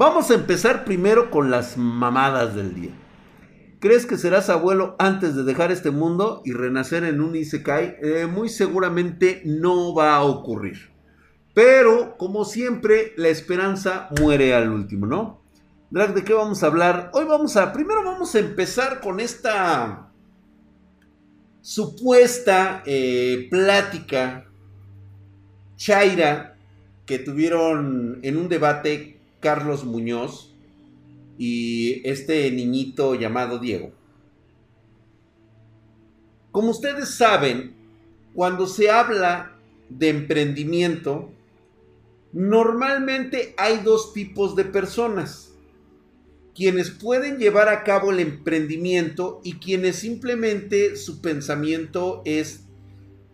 Vamos 0.00 0.30
a 0.30 0.34
empezar 0.34 0.86
primero 0.86 1.30
con 1.30 1.50
las 1.50 1.76
mamadas 1.76 2.54
del 2.54 2.74
día. 2.74 2.90
¿Crees 3.80 4.06
que 4.06 4.16
serás 4.16 4.48
abuelo 4.48 4.96
antes 4.98 5.36
de 5.36 5.42
dejar 5.42 5.70
este 5.72 5.90
mundo 5.90 6.40
y 6.42 6.54
renacer 6.54 7.04
en 7.04 7.20
un 7.20 7.36
Isekai? 7.36 7.98
Eh, 8.00 8.26
muy 8.26 8.48
seguramente 8.48 9.42
no 9.44 9.94
va 9.94 10.16
a 10.16 10.22
ocurrir. 10.22 10.88
Pero, 11.52 12.16
como 12.16 12.46
siempre, 12.46 13.12
la 13.18 13.28
esperanza 13.28 14.08
muere 14.18 14.54
al 14.54 14.70
último, 14.70 15.04
¿no? 15.04 15.42
Drag, 15.90 16.14
¿de 16.14 16.24
qué 16.24 16.32
vamos 16.32 16.62
a 16.62 16.68
hablar? 16.68 17.10
Hoy 17.12 17.26
vamos 17.26 17.58
a, 17.58 17.70
primero 17.70 18.02
vamos 18.02 18.34
a 18.34 18.38
empezar 18.38 19.02
con 19.02 19.20
esta 19.20 20.08
supuesta 21.60 22.82
eh, 22.86 23.48
plática 23.50 24.46
chaira 25.76 26.56
que 27.04 27.18
tuvieron 27.18 28.20
en 28.22 28.38
un 28.38 28.48
debate 28.48 29.19
Carlos 29.40 29.84
Muñoz 29.84 30.54
y 31.38 32.06
este 32.08 32.50
niñito 32.50 33.14
llamado 33.14 33.58
Diego. 33.58 33.92
Como 36.52 36.70
ustedes 36.70 37.14
saben, 37.14 37.74
cuando 38.34 38.66
se 38.66 38.90
habla 38.90 39.56
de 39.88 40.08
emprendimiento, 40.08 41.30
normalmente 42.32 43.54
hay 43.56 43.78
dos 43.78 44.12
tipos 44.12 44.54
de 44.56 44.64
personas. 44.64 45.54
Quienes 46.54 46.90
pueden 46.90 47.38
llevar 47.38 47.68
a 47.68 47.84
cabo 47.84 48.10
el 48.10 48.20
emprendimiento 48.20 49.40
y 49.44 49.54
quienes 49.54 49.96
simplemente 49.96 50.96
su 50.96 51.20
pensamiento 51.22 52.22
es 52.24 52.64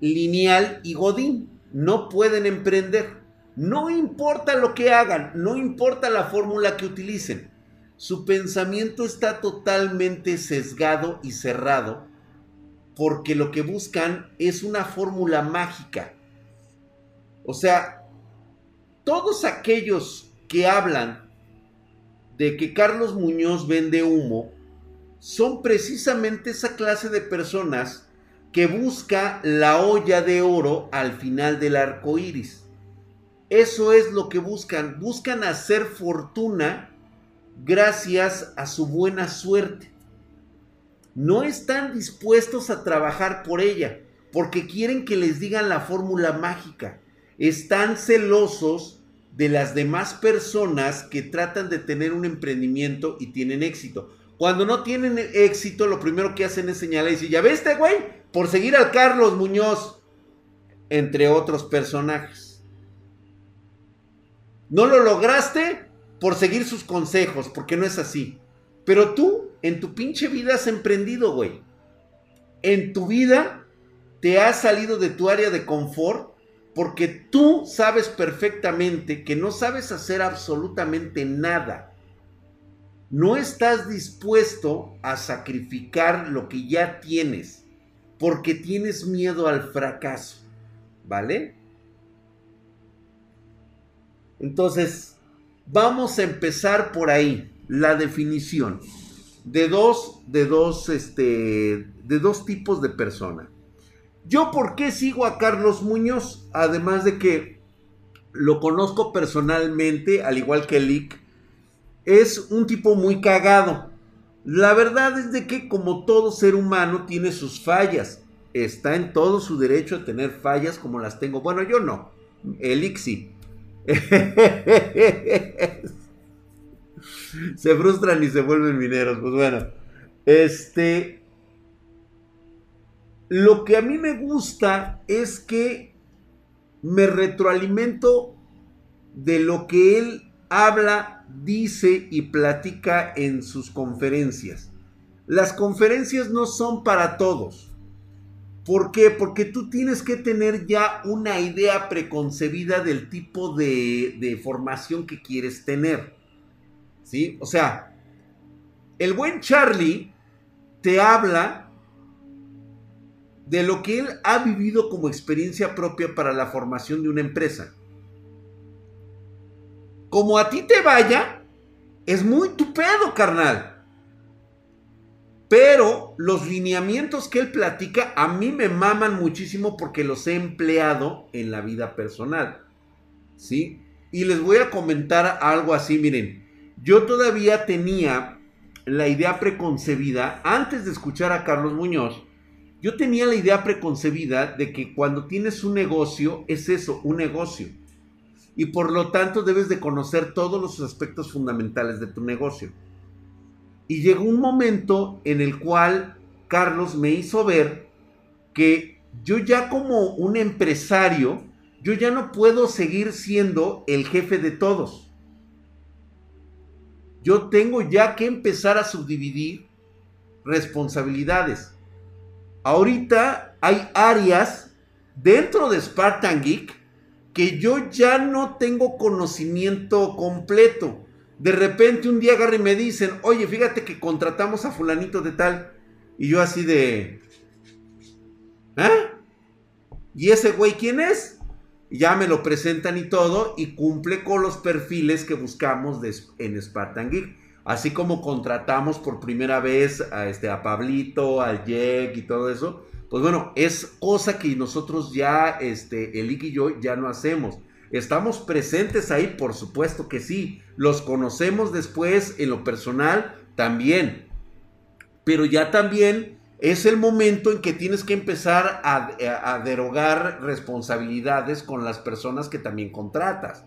lineal 0.00 0.80
y 0.84 0.94
godín. 0.94 1.48
No 1.72 2.08
pueden 2.08 2.46
emprender. 2.46 3.25
No 3.56 3.88
importa 3.90 4.54
lo 4.54 4.74
que 4.74 4.92
hagan, 4.92 5.32
no 5.34 5.56
importa 5.56 6.10
la 6.10 6.24
fórmula 6.24 6.76
que 6.76 6.86
utilicen. 6.86 7.50
Su 7.96 8.26
pensamiento 8.26 9.06
está 9.06 9.40
totalmente 9.40 10.36
sesgado 10.36 11.18
y 11.22 11.32
cerrado 11.32 12.06
porque 12.94 13.34
lo 13.34 13.50
que 13.50 13.62
buscan 13.62 14.30
es 14.38 14.62
una 14.62 14.84
fórmula 14.84 15.42
mágica. 15.42 16.14
O 17.44 17.54
sea, 17.54 18.04
todos 19.04 19.44
aquellos 19.44 20.30
que 20.48 20.66
hablan 20.66 21.30
de 22.36 22.56
que 22.56 22.74
Carlos 22.74 23.14
Muñoz 23.14 23.68
vende 23.68 24.02
humo 24.02 24.50
son 25.18 25.62
precisamente 25.62 26.50
esa 26.50 26.76
clase 26.76 27.08
de 27.08 27.20
personas 27.20 28.06
que 28.52 28.66
busca 28.66 29.40
la 29.42 29.80
olla 29.80 30.22
de 30.22 30.42
oro 30.42 30.88
al 30.92 31.12
final 31.18 31.60
del 31.60 31.76
arco 31.76 32.18
iris. 32.18 32.65
Eso 33.48 33.92
es 33.92 34.12
lo 34.12 34.28
que 34.28 34.38
buscan. 34.38 34.98
Buscan 35.00 35.44
hacer 35.44 35.84
fortuna 35.84 36.90
gracias 37.64 38.52
a 38.56 38.66
su 38.66 38.86
buena 38.86 39.28
suerte. 39.28 39.90
No 41.14 41.42
están 41.42 41.94
dispuestos 41.94 42.70
a 42.70 42.84
trabajar 42.84 43.42
por 43.42 43.60
ella 43.60 44.00
porque 44.32 44.66
quieren 44.66 45.04
que 45.04 45.16
les 45.16 45.40
digan 45.40 45.68
la 45.68 45.80
fórmula 45.80 46.32
mágica. 46.32 47.00
Están 47.38 47.96
celosos 47.96 49.00
de 49.36 49.48
las 49.48 49.74
demás 49.74 50.14
personas 50.14 51.04
que 51.04 51.22
tratan 51.22 51.70
de 51.70 51.78
tener 51.78 52.12
un 52.12 52.24
emprendimiento 52.24 53.16
y 53.20 53.28
tienen 53.28 53.62
éxito. 53.62 54.14
Cuando 54.38 54.66
no 54.66 54.82
tienen 54.82 55.18
éxito, 55.18 55.86
lo 55.86 56.00
primero 56.00 56.34
que 56.34 56.44
hacen 56.44 56.68
es 56.68 56.78
señalar 56.78 57.10
y 57.10 57.14
decir, 57.14 57.30
ya 57.30 57.40
ves, 57.40 57.60
este 57.60 57.76
güey, 57.76 57.94
por 58.32 58.48
seguir 58.48 58.76
al 58.76 58.90
Carlos 58.90 59.36
Muñoz, 59.36 60.02
entre 60.90 61.28
otros 61.28 61.64
personajes. 61.64 62.45
No 64.68 64.86
lo 64.86 65.00
lograste 65.00 65.86
por 66.20 66.34
seguir 66.34 66.64
sus 66.64 66.84
consejos, 66.84 67.48
porque 67.48 67.76
no 67.76 67.84
es 67.84 67.98
así. 67.98 68.38
Pero 68.84 69.14
tú, 69.14 69.50
en 69.62 69.80
tu 69.80 69.94
pinche 69.94 70.28
vida 70.28 70.54
has 70.54 70.66
emprendido, 70.66 71.34
güey. 71.34 71.62
En 72.62 72.92
tu 72.92 73.06
vida 73.06 73.66
te 74.20 74.40
has 74.40 74.60
salido 74.60 74.98
de 74.98 75.10
tu 75.10 75.28
área 75.28 75.50
de 75.50 75.66
confort 75.66 76.36
porque 76.74 77.08
tú 77.08 77.64
sabes 77.66 78.08
perfectamente 78.08 79.24
que 79.24 79.34
no 79.34 79.50
sabes 79.50 79.92
hacer 79.92 80.22
absolutamente 80.22 81.24
nada. 81.24 81.94
No 83.10 83.36
estás 83.36 83.88
dispuesto 83.88 84.98
a 85.02 85.16
sacrificar 85.16 86.28
lo 86.28 86.48
que 86.48 86.68
ya 86.68 87.00
tienes 87.00 87.64
porque 88.18 88.54
tienes 88.54 89.06
miedo 89.06 89.48
al 89.48 89.72
fracaso. 89.72 90.38
¿Vale? 91.04 91.55
Entonces, 94.40 95.16
vamos 95.66 96.18
a 96.18 96.22
empezar 96.22 96.92
por 96.92 97.10
ahí, 97.10 97.52
la 97.68 97.94
definición 97.96 98.80
de 99.44 99.68
dos, 99.68 100.20
de 100.26 100.44
dos, 100.46 100.88
este, 100.88 101.86
de 102.04 102.18
dos 102.18 102.44
tipos 102.44 102.82
de 102.82 102.90
persona. 102.90 103.48
Yo, 104.28 104.50
¿por 104.50 104.74
qué 104.74 104.90
sigo 104.90 105.24
a 105.24 105.38
Carlos 105.38 105.82
Muñoz? 105.82 106.48
Además 106.52 107.04
de 107.04 107.18
que 107.18 107.60
lo 108.32 108.58
conozco 108.60 109.12
personalmente, 109.12 110.24
al 110.24 110.36
igual 110.36 110.66
que 110.66 110.80
Lick, 110.80 111.18
es 112.04 112.50
un 112.50 112.66
tipo 112.66 112.96
muy 112.96 113.20
cagado. 113.20 113.90
La 114.44 114.74
verdad 114.74 115.18
es 115.18 115.32
de 115.32 115.46
que 115.46 115.68
como 115.68 116.04
todo 116.04 116.32
ser 116.32 116.54
humano 116.56 117.06
tiene 117.06 117.30
sus 117.32 117.60
fallas. 117.62 118.22
Está 118.52 118.96
en 118.96 119.12
todo 119.12 119.40
su 119.40 119.58
derecho 119.58 119.96
a 119.96 120.04
tener 120.04 120.30
fallas 120.30 120.78
como 120.78 120.98
las 120.98 121.20
tengo. 121.20 121.40
Bueno, 121.40 121.62
yo 121.62 121.78
no. 121.78 122.10
Sí. 122.96 123.35
se 127.56 127.76
frustran 127.76 128.22
y 128.22 128.28
se 128.28 128.40
vuelven 128.40 128.78
mineros. 128.78 129.18
Pues 129.20 129.32
bueno, 129.32 129.66
este. 130.24 131.22
Lo 133.28 133.64
que 133.64 133.76
a 133.76 133.82
mí 133.82 133.98
me 133.98 134.16
gusta 134.18 135.02
es 135.08 135.40
que 135.40 135.96
me 136.82 137.08
retroalimento 137.08 138.36
de 139.14 139.40
lo 139.40 139.66
que 139.66 139.98
él 139.98 140.32
habla, 140.48 141.26
dice 141.42 142.06
y 142.10 142.22
platica 142.22 143.12
en 143.16 143.42
sus 143.42 143.70
conferencias. 143.70 144.70
Las 145.26 145.52
conferencias 145.52 146.30
no 146.30 146.46
son 146.46 146.84
para 146.84 147.16
todos. 147.16 147.65
¿Por 148.66 148.90
qué? 148.90 149.10
Porque 149.10 149.44
tú 149.44 149.70
tienes 149.70 150.02
que 150.02 150.16
tener 150.16 150.66
ya 150.66 151.00
una 151.04 151.38
idea 151.38 151.88
preconcebida 151.88 152.80
del 152.80 153.08
tipo 153.08 153.54
de, 153.54 154.40
formación 154.42 155.06
que 155.06 155.22
quieres 155.22 155.64
tener. 155.64 156.16
¿Sí? 157.04 157.38
O 157.40 157.46
sea, 157.46 157.96
el 158.98 159.12
buen 159.12 159.40
Charlie 159.40 160.12
te 160.80 161.00
habla 161.00 161.70
de 163.46 163.62
lo 163.62 163.84
que 163.84 164.00
él 164.00 164.08
ha 164.24 164.38
vivido 164.38 164.88
como 164.88 165.06
experiencia 165.06 165.76
propia 165.76 166.12
para 166.16 166.32
la 166.32 166.46
formación 166.46 167.04
de 167.04 167.08
una 167.08 167.20
empresa. 167.20 167.72
Como 170.10 170.38
a 170.38 170.50
ti 170.50 170.62
te 170.62 170.80
vaya, 170.82 171.40
es 172.04 172.24
muy 172.24 172.48
tu 172.50 172.74
pedo, 172.74 173.14
carnal. 173.14 173.75
Pero 175.48 176.14
los 176.18 176.46
lineamientos 176.48 177.28
que 177.28 177.38
él 177.38 177.52
platica 177.52 178.12
a 178.16 178.28
mí 178.28 178.50
me 178.50 178.68
maman 178.68 179.16
muchísimo 179.16 179.76
porque 179.76 180.02
los 180.02 180.26
he 180.26 180.34
empleado 180.34 181.28
en 181.32 181.50
la 181.50 181.60
vida 181.60 181.94
personal. 181.94 182.62
¿Sí? 183.36 183.80
Y 184.10 184.24
les 184.24 184.40
voy 184.40 184.56
a 184.56 184.70
comentar 184.70 185.38
algo 185.40 185.74
así, 185.74 185.98
miren. 185.98 186.44
Yo 186.82 187.04
todavía 187.04 187.64
tenía 187.64 188.38
la 188.86 189.08
idea 189.08 189.40
preconcebida, 189.40 190.40
antes 190.44 190.84
de 190.84 190.92
escuchar 190.92 191.32
a 191.32 191.44
Carlos 191.44 191.72
Muñoz, 191.72 192.22
yo 192.80 192.96
tenía 192.96 193.26
la 193.26 193.34
idea 193.34 193.64
preconcebida 193.64 194.52
de 194.52 194.72
que 194.72 194.94
cuando 194.94 195.26
tienes 195.26 195.64
un 195.64 195.74
negocio, 195.74 196.44
es 196.46 196.68
eso, 196.68 197.00
un 197.02 197.16
negocio. 197.16 197.68
Y 198.54 198.66
por 198.66 198.92
lo 198.92 199.10
tanto 199.10 199.42
debes 199.42 199.68
de 199.68 199.80
conocer 199.80 200.34
todos 200.34 200.60
los 200.60 200.80
aspectos 200.80 201.32
fundamentales 201.32 201.98
de 201.98 202.06
tu 202.06 202.22
negocio. 202.22 202.70
Y 203.88 204.02
llegó 204.02 204.24
un 204.24 204.40
momento 204.40 205.20
en 205.24 205.40
el 205.40 205.58
cual 205.58 206.16
Carlos 206.48 206.96
me 206.96 207.10
hizo 207.10 207.44
ver 207.44 207.88
que 208.52 209.00
yo 209.22 209.38
ya 209.38 209.68
como 209.68 210.14
un 210.14 210.36
empresario, 210.36 211.42
yo 211.82 211.92
ya 211.92 212.10
no 212.10 212.32
puedo 212.32 212.68
seguir 212.68 213.12
siendo 213.12 213.84
el 213.86 214.06
jefe 214.06 214.38
de 214.38 214.50
todos. 214.50 215.10
Yo 217.22 217.48
tengo 217.48 217.82
ya 217.82 218.14
que 218.14 218.26
empezar 218.26 218.78
a 218.78 218.84
subdividir 218.84 219.66
responsabilidades. 220.44 221.72
Ahorita 222.62 223.56
hay 223.60 223.88
áreas 223.94 224.72
dentro 225.16 225.68
de 225.68 225.80
Spartan 225.80 226.42
Geek 226.42 226.74
que 227.32 227.58
yo 227.58 227.90
ya 227.90 228.18
no 228.18 228.56
tengo 228.56 228.96
conocimiento 228.96 230.16
completo. 230.16 231.05
De 231.38 231.52
repente 231.52 232.08
un 232.08 232.20
día 232.20 232.32
agarran 232.32 232.60
y 232.60 232.64
me 232.64 232.74
dicen, 232.74 233.10
oye, 233.22 233.46
fíjate 233.46 233.84
que 233.84 234.00
contratamos 234.00 234.64
a 234.64 234.72
fulanito 234.72 235.20
de 235.20 235.32
tal. 235.32 235.72
Y 236.18 236.28
yo 236.28 236.40
así 236.40 236.64
de... 236.64 237.20
¿Ah? 238.76 239.10
¿Y 240.14 240.30
ese 240.30 240.52
güey 240.52 240.72
quién 240.72 241.00
es? 241.00 241.36
ya 241.90 242.16
me 242.16 242.26
lo 242.26 242.42
presentan 242.42 242.98
y 242.98 243.04
todo, 243.04 243.54
y 243.56 243.74
cumple 243.74 244.24
con 244.24 244.42
los 244.42 244.56
perfiles 244.56 245.24
que 245.24 245.34
buscamos 245.34 246.00
en 246.38 246.60
Spartan 246.60 247.10
Geek. 247.10 247.36
Así 247.64 247.90
como 247.90 248.22
contratamos 248.22 248.98
por 248.98 249.18
primera 249.18 249.60
vez 249.60 250.00
a, 250.12 250.28
este, 250.28 250.48
a 250.48 250.62
Pablito, 250.62 251.44
Jack 251.66 252.16
y 252.16 252.22
todo 252.22 252.50
eso, 252.50 252.86
pues 253.10 253.22
bueno, 253.22 253.52
es 253.56 253.96
cosa 253.98 254.38
que 254.38 254.54
nosotros 254.54 255.12
ya, 255.12 255.50
este, 255.60 256.20
el 256.20 256.30
y 256.30 256.52
yo 256.52 256.80
ya 256.80 256.96
no 256.96 257.08
hacemos. 257.08 257.58
¿Estamos 257.90 258.38
presentes 258.38 259.10
ahí? 259.10 259.36
Por 259.38 259.54
supuesto 259.54 260.08
que 260.08 260.20
sí. 260.20 260.62
Los 260.76 261.02
conocemos 261.02 261.72
después 261.72 262.34
en 262.38 262.50
lo 262.50 262.64
personal 262.64 263.36
también. 263.54 264.26
Pero 265.24 265.44
ya 265.44 265.70
también 265.70 266.38
es 266.58 266.86
el 266.86 266.96
momento 266.96 267.52
en 267.52 267.60
que 267.60 267.72
tienes 267.72 268.02
que 268.02 268.14
empezar 268.14 268.80
a, 268.82 269.62
derogar 269.64 270.40
responsabilidades 270.42 271.62
con 271.62 271.84
las 271.84 271.98
personas 271.98 272.48
que 272.48 272.58
también 272.58 272.90
contratas. 272.90 273.64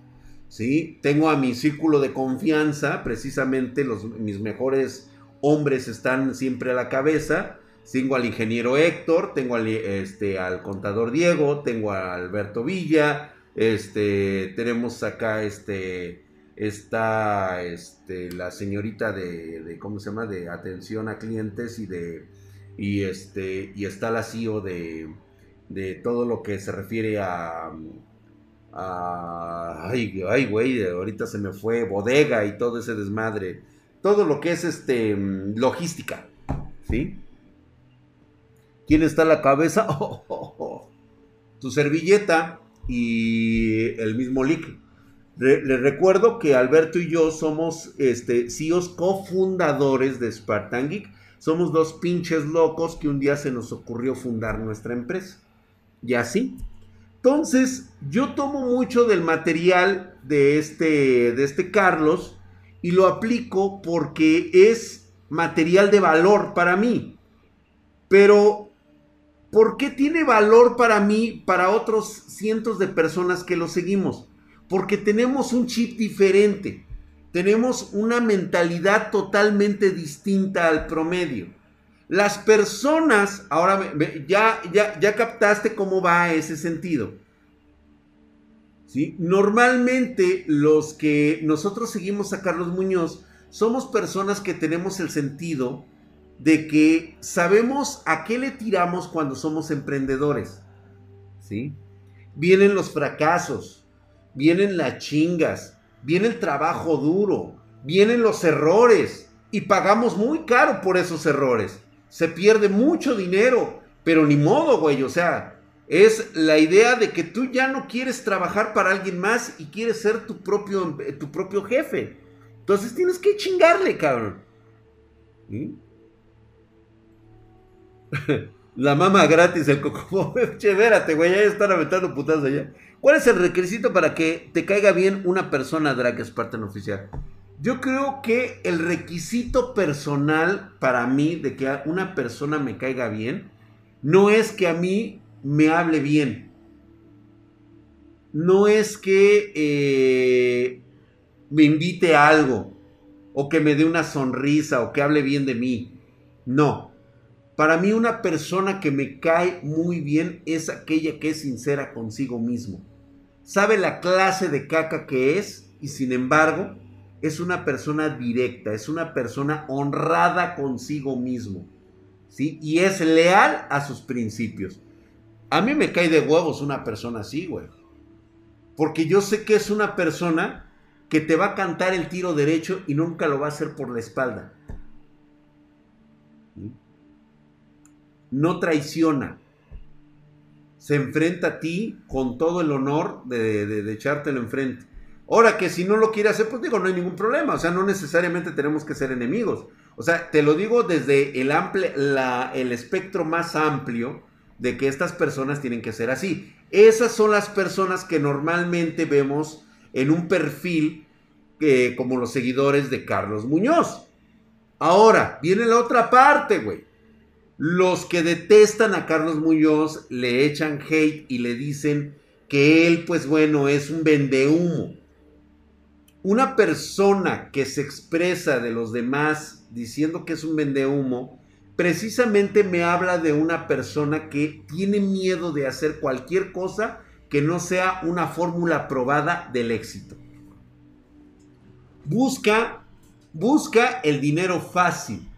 ¿sí? 0.48 1.00
Tengo 1.02 1.30
a 1.30 1.38
mi 1.38 1.54
círculo 1.54 2.00
de 2.00 2.14
confianza, 2.14 3.04
precisamente 3.04 3.84
los, 3.84 4.06
mis 4.06 4.40
mejores 4.40 5.10
hombres 5.42 5.88
están 5.88 6.36
siempre 6.36 6.72
a 6.72 6.76
la 6.76 6.90
cabeza. 6.90 7.58
Tengo 7.92 8.16
al 8.16 8.26
ingeniero 8.26 8.78
Héctor, 8.78 9.34
tengo 9.34 9.56
al, 9.56 9.68
este, 9.68 10.38
al 10.38 10.62
contador 10.62 11.12
Diego, 11.12 11.62
tengo 11.62 11.92
a 11.92 12.14
Alberto 12.14 12.64
Villa, 12.64 13.34
este, 13.60 14.54
tenemos 14.56 15.04
acá 15.04 15.44
este, 15.44 16.24
está 16.56 17.62
este, 17.62 18.32
la 18.32 18.52
señorita 18.52 19.12
de, 19.12 19.78
¿cómo 19.80 20.00
se 20.00 20.12
llama? 20.12 20.28
De 20.28 20.48
atención 20.48 21.10
a 21.10 21.18
clientes 21.18 21.78
y 21.78 21.86
de, 21.86 22.26
y 22.78 23.04
este, 23.04 23.74
y 23.76 23.84
está 23.84 24.12
la 24.12 24.24
CEO 24.24 24.62
de, 24.62 25.14
de 25.68 25.96
todo 25.96 26.26
lo 26.26 26.42
que 26.42 26.58
se 26.60 26.72
refiere 26.72 27.20
a, 27.20 27.70
a 28.72 29.90
ay, 29.90 30.24
ay, 30.30 30.46
güey, 30.46 30.82
ahorita 30.88 31.28
se 31.28 31.38
me 31.38 31.52
fue, 31.52 31.84
bodega 31.84 32.46
y 32.46 32.58
todo 32.58 32.80
ese 32.80 32.96
desmadre, 32.96 33.62
todo 34.02 34.24
lo 34.24 34.40
que 34.40 34.54
es 34.54 34.64
este, 34.64 35.18
logística, 35.18 36.28
¿sí? 36.90 37.20
¿Quién 38.88 39.04
está 39.04 39.24
a 39.24 39.26
la 39.26 39.42
cabeza? 39.42 39.86
Tu 41.60 41.72
servilleta 41.72 42.62
y 42.90 44.00
el 44.00 44.16
mismo 44.16 44.44
Lick. 44.44 44.78
Les 45.38 45.80
recuerdo 45.80 46.38
que 46.38 46.56
Alberto 46.56 47.00
y 47.00 47.10
yo 47.10 47.32
somos 47.32 47.94
este, 47.98 48.50
CEOs 48.50 48.90
cofundadores 48.90 50.20
de 50.20 50.30
Spartan 50.30 50.90
Geek. 50.90 51.10
Somos 51.38 51.72
dos 51.72 51.94
pinches 51.94 52.44
locos 52.46 52.98
que 52.98 53.08
un 53.08 53.22
día 53.22 53.38
se 53.38 53.50
nos 53.50 53.72
ocurrió 53.72 54.16
fundar 54.16 54.60
nuestra 54.60 54.94
empresa. 54.94 55.40
Y 56.04 56.16
así. 56.16 56.58
Entonces, 57.18 57.90
yo 58.10 58.34
tomo 58.34 58.66
mucho 58.66 59.06
del 59.06 59.22
material 59.22 60.18
de 60.24 60.58
este, 60.60 61.32
de 61.32 61.44
este 61.44 61.72
Carlos 61.72 62.38
y 62.82 62.92
lo 62.92 63.08
aplico 63.08 63.82
porque 63.82 64.50
es 64.54 65.10
material 65.30 65.92
de 65.92 66.00
valor 66.00 66.54
para 66.54 66.76
mí. 66.76 67.18
Pero 68.10 68.69
¿Por 69.52 69.78
qué 69.78 69.90
tiene 69.90 70.24
valor 70.24 70.76
para 70.76 71.00
mí, 71.00 71.44
para 71.46 71.70
otros 71.70 72.24
cientos 72.28 72.78
de 72.78 72.88
personas 72.88 73.44
que 73.44 73.58
lo 73.58 73.68
seguimos? 73.68 74.28
Porque 74.68 74.98
tenemos 74.98 75.54
un 75.54 75.66
chip 75.66 75.98
diferente. 75.98 76.86
Tenemos 77.32 77.90
una 77.94 78.22
mentalidad 78.22 79.12
totalmente 79.12 79.92
distinta 79.92 80.68
al 80.68 80.88
promedio. 80.88 81.48
Las 82.08 82.38
personas, 82.40 83.46
ahora 83.50 83.94
ya, 84.28 84.60
ya, 84.72 85.00
ya 85.00 85.16
captaste 85.16 85.76
cómo 85.76 86.02
va 86.02 86.34
ese 86.34 86.58
sentido. 86.58 87.14
¿Sí? 88.88 89.16
Normalmente 89.20 90.44
los 90.48 90.94
que 90.94 91.42
nosotros 91.44 91.92
seguimos 91.92 92.34
a 92.34 92.42
Carlos 92.42 92.70
Muñoz 92.70 93.24
somos 93.52 93.86
personas 93.86 94.42
que 94.42 94.56
tenemos 94.56 95.00
el 95.00 95.12
sentido 95.12 95.86
de 96.40 96.68
que 96.68 97.18
sabemos 97.20 98.02
a 98.06 98.24
qué 98.24 98.40
le 98.40 98.52
tiramos 98.52 99.08
cuando 99.08 99.36
somos 99.36 99.72
emprendedores. 99.72 100.62
¿Sí? 101.40 101.76
Vienen 102.36 102.74
los 102.74 102.92
fracasos, 102.92 103.86
vienen 104.34 104.78
las 104.78 105.00
chingas, 105.00 105.78
viene 106.02 106.28
el 106.28 106.40
trabajo 106.40 106.98
duro, 106.98 107.56
vienen 107.84 108.22
los 108.22 108.44
errores 108.44 109.30
y 109.52 109.62
pagamos 109.62 110.18
muy 110.18 110.46
caro 110.46 110.82
por 110.82 110.98
esos 110.98 111.26
errores. 111.26 111.80
Se 112.08 112.30
pierde 112.30 112.70
mucho 112.70 113.16
dinero, 113.16 113.82
pero 114.04 114.26
ni 114.26 114.38
modo, 114.38 114.80
güey, 114.80 115.04
o 115.04 115.10
sea, 115.10 115.60
es 115.88 116.36
la 116.36 116.58
idea 116.58 116.96
de 116.96 117.10
que 117.10 117.24
tú 117.24 117.52
ya 117.52 117.68
no 117.68 117.88
quieres 117.88 118.24
trabajar 118.24 118.74
para 118.74 118.92
alguien 118.92 119.20
más 119.20 119.56
y 119.60 119.66
quieres 119.66 120.02
ser 120.02 120.26
tu 120.26 120.38
propio, 120.42 120.98
tu 121.20 121.32
propio 121.32 121.64
jefe. 121.64 122.18
Entonces 122.60 122.96
tienes 122.96 123.18
que 123.18 123.36
chingarle, 123.36 123.98
cabrón. 123.98 124.38
¿Sí? 125.50 125.76
La 128.76 128.96
mama 128.96 129.26
gratis, 129.28 129.68
el 129.68 129.82
coco. 129.82 130.34
che, 130.58 130.72
espérate, 130.72 131.14
güey, 131.16 131.32
ya 131.32 131.42
están 131.42 131.72
aventando 131.72 132.14
putadas 132.14 132.46
allá. 132.46 132.72
¿Cuál 133.02 133.18
es 133.18 133.28
el 133.28 133.38
requisito 133.38 133.92
para 133.92 134.14
que 134.14 134.50
te 134.54 134.66
caiga 134.66 134.92
bien 134.92 135.24
una 135.26 135.50
persona 135.50 135.94
drag 135.94 136.24
Spartan 136.24 136.64
oficial? 136.64 137.10
Yo 137.62 137.82
creo 137.82 138.22
que 138.22 138.62
el 138.64 138.80
requisito 138.80 139.74
personal 139.74 140.72
para 140.80 141.08
mí 141.08 141.36
de 141.36 141.56
que 141.58 141.80
una 141.86 142.16
persona 142.16 142.58
me 142.58 142.78
caiga 142.78 143.10
bien 143.10 143.52
no 144.02 144.30
es 144.30 144.54
que 144.54 144.68
a 144.68 144.74
mí 144.74 145.22
me 145.44 145.70
hable 145.70 146.00
bien. 146.00 146.52
No 148.32 148.68
es 148.68 148.98
que 148.98 149.52
eh, 149.56 150.82
me 151.50 151.64
invite 151.64 152.16
a 152.16 152.28
algo 152.28 152.78
o 153.34 153.50
que 153.50 153.60
me 153.60 153.76
dé 153.76 153.84
una 153.84 154.04
sonrisa 154.04 154.82
o 154.82 154.94
que 154.94 155.02
hable 155.02 155.22
bien 155.22 155.46
de 155.46 155.56
mí. 155.56 156.00
No. 156.46 156.89
Para 157.60 157.76
mí 157.76 157.92
una 157.92 158.22
persona 158.22 158.80
que 158.80 158.90
me 158.90 159.20
cae 159.20 159.60
muy 159.64 160.00
bien 160.00 160.42
es 160.46 160.70
aquella 160.70 161.20
que 161.20 161.32
es 161.32 161.42
sincera 161.42 161.94
consigo 161.94 162.40
mismo. 162.40 162.80
Sabe 163.44 163.78
la 163.78 164.00
clase 164.00 164.48
de 164.48 164.66
caca 164.66 165.06
que 165.06 165.38
es 165.38 165.70
y 165.82 165.90
sin 165.90 166.14
embargo 166.14 166.78
es 167.22 167.42
una 167.42 167.66
persona 167.66 168.18
directa, 168.18 168.72
es 168.72 168.88
una 168.88 169.14
persona 169.14 169.66
honrada 169.68 170.56
consigo 170.56 171.18
mismo. 171.18 171.68
¿sí? 172.30 172.60
Y 172.62 172.80
es 172.80 173.02
leal 173.02 173.68
a 173.70 173.86
sus 173.86 174.00
principios. 174.00 174.82
A 175.50 175.60
mí 175.60 175.76
me 175.76 175.92
cae 175.92 176.08
de 176.08 176.22
huevos 176.22 176.62
una 176.62 176.86
persona 176.86 177.20
así, 177.20 177.48
güey. 177.48 177.68
Porque 178.78 179.06
yo 179.06 179.20
sé 179.20 179.44
que 179.44 179.56
es 179.56 179.70
una 179.70 179.98
persona 179.98 180.72
que 181.10 181.20
te 181.20 181.36
va 181.36 181.48
a 181.48 181.56
cantar 181.56 181.94
el 181.94 182.08
tiro 182.08 182.34
derecho 182.34 182.84
y 182.88 182.94
nunca 182.94 183.28
lo 183.28 183.38
va 183.38 183.48
a 183.48 183.50
hacer 183.50 183.76
por 183.76 183.90
la 183.90 184.00
espalda. 184.00 184.54
¿Sí? 186.56 186.72
No 188.32 188.60
traiciona. 188.60 189.38
Se 190.78 190.96
enfrenta 190.96 191.48
a 191.48 191.60
ti 191.60 192.00
con 192.08 192.38
todo 192.38 192.62
el 192.62 192.72
honor 192.72 193.24
de, 193.26 193.66
de, 193.66 193.94
echártelo 193.94 194.40
enfrente. 194.40 194.86
Ahora 195.30 195.58
que 195.58 195.70
si 195.70 195.84
no 195.84 195.98
lo 195.98 196.12
quiere 196.12 196.30
hacer, 196.30 196.48
pues 196.48 196.62
digo, 196.62 196.80
no 196.80 196.88
hay 196.88 196.94
ningún 196.94 197.16
problema. 197.16 197.54
O 197.54 197.60
sea, 197.60 197.72
no 197.72 197.84
necesariamente 197.84 198.52
tenemos 198.52 198.84
que 198.84 198.96
ser 198.96 199.12
enemigos. 199.12 199.66
O 199.96 200.04
sea, 200.04 200.32
te 200.32 200.42
lo 200.42 200.54
digo 200.54 200.84
desde 200.84 201.42
el, 201.42 201.52
el 201.52 202.72
espectro 202.72 203.26
más 203.26 203.56
amplio 203.56 204.24
de 204.58 204.78
que 204.78 204.88
estas 204.88 205.12
personas 205.12 205.62
tienen 205.62 205.82
que 205.82 205.94
ser 205.94 206.10
así. 206.10 206.56
Esas 206.72 207.12
son 207.12 207.32
las 207.32 207.50
personas 207.50 208.06
que 208.06 208.20
normalmente 208.20 209.06
vemos 209.06 209.66
en 209.94 210.12
un 210.12 210.28
perfil 210.28 211.08
eh, 211.60 211.96
como 211.98 212.18
los 212.18 212.32
seguidores 212.32 212.90
de 212.90 213.06
Carlos 213.06 213.46
Muñoz. 213.46 214.08
Ahora, 214.78 215.40
viene 215.42 215.66
la 215.66 215.78
otra 215.78 216.10
parte, 216.10 216.60
güey. 216.60 216.86
Los 217.60 218.06
que 218.06 218.24
detestan 218.24 218.96
a 218.96 219.06
Carlos 219.06 219.36
Muñoz 219.36 220.06
le 220.10 220.46
echan 220.46 220.80
hate 220.82 221.26
y 221.28 221.40
le 221.40 221.56
dicen 221.56 222.16
que 222.48 222.88
él, 222.88 223.04
pues 223.04 223.28
bueno, 223.28 223.68
es 223.68 223.90
un 223.90 224.06
vendehumo. 224.06 224.94
Una 226.24 226.56
persona 226.56 227.52
que 227.52 227.66
se 227.66 227.82
expresa 227.82 228.60
de 228.60 228.72
los 228.72 228.94
demás 228.94 229.66
diciendo 229.72 230.24
que 230.24 230.32
es 230.34 230.46
un 230.46 230.56
vendehumo, 230.56 231.44
precisamente 231.76 232.64
me 232.64 232.84
habla 232.84 233.18
de 233.18 233.34
una 233.34 233.68
persona 233.68 234.30
que 234.30 234.64
tiene 234.74 235.02
miedo 235.02 235.52
de 235.52 235.68
hacer 235.68 236.00
cualquier 236.00 236.54
cosa 236.54 237.02
que 237.30 237.42
no 237.42 237.60
sea 237.60 238.00
una 238.04 238.28
fórmula 238.28 238.88
probada 238.88 239.50
del 239.52 239.72
éxito. 239.72 240.16
Busca, 242.06 242.86
busca 243.34 244.00
el 244.00 244.22
dinero 244.22 244.62
fácil 244.62 245.29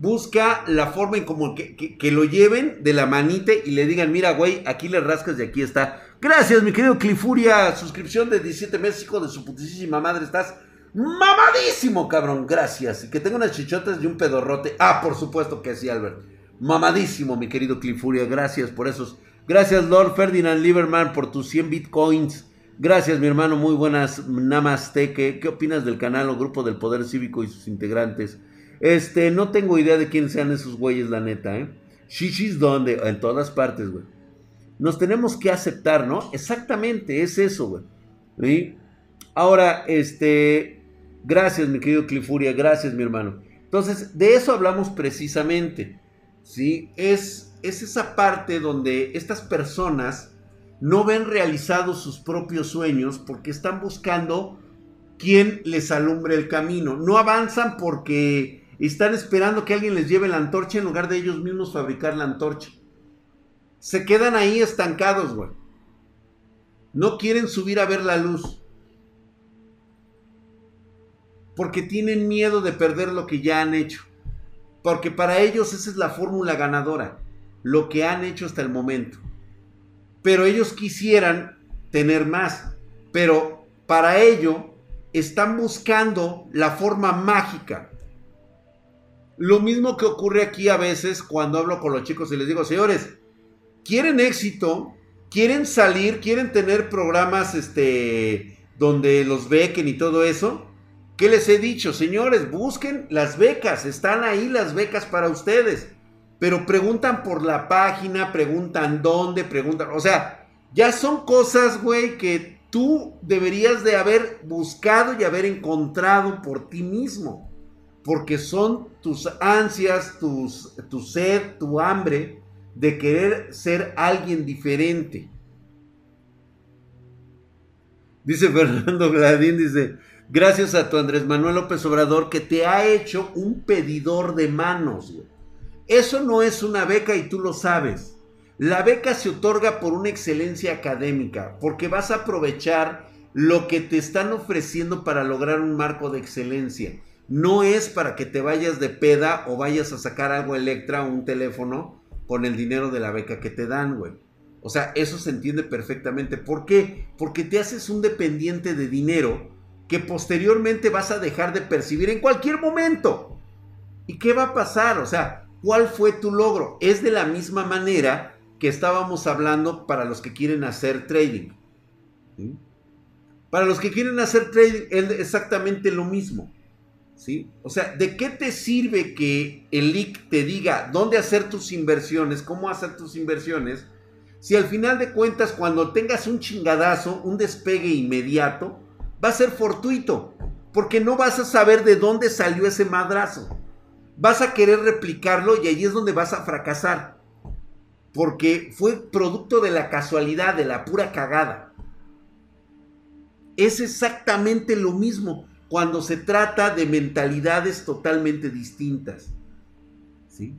busca 0.00 0.64
la 0.66 0.86
forma 0.88 1.18
en 1.18 1.24
como 1.24 1.54
que, 1.54 1.98
lo 2.10 2.24
lleven 2.24 2.82
de 2.82 2.94
la 2.94 3.04
manita 3.04 3.52
y 3.52 3.72
le 3.72 3.86
digan, 3.86 4.10
mira, 4.10 4.32
güey, 4.32 4.62
aquí 4.66 4.88
le 4.88 4.98
rascas 5.00 5.38
y 5.38 5.42
aquí 5.42 5.60
está. 5.60 6.02
Gracias, 6.22 6.62
mi 6.62 6.72
querido 6.72 6.98
Clifuria. 6.98 7.76
Suscripción 7.76 8.30
de 8.30 8.40
17 8.40 8.78
meses, 8.78 9.02
hijo 9.02 9.20
de 9.20 9.28
su 9.28 9.44
putísima 9.44 10.00
madre. 10.00 10.24
Estás 10.24 10.54
mamadísimo, 10.94 12.08
cabrón. 12.08 12.46
Gracias. 12.46 13.04
Y 13.04 13.10
que 13.10 13.20
tenga 13.20 13.36
unas 13.36 13.52
chichotas 13.52 14.02
y 14.02 14.06
un 14.06 14.16
pedorrote. 14.16 14.74
Ah, 14.78 15.00
por 15.02 15.14
supuesto 15.14 15.60
que 15.60 15.76
sí, 15.76 15.90
Albert. 15.90 16.22
Mamadísimo, 16.60 17.36
mi 17.36 17.48
querido 17.48 17.78
Clifuria. 17.78 18.24
Gracias 18.24 18.70
por 18.70 18.88
esos 18.88 19.18
Gracias, 19.48 19.84
Lord 19.86 20.14
Ferdinand 20.14 20.62
Lieberman, 20.62 21.12
por 21.12 21.30
tus 21.30 21.48
100 21.48 21.70
bitcoins. 21.70 22.46
Gracias, 22.78 23.18
mi 23.18 23.26
hermano. 23.26 23.56
Muy 23.56 23.74
buenas. 23.74 24.28
Namaste. 24.28 25.12
¿Qué, 25.12 25.40
¿Qué 25.40 25.48
opinas 25.48 25.84
del 25.84 25.98
canal 25.98 26.30
o 26.30 26.36
grupo 26.36 26.62
del 26.62 26.76
Poder 26.76 27.04
Cívico 27.04 27.42
y 27.44 27.48
sus 27.48 27.68
integrantes? 27.68 28.38
Este, 28.80 29.30
no 29.30 29.50
tengo 29.50 29.78
idea 29.78 29.98
de 29.98 30.08
quién 30.08 30.30
sean 30.30 30.50
esos 30.50 30.76
güeyes, 30.76 31.10
la 31.10 31.20
neta, 31.20 31.56
¿eh? 31.58 31.68
Shishis, 32.08 32.58
¿dónde? 32.58 33.00
En 33.04 33.20
todas 33.20 33.50
partes, 33.50 33.90
güey. 33.90 34.04
Nos 34.78 34.98
tenemos 34.98 35.36
que 35.36 35.50
aceptar, 35.50 36.06
¿no? 36.06 36.30
Exactamente, 36.32 37.22
es 37.22 37.38
eso, 37.38 37.68
güey. 37.68 37.82
¿Sí? 38.40 38.74
Ahora, 39.34 39.84
este, 39.86 40.82
gracias, 41.24 41.68
mi 41.68 41.78
querido 41.78 42.06
Clifuria, 42.06 42.54
gracias, 42.54 42.94
mi 42.94 43.02
hermano. 43.02 43.42
Entonces, 43.62 44.16
de 44.16 44.34
eso 44.34 44.52
hablamos 44.52 44.88
precisamente, 44.88 46.00
¿sí? 46.42 46.90
Es, 46.96 47.54
es 47.62 47.82
esa 47.82 48.16
parte 48.16 48.58
donde 48.58 49.12
estas 49.14 49.42
personas 49.42 50.32
no 50.80 51.04
ven 51.04 51.26
realizados 51.26 52.02
sus 52.02 52.18
propios 52.18 52.68
sueños 52.68 53.18
porque 53.18 53.50
están 53.50 53.80
buscando 53.80 54.58
quién 55.18 55.60
les 55.64 55.90
alumbre 55.90 56.34
el 56.34 56.48
camino. 56.48 56.96
No 56.96 57.18
avanzan 57.18 57.76
porque 57.76 58.59
están 58.86 59.12
esperando 59.12 59.66
que 59.66 59.74
alguien 59.74 59.94
les 59.94 60.08
lleve 60.08 60.26
la 60.26 60.38
antorcha 60.38 60.78
en 60.78 60.84
lugar 60.84 61.08
de 61.08 61.18
ellos 61.18 61.38
mismos 61.38 61.74
fabricar 61.74 62.16
la 62.16 62.24
antorcha. 62.24 62.70
Se 63.78 64.06
quedan 64.06 64.34
ahí 64.34 64.60
estancados, 64.60 65.34
güey. 65.34 65.50
No 66.94 67.18
quieren 67.18 67.46
subir 67.46 67.78
a 67.78 67.84
ver 67.84 68.02
la 68.02 68.16
luz. 68.16 68.62
Porque 71.54 71.82
tienen 71.82 72.26
miedo 72.26 72.62
de 72.62 72.72
perder 72.72 73.08
lo 73.08 73.26
que 73.26 73.42
ya 73.42 73.60
han 73.60 73.74
hecho. 73.74 74.04
Porque 74.82 75.10
para 75.10 75.40
ellos 75.40 75.74
esa 75.74 75.90
es 75.90 75.96
la 75.96 76.08
fórmula 76.08 76.54
ganadora. 76.56 77.18
Lo 77.62 77.90
que 77.90 78.04
han 78.04 78.24
hecho 78.24 78.46
hasta 78.46 78.62
el 78.62 78.70
momento. 78.70 79.18
Pero 80.22 80.46
ellos 80.46 80.72
quisieran 80.72 81.58
tener 81.90 82.24
más. 82.24 82.74
Pero 83.12 83.66
para 83.86 84.20
ello 84.20 84.70
están 85.12 85.58
buscando 85.58 86.48
la 86.52 86.70
forma 86.70 87.12
mágica 87.12 87.89
lo 89.40 89.58
mismo 89.58 89.96
que 89.96 90.04
ocurre 90.04 90.42
aquí 90.42 90.68
a 90.68 90.76
veces 90.76 91.22
cuando 91.22 91.58
hablo 91.58 91.80
con 91.80 91.94
los 91.94 92.04
chicos 92.04 92.30
y 92.30 92.36
les 92.36 92.46
digo, 92.46 92.62
señores, 92.62 93.14
quieren 93.86 94.20
éxito, 94.20 94.92
quieren 95.30 95.64
salir, 95.64 96.20
quieren 96.20 96.52
tener 96.52 96.90
programas 96.90 97.54
este, 97.54 98.58
donde 98.78 99.24
los 99.24 99.48
bequen 99.48 99.88
y 99.88 99.94
todo 99.94 100.24
eso. 100.24 100.66
¿Qué 101.16 101.30
les 101.30 101.48
he 101.48 101.56
dicho? 101.56 101.94
Señores, 101.94 102.50
busquen 102.50 103.06
las 103.08 103.38
becas, 103.38 103.86
están 103.86 104.24
ahí 104.24 104.46
las 104.46 104.74
becas 104.74 105.06
para 105.06 105.30
ustedes. 105.30 105.88
Pero 106.38 106.66
preguntan 106.66 107.22
por 107.22 107.42
la 107.42 107.66
página, 107.66 108.32
preguntan 108.32 109.00
dónde, 109.00 109.44
preguntan, 109.44 109.88
o 109.94 110.00
sea, 110.00 110.50
ya 110.74 110.92
son 110.92 111.24
cosas, 111.24 111.82
güey, 111.82 112.18
que 112.18 112.60
tú 112.68 113.14
deberías 113.22 113.84
de 113.84 113.96
haber 113.96 114.40
buscado 114.44 115.16
y 115.18 115.24
haber 115.24 115.46
encontrado 115.46 116.42
por 116.42 116.68
ti 116.68 116.82
mismo 116.82 117.49
porque 118.04 118.38
son 118.38 118.88
tus 119.02 119.28
ansias, 119.40 120.18
tus, 120.18 120.74
tu 120.88 121.00
sed, 121.00 121.58
tu 121.58 121.80
hambre 121.80 122.42
de 122.74 122.98
querer 122.98 123.52
ser 123.52 123.92
alguien 123.96 124.46
diferente. 124.46 125.28
Dice 128.24 128.48
Fernando 128.52 129.10
Gladín, 129.10 129.58
dice, 129.58 129.96
gracias 130.28 130.74
a 130.74 130.88
tu 130.88 130.96
Andrés 130.96 131.26
Manuel 131.26 131.56
López 131.56 131.84
Obrador 131.84 132.30
que 132.30 132.40
te 132.40 132.66
ha 132.66 132.86
hecho 132.86 133.30
un 133.34 133.60
pedidor 133.60 134.34
de 134.34 134.48
manos. 134.48 135.14
Eso 135.86 136.20
no 136.20 136.42
es 136.42 136.62
una 136.62 136.84
beca 136.84 137.16
y 137.16 137.28
tú 137.28 137.40
lo 137.40 137.52
sabes. 137.52 138.16
La 138.56 138.82
beca 138.82 139.14
se 139.14 139.30
otorga 139.30 139.80
por 139.80 139.94
una 139.94 140.10
excelencia 140.10 140.74
académica, 140.74 141.56
porque 141.60 141.88
vas 141.88 142.10
a 142.10 142.16
aprovechar 142.16 143.08
lo 143.32 143.68
que 143.68 143.80
te 143.80 143.96
están 143.96 144.32
ofreciendo 144.32 145.02
para 145.02 145.24
lograr 145.24 145.60
un 145.60 145.76
marco 145.76 146.10
de 146.10 146.18
excelencia 146.18 147.00
no 147.30 147.62
es 147.62 147.88
para 147.88 148.16
que 148.16 148.26
te 148.26 148.40
vayas 148.40 148.80
de 148.80 148.88
peda 148.88 149.44
o 149.46 149.56
vayas 149.56 149.92
a 149.92 149.98
sacar 149.98 150.32
algo 150.32 150.56
Electra 150.56 151.04
o 151.04 151.08
un 151.08 151.24
teléfono 151.24 152.02
con 152.26 152.44
el 152.44 152.56
dinero 152.56 152.90
de 152.90 152.98
la 152.98 153.12
beca 153.12 153.38
que 153.38 153.50
te 153.50 153.68
dan, 153.68 153.98
güey. 153.98 154.14
O 154.62 154.68
sea, 154.68 154.90
eso 154.96 155.16
se 155.16 155.30
entiende 155.30 155.62
perfectamente. 155.62 156.38
¿Por 156.38 156.66
qué? 156.66 157.06
Porque 157.16 157.44
te 157.44 157.60
haces 157.60 157.88
un 157.88 158.02
dependiente 158.02 158.74
de 158.74 158.88
dinero 158.88 159.48
que 159.86 160.00
posteriormente 160.00 160.90
vas 160.90 161.12
a 161.12 161.20
dejar 161.20 161.52
de 161.52 161.60
percibir 161.60 162.10
en 162.10 162.18
cualquier 162.18 162.60
momento. 162.60 163.38
¿Y 164.08 164.18
qué 164.18 164.32
va 164.32 164.42
a 164.46 164.54
pasar? 164.54 164.98
O 164.98 165.06
sea, 165.06 165.46
¿cuál 165.62 165.86
fue 165.86 166.10
tu 166.12 166.32
logro? 166.32 166.78
Es 166.80 167.00
de 167.00 167.12
la 167.12 167.26
misma 167.26 167.64
manera 167.64 168.36
que 168.58 168.66
estábamos 168.66 169.28
hablando 169.28 169.86
para 169.86 170.04
los 170.04 170.20
que 170.20 170.32
quieren 170.32 170.64
hacer 170.64 171.06
trading. 171.06 171.50
Para 173.50 173.66
los 173.66 173.78
que 173.78 173.92
quieren 173.92 174.18
hacer 174.18 174.50
trading 174.50 174.88
es 174.90 175.10
exactamente 175.12 175.92
lo 175.92 176.04
mismo. 176.04 176.52
O 177.62 177.68
sea, 177.68 177.94
¿de 177.96 178.16
qué 178.16 178.30
te 178.30 178.50
sirve 178.50 179.14
que 179.14 179.66
el 179.70 179.92
LIC 179.92 180.30
te 180.30 180.44
diga 180.44 180.88
dónde 180.92 181.18
hacer 181.18 181.50
tus 181.50 181.70
inversiones, 181.72 182.42
cómo 182.42 182.70
hacer 182.70 182.96
tus 182.96 183.14
inversiones, 183.14 183.86
si 184.40 184.56
al 184.56 184.64
final 184.64 184.98
de 184.98 185.12
cuentas 185.12 185.52
cuando 185.52 185.92
tengas 185.92 186.26
un 186.26 186.40
chingadazo, 186.40 187.20
un 187.22 187.36
despegue 187.36 187.88
inmediato, 187.88 188.80
va 189.22 189.28
a 189.28 189.32
ser 189.32 189.50
fortuito, 189.50 190.34
porque 190.72 191.00
no 191.00 191.16
vas 191.16 191.38
a 191.38 191.44
saber 191.44 191.84
de 191.84 191.96
dónde 191.96 192.30
salió 192.30 192.66
ese 192.66 192.86
madrazo. 192.86 193.58
Vas 194.16 194.40
a 194.40 194.54
querer 194.54 194.80
replicarlo 194.80 195.62
y 195.62 195.68
ahí 195.68 195.84
es 195.84 195.92
donde 195.92 196.12
vas 196.12 196.32
a 196.32 196.44
fracasar, 196.44 197.18
porque 198.14 198.72
fue 198.74 199.10
producto 199.10 199.60
de 199.60 199.70
la 199.70 199.90
casualidad, 199.90 200.54
de 200.54 200.64
la 200.64 200.86
pura 200.86 201.12
cagada. 201.12 201.74
Es 203.58 203.80
exactamente 203.80 204.74
lo 204.74 204.92
mismo 204.92 205.49
cuando 205.70 206.02
se 206.02 206.16
trata 206.16 206.74
de 206.74 206.84
mentalidades 206.84 207.84
totalmente 207.84 208.50
distintas. 208.50 209.32
¿Sí? 210.28 210.56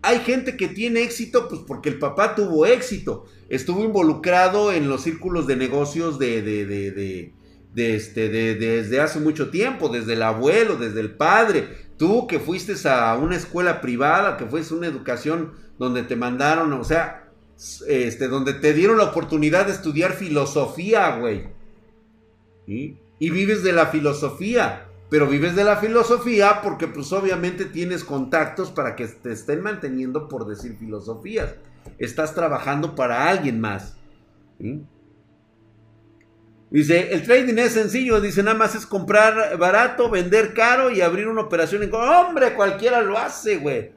Hay 0.00 0.20
gente 0.20 0.56
que 0.56 0.68
tiene 0.68 1.02
éxito, 1.02 1.46
pues 1.46 1.60
porque 1.66 1.90
el 1.90 1.98
papá 1.98 2.34
tuvo 2.34 2.64
éxito. 2.64 3.26
Estuvo 3.50 3.84
involucrado 3.84 4.72
en 4.72 4.88
los 4.88 5.02
círculos 5.02 5.46
de 5.46 5.56
negocios 5.56 6.18
de, 6.18 6.40
de, 6.40 6.64
de, 6.64 7.34
de 7.74 7.94
este, 7.94 8.30
desde 8.30 9.00
hace 9.00 9.20
mucho 9.20 9.50
tiempo, 9.50 9.90
desde 9.90 10.14
el 10.14 10.22
abuelo, 10.22 10.76
desde 10.76 11.00
el 11.00 11.14
padre. 11.16 11.68
Tú 11.98 12.26
que 12.26 12.40
fuiste 12.40 12.72
a 12.88 13.14
una 13.16 13.36
escuela 13.36 13.82
privada, 13.82 14.38
que 14.38 14.46
fuiste 14.46 14.72
a 14.72 14.78
una 14.78 14.86
educación 14.86 15.52
donde 15.78 16.02
te 16.02 16.16
mandaron, 16.16 16.72
o 16.72 16.82
sea, 16.84 17.28
este, 17.86 18.28
donde 18.28 18.54
te 18.54 18.72
dieron 18.72 18.96
la 18.96 19.04
oportunidad 19.04 19.66
de 19.66 19.72
estudiar 19.72 20.14
filosofía, 20.14 21.18
güey. 21.18 21.52
Y 22.66 22.96
vives 23.18 23.62
de 23.62 23.72
la 23.72 23.86
filosofía, 23.86 24.86
pero 25.10 25.26
vives 25.26 25.54
de 25.54 25.64
la 25.64 25.76
filosofía 25.76 26.60
porque 26.62 26.88
pues 26.88 27.12
obviamente 27.12 27.66
tienes 27.66 28.04
contactos 28.04 28.70
para 28.70 28.96
que 28.96 29.06
te 29.06 29.32
estén 29.32 29.62
manteniendo 29.62 30.28
por 30.28 30.46
decir 30.46 30.76
filosofías. 30.78 31.54
Estás 31.98 32.34
trabajando 32.34 32.94
para 32.94 33.28
alguien 33.28 33.60
más. 33.60 33.96
Dice, 36.70 37.12
el 37.12 37.22
trading 37.22 37.58
es 37.58 37.72
sencillo, 37.72 38.20
dice, 38.20 38.42
nada 38.42 38.56
más 38.56 38.74
es 38.74 38.86
comprar 38.86 39.56
barato, 39.58 40.10
vender 40.10 40.54
caro 40.54 40.90
y 40.90 41.02
abrir 41.02 41.28
una 41.28 41.42
operación. 41.42 41.88
Hombre, 41.92 42.54
cualquiera 42.54 43.00
lo 43.00 43.16
hace, 43.16 43.58
güey. 43.58 43.92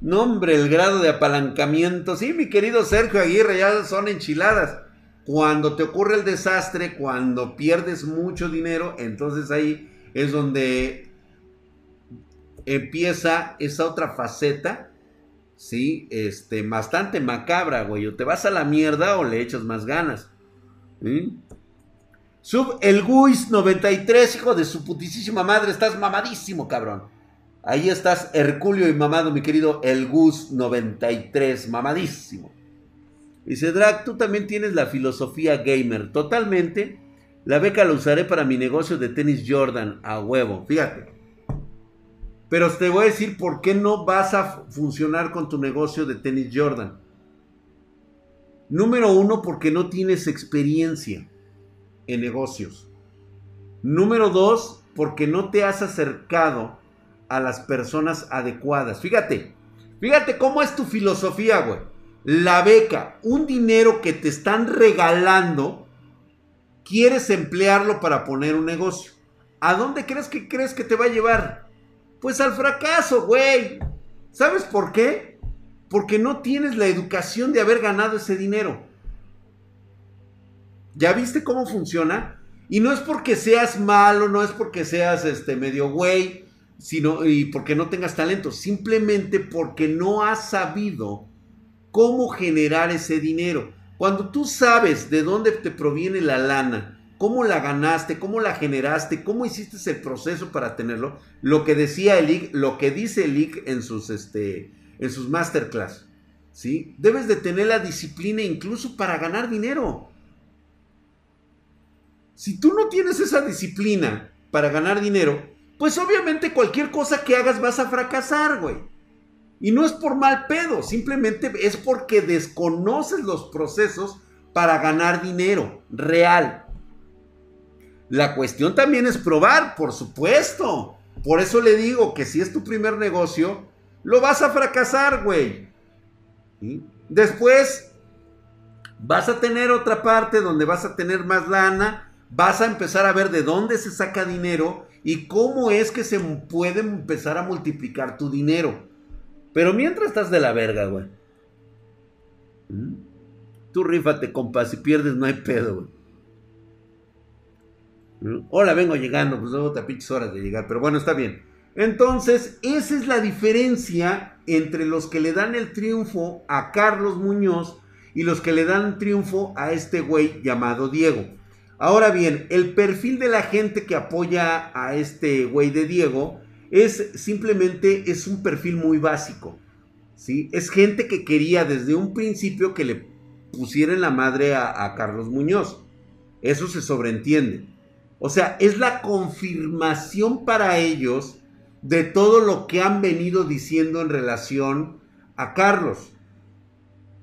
No, 0.00 0.22
hombre, 0.22 0.54
el 0.54 0.68
grado 0.68 1.00
de 1.00 1.08
apalancamiento. 1.08 2.16
Sí, 2.16 2.32
mi 2.32 2.48
querido 2.48 2.84
Sergio 2.84 3.20
Aguirre, 3.20 3.58
ya 3.58 3.84
son 3.84 4.08
enchiladas. 4.08 4.87
Cuando 5.28 5.76
te 5.76 5.82
ocurre 5.82 6.14
el 6.14 6.24
desastre, 6.24 6.96
cuando 6.96 7.54
pierdes 7.54 8.04
mucho 8.04 8.48
dinero, 8.48 8.94
entonces 8.98 9.50
ahí 9.50 10.10
es 10.14 10.32
donde 10.32 11.12
empieza 12.64 13.54
esa 13.58 13.84
otra 13.84 14.14
faceta, 14.14 14.90
¿sí? 15.54 16.08
Este, 16.10 16.62
bastante 16.62 17.20
macabra, 17.20 17.84
güey. 17.84 18.06
O 18.06 18.16
te 18.16 18.24
vas 18.24 18.46
a 18.46 18.50
la 18.50 18.64
mierda 18.64 19.18
o 19.18 19.24
le 19.24 19.42
echas 19.42 19.64
más 19.64 19.84
ganas. 19.84 20.30
Sub 22.40 22.78
el 22.80 23.04
Guis 23.04 23.50
93, 23.50 24.34
hijo 24.34 24.54
de 24.54 24.64
su 24.64 24.82
putísima 24.82 25.42
madre, 25.42 25.72
estás 25.72 25.98
mamadísimo, 25.98 26.66
cabrón. 26.68 27.02
Ahí 27.62 27.90
estás, 27.90 28.30
Herculio 28.32 28.88
y 28.88 28.94
mamado, 28.94 29.30
mi 29.30 29.42
querido 29.42 29.82
El 29.84 30.08
Gus 30.08 30.52
93, 30.52 31.68
mamadísimo. 31.68 32.50
Dice 33.44 33.72
Drag, 33.72 34.04
tú 34.04 34.16
también 34.16 34.46
tienes 34.46 34.74
la 34.74 34.86
filosofía 34.86 35.58
gamer. 35.58 36.12
Totalmente. 36.12 37.00
La 37.44 37.58
beca 37.58 37.84
la 37.84 37.92
usaré 37.92 38.24
para 38.24 38.44
mi 38.44 38.58
negocio 38.58 38.98
de 38.98 39.08
tenis 39.08 39.44
Jordan. 39.48 40.00
A 40.02 40.20
huevo. 40.20 40.64
Fíjate. 40.66 41.06
Pero 42.48 42.70
te 42.70 42.88
voy 42.88 43.02
a 43.02 43.06
decir 43.06 43.36
por 43.36 43.60
qué 43.60 43.74
no 43.74 44.04
vas 44.04 44.34
a 44.34 44.64
funcionar 44.70 45.32
con 45.32 45.48
tu 45.48 45.58
negocio 45.58 46.06
de 46.06 46.14
tenis 46.14 46.50
Jordan. 46.54 46.98
Número 48.68 49.12
uno, 49.12 49.42
porque 49.42 49.70
no 49.70 49.88
tienes 49.88 50.26
experiencia 50.26 51.28
en 52.06 52.20
negocios. 52.20 52.90
Número 53.82 54.30
dos, 54.30 54.82
porque 54.94 55.26
no 55.26 55.50
te 55.50 55.64
has 55.64 55.82
acercado 55.82 56.78
a 57.28 57.40
las 57.40 57.60
personas 57.60 58.26
adecuadas. 58.30 59.00
Fíjate, 59.00 59.54
Fíjate 60.00 60.38
cómo 60.38 60.62
es 60.62 60.76
tu 60.76 60.84
filosofía, 60.84 61.60
güey. 61.60 61.80
La 62.30 62.60
beca, 62.60 63.18
un 63.22 63.46
dinero 63.46 64.02
que 64.02 64.12
te 64.12 64.28
están 64.28 64.66
regalando, 64.66 65.88
quieres 66.84 67.30
emplearlo 67.30 68.00
para 68.00 68.24
poner 68.24 68.54
un 68.54 68.66
negocio. 68.66 69.12
¿A 69.60 69.72
dónde 69.72 70.04
crees 70.04 70.28
que 70.28 70.46
crees 70.46 70.74
que 70.74 70.84
te 70.84 70.94
va 70.94 71.06
a 71.06 71.08
llevar? 71.08 71.70
Pues 72.20 72.42
al 72.42 72.52
fracaso, 72.52 73.24
güey. 73.24 73.78
¿Sabes 74.30 74.64
por 74.64 74.92
qué? 74.92 75.40
Porque 75.88 76.18
no 76.18 76.42
tienes 76.42 76.76
la 76.76 76.86
educación 76.86 77.54
de 77.54 77.62
haber 77.62 77.80
ganado 77.80 78.18
ese 78.18 78.36
dinero. 78.36 78.82
¿Ya 80.96 81.14
viste 81.14 81.42
cómo 81.42 81.64
funciona? 81.64 82.42
Y 82.68 82.80
no 82.80 82.92
es 82.92 83.00
porque 83.00 83.36
seas 83.36 83.80
malo, 83.80 84.28
no 84.28 84.44
es 84.44 84.50
porque 84.50 84.84
seas 84.84 85.24
este 85.24 85.56
medio 85.56 85.88
güey, 85.88 86.44
sino 86.76 87.24
y 87.24 87.46
porque 87.46 87.74
no 87.74 87.88
tengas 87.88 88.16
talento, 88.16 88.52
simplemente 88.52 89.40
porque 89.40 89.88
no 89.88 90.22
has 90.22 90.50
sabido 90.50 91.26
cómo 91.90 92.28
generar 92.28 92.90
ese 92.90 93.20
dinero. 93.20 93.72
Cuando 93.96 94.30
tú 94.30 94.44
sabes 94.44 95.10
de 95.10 95.22
dónde 95.22 95.52
te 95.52 95.70
proviene 95.70 96.20
la 96.20 96.38
lana, 96.38 96.98
cómo 97.18 97.44
la 97.44 97.60
ganaste, 97.60 98.18
cómo 98.18 98.40
la 98.40 98.54
generaste, 98.54 99.24
cómo 99.24 99.44
hiciste 99.44 99.90
el 99.90 100.00
proceso 100.00 100.52
para 100.52 100.76
tenerlo, 100.76 101.18
lo 101.42 101.64
que 101.64 101.74
decía 101.74 102.18
el 102.18 102.50
lo 102.52 102.78
que 102.78 102.90
dice 102.90 103.24
el 103.24 103.62
en 103.66 103.82
sus, 103.82 104.10
este, 104.10 104.72
en 104.98 105.10
sus 105.10 105.28
masterclass, 105.28 106.06
¿sí? 106.52 106.94
Debes 106.98 107.26
de 107.26 107.36
tener 107.36 107.66
la 107.66 107.80
disciplina 107.80 108.42
incluso 108.42 108.96
para 108.96 109.18
ganar 109.18 109.50
dinero. 109.50 110.08
Si 112.36 112.60
tú 112.60 112.72
no 112.72 112.88
tienes 112.88 113.18
esa 113.18 113.40
disciplina 113.40 114.30
para 114.52 114.68
ganar 114.68 115.00
dinero, 115.00 115.42
pues 115.76 115.98
obviamente 115.98 116.52
cualquier 116.52 116.92
cosa 116.92 117.24
que 117.24 117.34
hagas 117.34 117.60
vas 117.60 117.80
a 117.80 117.90
fracasar, 117.90 118.60
güey. 118.60 118.76
Y 119.60 119.72
no 119.72 119.84
es 119.84 119.92
por 119.92 120.14
mal 120.14 120.46
pedo, 120.46 120.82
simplemente 120.82 121.52
es 121.62 121.76
porque 121.76 122.20
desconoces 122.20 123.20
los 123.20 123.50
procesos 123.50 124.20
para 124.52 124.78
ganar 124.78 125.22
dinero 125.22 125.82
real. 125.90 126.64
La 128.08 128.34
cuestión 128.34 128.74
también 128.74 129.06
es 129.06 129.18
probar, 129.18 129.74
por 129.74 129.92
supuesto. 129.92 130.96
Por 131.22 131.40
eso 131.40 131.60
le 131.60 131.76
digo 131.76 132.14
que 132.14 132.24
si 132.24 132.40
es 132.40 132.52
tu 132.52 132.64
primer 132.64 132.96
negocio, 132.96 133.66
lo 134.02 134.20
vas 134.20 134.40
a 134.42 134.50
fracasar, 134.50 135.24
güey. 135.24 135.68
Después 137.08 137.92
vas 138.98 139.28
a 139.28 139.40
tener 139.40 139.70
otra 139.70 140.02
parte 140.02 140.40
donde 140.40 140.64
vas 140.64 140.84
a 140.84 140.96
tener 140.96 141.24
más 141.24 141.48
lana, 141.48 142.12
vas 142.30 142.60
a 142.60 142.66
empezar 142.66 143.06
a 143.06 143.12
ver 143.12 143.30
de 143.30 143.42
dónde 143.42 143.76
se 143.78 143.90
saca 143.90 144.24
dinero 144.24 144.86
y 145.04 145.26
cómo 145.26 145.70
es 145.70 145.90
que 145.90 146.04
se 146.04 146.18
puede 146.18 146.80
empezar 146.80 147.36
a 147.38 147.42
multiplicar 147.42 148.16
tu 148.16 148.30
dinero. 148.30 148.87
Pero 149.52 149.72
mientras 149.72 150.08
estás 150.08 150.30
de 150.30 150.40
la 150.40 150.52
verga, 150.52 150.86
güey. 150.86 151.06
¿Mm? 152.68 152.94
Tú 153.72 153.84
rífate, 153.84 154.32
compa, 154.32 154.64
si 154.64 154.78
pierdes 154.78 155.14
no 155.14 155.26
hay 155.26 155.34
pedo, 155.34 155.74
güey. 155.74 155.98
Hola, 158.50 158.74
vengo 158.74 158.96
llegando, 158.96 159.40
pues 159.40 159.52
otra 159.54 159.86
pinches 159.86 160.10
horas 160.10 160.34
de 160.34 160.40
llegar, 160.40 160.66
pero 160.66 160.80
bueno, 160.80 160.98
está 160.98 161.12
bien. 161.12 161.42
Entonces, 161.76 162.58
esa 162.62 162.96
es 162.96 163.06
la 163.06 163.20
diferencia 163.20 164.36
entre 164.48 164.84
los 164.84 165.06
que 165.06 165.20
le 165.20 165.32
dan 165.32 165.54
el 165.54 165.72
triunfo 165.72 166.42
a 166.48 166.72
Carlos 166.72 167.18
Muñoz 167.18 167.78
y 168.14 168.24
los 168.24 168.40
que 168.40 168.52
le 168.52 168.64
dan 168.64 168.98
triunfo 168.98 169.54
a 169.56 169.70
este 169.70 170.00
güey 170.00 170.42
llamado 170.42 170.88
Diego. 170.88 171.24
Ahora 171.78 172.10
bien, 172.10 172.46
el 172.50 172.74
perfil 172.74 173.20
de 173.20 173.28
la 173.28 173.42
gente 173.42 173.86
que 173.86 173.94
apoya 173.94 174.72
a 174.74 174.96
este 174.96 175.44
güey 175.44 175.70
de 175.70 175.86
Diego 175.86 176.40
es 176.70 177.10
simplemente 177.14 178.10
es 178.10 178.26
un 178.26 178.42
perfil 178.42 178.76
muy 178.76 178.98
básico. 178.98 179.58
¿sí? 180.16 180.48
Es 180.52 180.70
gente 180.70 181.06
que 181.06 181.24
quería 181.24 181.64
desde 181.64 181.94
un 181.94 182.12
principio 182.12 182.74
que 182.74 182.84
le 182.84 183.06
pusieran 183.52 184.00
la 184.00 184.10
madre 184.10 184.54
a, 184.54 184.94
Carlos 184.96 185.28
Muñoz. 185.28 185.80
Eso 186.42 186.68
se 186.68 186.82
sobreentiende. 186.82 187.66
O 188.18 188.28
sea, 188.28 188.56
es 188.60 188.78
la 188.78 189.00
confirmación 189.00 190.44
para 190.44 190.78
ellos 190.78 191.38
de 191.82 192.04
todo 192.04 192.40
lo 192.40 192.66
que 192.66 192.82
han 192.82 193.00
venido 193.00 193.44
diciendo 193.44 194.00
en 194.02 194.08
relación 194.08 194.98
a 195.36 195.54
Carlos. 195.54 196.10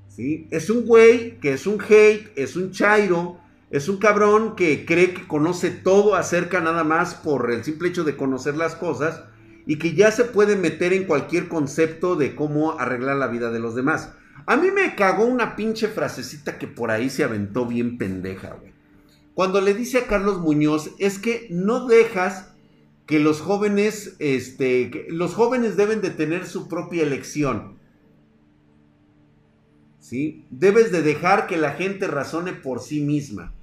¿Sí? 0.08 0.48
Es 0.50 0.70
un 0.70 0.86
güey 0.86 1.40
que 1.40 1.54
es 1.54 1.68
un 1.68 1.82
hate, 1.82 2.32
es 2.38 2.56
un 2.56 2.72
chairo, 2.72 3.38
es 3.70 3.90
un 3.90 3.98
cabrón 3.98 4.56
que 4.56 4.86
cree 4.86 5.14
que 5.14 5.28
conoce 5.28 5.72
todo 5.72 6.16
acerca 6.16 6.62
nada 6.62 6.86
más 6.86 7.16
por 7.16 7.52
el 7.52 7.66
simple 7.66 7.90
hecho 7.90 8.06
de 8.06 8.16
conocer 8.16 8.56
las 8.56 8.76
cosas 8.76 9.24
y 9.66 9.78
que 9.78 9.94
ya 9.94 10.12
se 10.12 10.26
puede 10.26 10.56
meter 10.56 10.94
en 10.94 11.06
cualquier 11.06 11.48
concepto 11.48 12.16
de 12.16 12.36
cómo 12.36 12.80
arreglar 12.80 13.18
la 13.18 13.28
vida 13.28 13.52
de 13.52 13.60
los 13.60 13.76
demás. 13.76 14.14
A 14.46 14.58
mí 14.58 14.70
me 14.72 14.96
cagó 14.96 15.26
una 15.26 15.56
pinche 15.56 15.88
frasecita 15.88 16.58
que 16.58 16.68
por 16.68 16.92
ahí 16.92 17.10
se 17.10 17.24
aventó 17.24 17.66
bien 17.66 17.98
pendeja, 17.98 18.54
güey 18.60 18.76
cuando 19.36 19.60
le 19.60 19.74
dice 19.74 20.00
a 20.00 20.08
Carlos 20.08 20.40
Muñoz 20.40 20.92
es 20.98 21.20
que 21.20 21.48
no 21.52 21.88
dejas 21.88 22.54
que 23.06 23.20
los 23.20 23.42
jóvenes, 23.42 24.16
este, 24.20 25.08
los 25.10 25.36
jóvenes 25.36 25.76
deben 25.76 26.02
de 26.02 26.10
tener 26.10 26.48
su 26.48 26.68
propia 26.70 27.04
elección. 27.04 27.78
¿Sí? 30.00 30.46
Debes 30.50 30.92
de 30.92 31.02
dejar 31.02 31.48
que 31.48 31.58
la 31.58 31.74
gente 31.74 32.08
razone 32.08 32.54
por 32.54 32.80
sí 32.80 33.02
misma. 33.02 33.54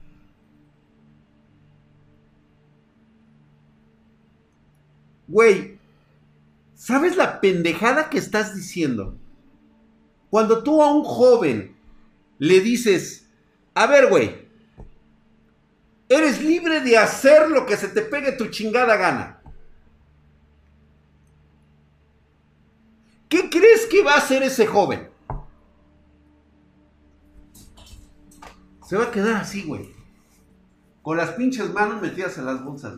Güey, 5.27 5.72
¿sabes 6.83 7.16
la 7.16 7.40
pendejada 7.40 8.11
que 8.11 8.18
estás 8.18 8.55
diciendo? 8.55 9.16
Cuando 10.31 10.62
tú 10.62 10.83
a 10.83 10.92
un 10.92 11.05
joven 11.05 11.77
le 12.38 12.61
dices, 12.61 13.29
a 13.75 13.87
ver, 13.87 14.09
güey, 14.09 14.42
Eres 16.12 16.42
libre 16.42 16.83
de 16.83 16.99
hacer 16.99 17.49
lo 17.49 17.64
que 17.64 17.75
se 17.75 17.88
te 17.88 18.03
pegue 18.03 18.33
tu 18.33 18.49
chingada 18.49 18.99
gana. 18.99 19.40
¿Qué 23.31 23.49
crees 23.49 23.87
que 23.87 24.03
va 24.03 24.12
a 24.12 24.18
hacer 24.18 24.42
ese 24.42 24.66
joven? 24.66 25.09
Se 28.87 28.95
va 28.95 29.05
a 29.05 29.11
quedar 29.11 29.37
así, 29.37 29.62
güey. 29.62 29.90
Con 31.01 31.16
las 31.16 31.31
pinches 31.31 31.73
manos 31.73 32.03
metidas 32.03 32.37
en 32.37 32.45
las 32.45 32.62
bolsas. 32.62 32.92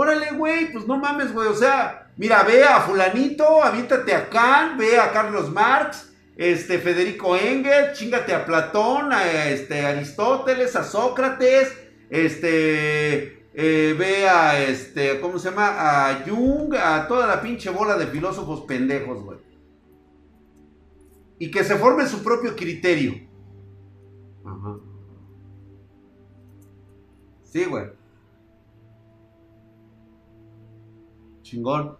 Órale, 0.00 0.30
güey, 0.30 0.72
pues 0.72 0.86
no 0.86 0.96
mames, 0.96 1.30
güey. 1.30 1.46
O 1.48 1.54
sea, 1.54 2.10
mira, 2.16 2.42
ve 2.42 2.64
a 2.64 2.80
fulanito, 2.80 3.62
aviéntate 3.62 4.14
a 4.14 4.30
Kant, 4.30 4.78
ve 4.78 4.98
a 4.98 5.12
Carlos 5.12 5.52
Marx, 5.52 6.10
este, 6.38 6.78
Federico 6.78 7.36
Engel, 7.36 7.92
chingate 7.92 8.34
a 8.34 8.46
Platón, 8.46 9.12
a 9.12 9.30
este, 9.50 9.84
Aristóteles, 9.84 10.74
a 10.74 10.84
Sócrates, 10.84 11.76
este, 12.08 13.44
eh, 13.52 13.94
ve 13.98 14.26
a, 14.26 14.58
este, 14.62 15.20
¿cómo 15.20 15.38
se 15.38 15.50
llama? 15.50 16.08
A 16.08 16.24
Jung, 16.26 16.74
a 16.76 17.06
toda 17.06 17.26
la 17.26 17.42
pinche 17.42 17.68
bola 17.68 17.98
de 17.98 18.06
filósofos 18.06 18.62
pendejos, 18.62 19.22
güey. 19.22 19.38
Y 21.38 21.50
que 21.50 21.62
se 21.62 21.76
forme 21.76 22.06
su 22.06 22.24
propio 22.24 22.56
criterio. 22.56 23.20
Ajá. 24.46 24.78
Sí, 27.44 27.66
güey. 27.66 27.99
Chingón. 31.50 31.96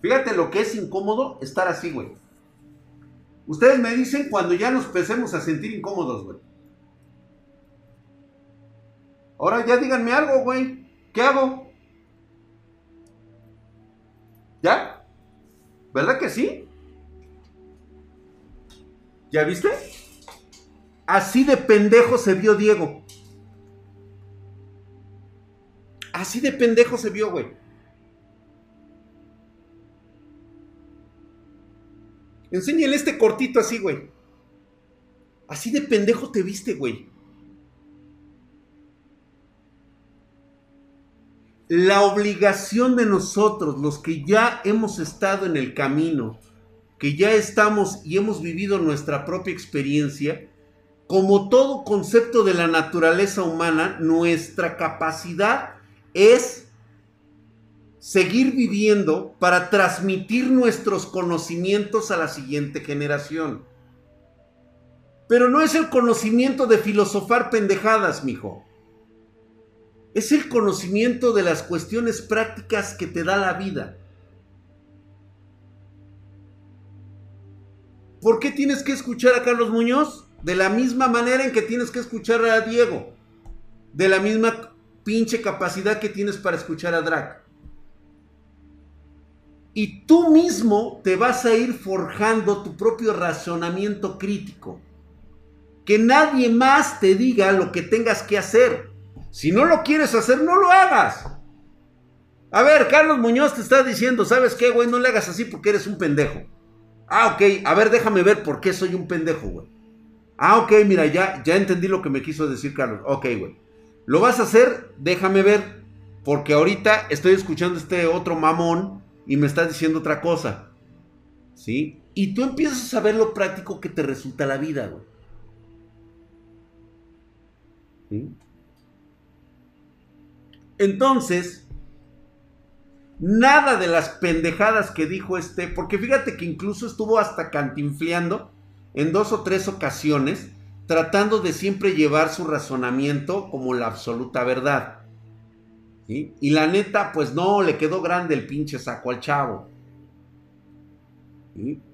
Fíjate 0.00 0.36
lo 0.36 0.50
que 0.50 0.60
es 0.60 0.74
incómodo 0.76 1.38
estar 1.42 1.66
así, 1.66 1.90
güey. 1.90 2.16
Ustedes 3.46 3.80
me 3.80 3.90
dicen 3.96 4.28
cuando 4.30 4.54
ya 4.54 4.70
nos 4.70 4.86
empecemos 4.86 5.34
a 5.34 5.40
sentir 5.40 5.74
incómodos, 5.74 6.24
güey. 6.24 6.38
Ahora 9.38 9.66
ya 9.66 9.76
díganme 9.78 10.12
algo, 10.12 10.44
güey. 10.44 10.86
¿Qué 11.12 11.22
hago? 11.22 11.72
¿Ya? 14.62 15.04
¿Verdad 15.92 16.20
que 16.20 16.30
sí? 16.30 16.68
¿Ya 19.32 19.42
viste? 19.42 19.70
Así 21.04 21.42
de 21.42 21.56
pendejo 21.56 22.16
se 22.16 22.34
vio 22.34 22.54
Diego. 22.54 23.02
Así 26.12 26.38
de 26.40 26.52
pendejo 26.52 26.96
se 26.96 27.10
vio, 27.10 27.32
güey. 27.32 27.61
Enséñale 32.52 32.94
este 32.94 33.18
cortito 33.18 33.58
así, 33.58 33.78
güey. 33.78 34.10
Así 35.48 35.70
de 35.70 35.80
pendejo 35.80 36.30
te 36.30 36.42
viste, 36.42 36.74
güey. 36.74 37.10
La 41.68 42.02
obligación 42.02 42.96
de 42.96 43.06
nosotros, 43.06 43.80
los 43.80 43.98
que 43.98 44.24
ya 44.24 44.60
hemos 44.64 44.98
estado 44.98 45.46
en 45.46 45.56
el 45.56 45.72
camino, 45.72 46.38
que 46.98 47.16
ya 47.16 47.32
estamos 47.32 48.04
y 48.04 48.18
hemos 48.18 48.42
vivido 48.42 48.78
nuestra 48.78 49.24
propia 49.24 49.54
experiencia, 49.54 50.50
como 51.06 51.48
todo 51.48 51.84
concepto 51.84 52.44
de 52.44 52.54
la 52.54 52.66
naturaleza 52.66 53.42
humana, 53.42 53.96
nuestra 54.00 54.76
capacidad 54.76 55.76
es 56.12 56.71
seguir 58.02 58.56
viviendo 58.56 59.36
para 59.38 59.70
transmitir 59.70 60.50
nuestros 60.50 61.06
conocimientos 61.06 62.10
a 62.10 62.16
la 62.16 62.26
siguiente 62.26 62.80
generación. 62.80 63.64
Pero 65.28 65.48
no 65.48 65.60
es 65.60 65.76
el 65.76 65.88
conocimiento 65.88 66.66
de 66.66 66.78
filosofar 66.78 67.48
pendejadas, 67.48 68.24
mijo. 68.24 68.64
Es 70.14 70.32
el 70.32 70.48
conocimiento 70.48 71.32
de 71.32 71.44
las 71.44 71.62
cuestiones 71.62 72.20
prácticas 72.22 72.94
que 72.94 73.06
te 73.06 73.22
da 73.22 73.36
la 73.36 73.52
vida. 73.52 73.96
¿Por 78.20 78.40
qué 78.40 78.50
tienes 78.50 78.82
que 78.82 78.90
escuchar 78.90 79.36
a 79.36 79.44
Carlos 79.44 79.70
Muñoz? 79.70 80.26
De 80.42 80.56
la 80.56 80.70
misma 80.70 81.06
manera 81.06 81.44
en 81.44 81.52
que 81.52 81.62
tienes 81.62 81.92
que 81.92 82.00
escuchar 82.00 82.44
a 82.46 82.62
Diego. 82.62 83.14
De 83.92 84.08
la 84.08 84.18
misma 84.18 84.74
pinche 85.04 85.40
capacidad 85.40 86.00
que 86.00 86.08
tienes 86.08 86.36
para 86.36 86.56
escuchar 86.56 86.94
a 86.94 87.02
Drac. 87.02 87.41
Y 89.74 90.04
tú 90.04 90.30
mismo 90.30 91.00
te 91.02 91.16
vas 91.16 91.44
a 91.44 91.54
ir 91.54 91.72
forjando 91.74 92.62
tu 92.62 92.76
propio 92.76 93.14
razonamiento 93.14 94.18
crítico. 94.18 94.80
Que 95.84 95.98
nadie 95.98 96.50
más 96.50 97.00
te 97.00 97.14
diga 97.14 97.52
lo 97.52 97.72
que 97.72 97.82
tengas 97.82 98.22
que 98.22 98.38
hacer. 98.38 98.90
Si 99.30 99.50
no 99.50 99.64
lo 99.64 99.82
quieres 99.82 100.14
hacer, 100.14 100.42
no 100.42 100.56
lo 100.56 100.70
hagas. 100.70 101.26
A 102.50 102.62
ver, 102.62 102.88
Carlos 102.88 103.18
Muñoz 103.18 103.54
te 103.54 103.62
está 103.62 103.82
diciendo, 103.82 104.26
¿sabes 104.26 104.54
qué, 104.54 104.70
güey? 104.70 104.88
No 104.88 104.98
le 104.98 105.08
hagas 105.08 105.30
así 105.30 105.46
porque 105.46 105.70
eres 105.70 105.86
un 105.86 105.96
pendejo. 105.96 106.42
Ah, 107.08 107.34
ok. 107.34 107.64
A 107.64 107.74
ver, 107.74 107.90
déjame 107.90 108.22
ver 108.22 108.42
por 108.42 108.60
qué 108.60 108.74
soy 108.74 108.94
un 108.94 109.08
pendejo, 109.08 109.48
güey. 109.48 109.66
Ah, 110.36 110.58
ok, 110.58 110.72
mira, 110.86 111.06
ya, 111.06 111.42
ya 111.44 111.56
entendí 111.56 111.88
lo 111.88 112.02
que 112.02 112.10
me 112.10 112.20
quiso 112.20 112.46
decir 112.46 112.74
Carlos. 112.74 113.00
Ok, 113.06 113.26
güey. 113.38 113.56
¿Lo 114.04 114.20
vas 114.20 114.38
a 114.38 114.42
hacer? 114.42 114.92
Déjame 114.98 115.42
ver. 115.42 115.82
Porque 116.24 116.52
ahorita 116.52 117.06
estoy 117.08 117.32
escuchando 117.32 117.78
este 117.78 118.06
otro 118.06 118.36
mamón 118.36 119.01
y 119.26 119.36
me 119.36 119.46
está 119.46 119.66
diciendo 119.66 120.00
otra 120.00 120.20
cosa. 120.20 120.70
¿Sí? 121.54 122.00
Y 122.14 122.34
tú 122.34 122.42
empiezas 122.42 122.82
a 122.82 122.88
saber 122.88 123.14
lo 123.14 123.34
práctico 123.34 123.80
que 123.80 123.88
te 123.88 124.02
resulta 124.02 124.46
la 124.46 124.58
vida, 124.58 124.88
güey. 124.88 125.04
Entonces, 130.78 131.66
nada 133.18 133.76
de 133.76 133.86
las 133.86 134.10
pendejadas 134.10 134.90
que 134.90 135.06
dijo 135.06 135.38
este, 135.38 135.68
porque 135.68 135.98
fíjate 135.98 136.36
que 136.36 136.44
incluso 136.44 136.86
estuvo 136.86 137.18
hasta 137.18 137.50
cantinfleando 137.50 138.50
en 138.94 139.12
dos 139.12 139.32
o 139.32 139.42
tres 139.42 139.68
ocasiones, 139.68 140.50
tratando 140.86 141.38
de 141.38 141.52
siempre 141.52 141.94
llevar 141.94 142.28
su 142.28 142.44
razonamiento 142.44 143.48
como 143.50 143.74
la 143.74 143.86
absoluta 143.86 144.44
verdad. 144.44 145.01
Y 146.08 146.50
la 146.50 146.66
neta, 146.66 147.12
pues 147.12 147.32
no, 147.32 147.62
le 147.62 147.76
quedó 147.78 148.02
grande 148.02 148.34
el 148.34 148.46
pinche 148.46 148.78
saco 148.78 149.10
al 149.10 149.20
chavo. 149.20 149.68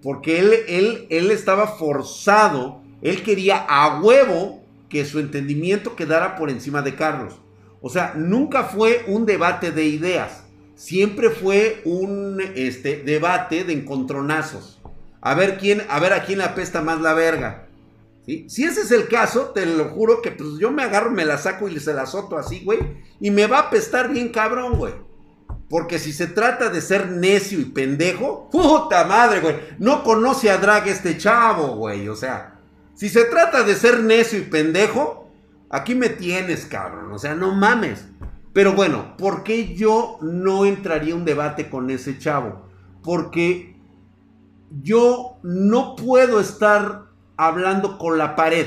Porque 0.02 0.40
él, 0.40 0.52
él, 0.68 1.06
él 1.10 1.30
estaba 1.30 1.66
forzado, 1.66 2.82
él 3.02 3.22
quería 3.22 3.64
a 3.68 4.00
huevo 4.00 4.62
que 4.88 5.04
su 5.04 5.18
entendimiento 5.18 5.94
quedara 5.94 6.36
por 6.36 6.50
encima 6.50 6.82
de 6.82 6.94
Carlos. 6.94 7.40
O 7.80 7.90
sea, 7.90 8.14
nunca 8.16 8.64
fue 8.64 9.04
un 9.06 9.26
debate 9.26 9.70
de 9.70 9.84
ideas, 9.86 10.44
siempre 10.74 11.30
fue 11.30 11.80
un 11.84 12.40
este, 12.54 13.02
debate 13.02 13.64
de 13.64 13.72
encontronazos. 13.72 14.80
A 15.20 15.34
ver 15.34 15.58
quién, 15.58 15.82
a 15.88 15.98
ver 16.00 16.12
a 16.12 16.24
quién 16.24 16.38
le 16.38 16.44
apesta 16.44 16.80
más 16.82 17.00
la 17.00 17.14
verga. 17.14 17.67
Si 18.48 18.64
ese 18.64 18.82
es 18.82 18.90
el 18.90 19.08
caso, 19.08 19.52
te 19.54 19.64
lo 19.64 19.86
juro 19.86 20.20
que 20.20 20.32
pues 20.32 20.58
yo 20.58 20.70
me 20.70 20.82
agarro, 20.82 21.10
me 21.10 21.24
la 21.24 21.38
saco 21.38 21.66
y 21.66 21.80
se 21.80 21.94
la 21.94 22.04
soto 22.04 22.36
así, 22.36 22.62
güey. 22.62 22.78
Y 23.20 23.30
me 23.30 23.46
va 23.46 23.58
a 23.58 23.62
apestar 23.62 24.10
bien 24.10 24.28
cabrón, 24.28 24.76
güey. 24.76 24.92
Porque 25.70 25.98
si 25.98 26.12
se 26.12 26.26
trata 26.26 26.68
de 26.68 26.82
ser 26.82 27.10
necio 27.10 27.58
y 27.58 27.64
pendejo, 27.64 28.48
puta 28.50 29.04
madre, 29.04 29.40
güey. 29.40 29.56
No 29.78 30.02
conoce 30.02 30.50
a 30.50 30.58
Drag 30.58 30.86
este 30.88 31.16
chavo, 31.16 31.76
güey. 31.76 32.08
O 32.08 32.16
sea, 32.16 32.60
si 32.94 33.08
se 33.08 33.24
trata 33.24 33.62
de 33.62 33.74
ser 33.74 34.00
necio 34.00 34.38
y 34.38 34.42
pendejo, 34.42 35.30
aquí 35.70 35.94
me 35.94 36.10
tienes, 36.10 36.66
cabrón. 36.66 37.12
O 37.12 37.18
sea, 37.18 37.34
no 37.34 37.54
mames. 37.54 38.06
Pero 38.52 38.74
bueno, 38.74 39.16
¿por 39.16 39.42
qué 39.42 39.74
yo 39.74 40.18
no 40.20 40.66
entraría 40.66 41.14
un 41.14 41.24
debate 41.24 41.70
con 41.70 41.90
ese 41.90 42.18
chavo? 42.18 42.66
Porque 43.02 43.76
yo 44.82 45.38
no 45.42 45.96
puedo 45.96 46.40
estar 46.40 47.07
hablando 47.38 47.96
con 47.96 48.18
la 48.18 48.36
pared. 48.36 48.66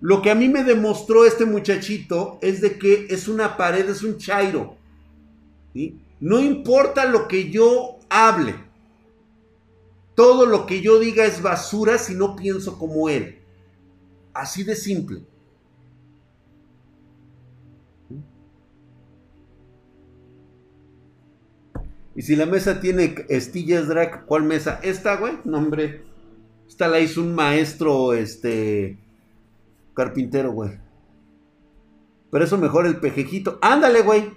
Lo 0.00 0.22
que 0.22 0.30
a 0.30 0.34
mí 0.34 0.48
me 0.48 0.64
demostró 0.64 1.24
este 1.24 1.44
muchachito 1.44 2.38
es 2.42 2.60
de 2.60 2.78
que 2.78 3.06
es 3.08 3.28
una 3.28 3.56
pared, 3.56 3.88
es 3.88 4.02
un 4.02 4.18
chairo. 4.18 4.76
No 6.20 6.40
importa 6.40 7.04
lo 7.04 7.28
que 7.28 7.50
yo 7.50 7.98
hable. 8.08 8.54
Todo 10.14 10.46
lo 10.46 10.64
que 10.64 10.80
yo 10.80 10.98
diga 10.98 11.26
es 11.26 11.42
basura 11.42 11.98
si 11.98 12.14
no 12.14 12.34
pienso 12.34 12.78
como 12.78 13.08
él. 13.08 13.38
Así 14.32 14.64
de 14.64 14.74
simple. 14.74 15.22
Y 22.14 22.22
si 22.22 22.34
la 22.34 22.46
mesa 22.46 22.80
tiene 22.80 23.14
estillas 23.28 23.88
drag, 23.88 24.24
¿cuál 24.24 24.44
mesa? 24.44 24.80
Esta, 24.82 25.16
güey. 25.16 25.34
No, 25.44 25.58
hombre. 25.58 26.05
Esta 26.68 26.88
la 26.88 27.00
hizo 27.00 27.20
un 27.20 27.34
maestro, 27.34 28.12
este, 28.14 28.98
carpintero, 29.94 30.52
güey. 30.52 30.78
Pero 32.30 32.44
eso 32.44 32.58
mejor 32.58 32.86
el 32.86 33.00
pejejito. 33.00 33.58
Ándale, 33.62 34.02
güey. 34.02 34.36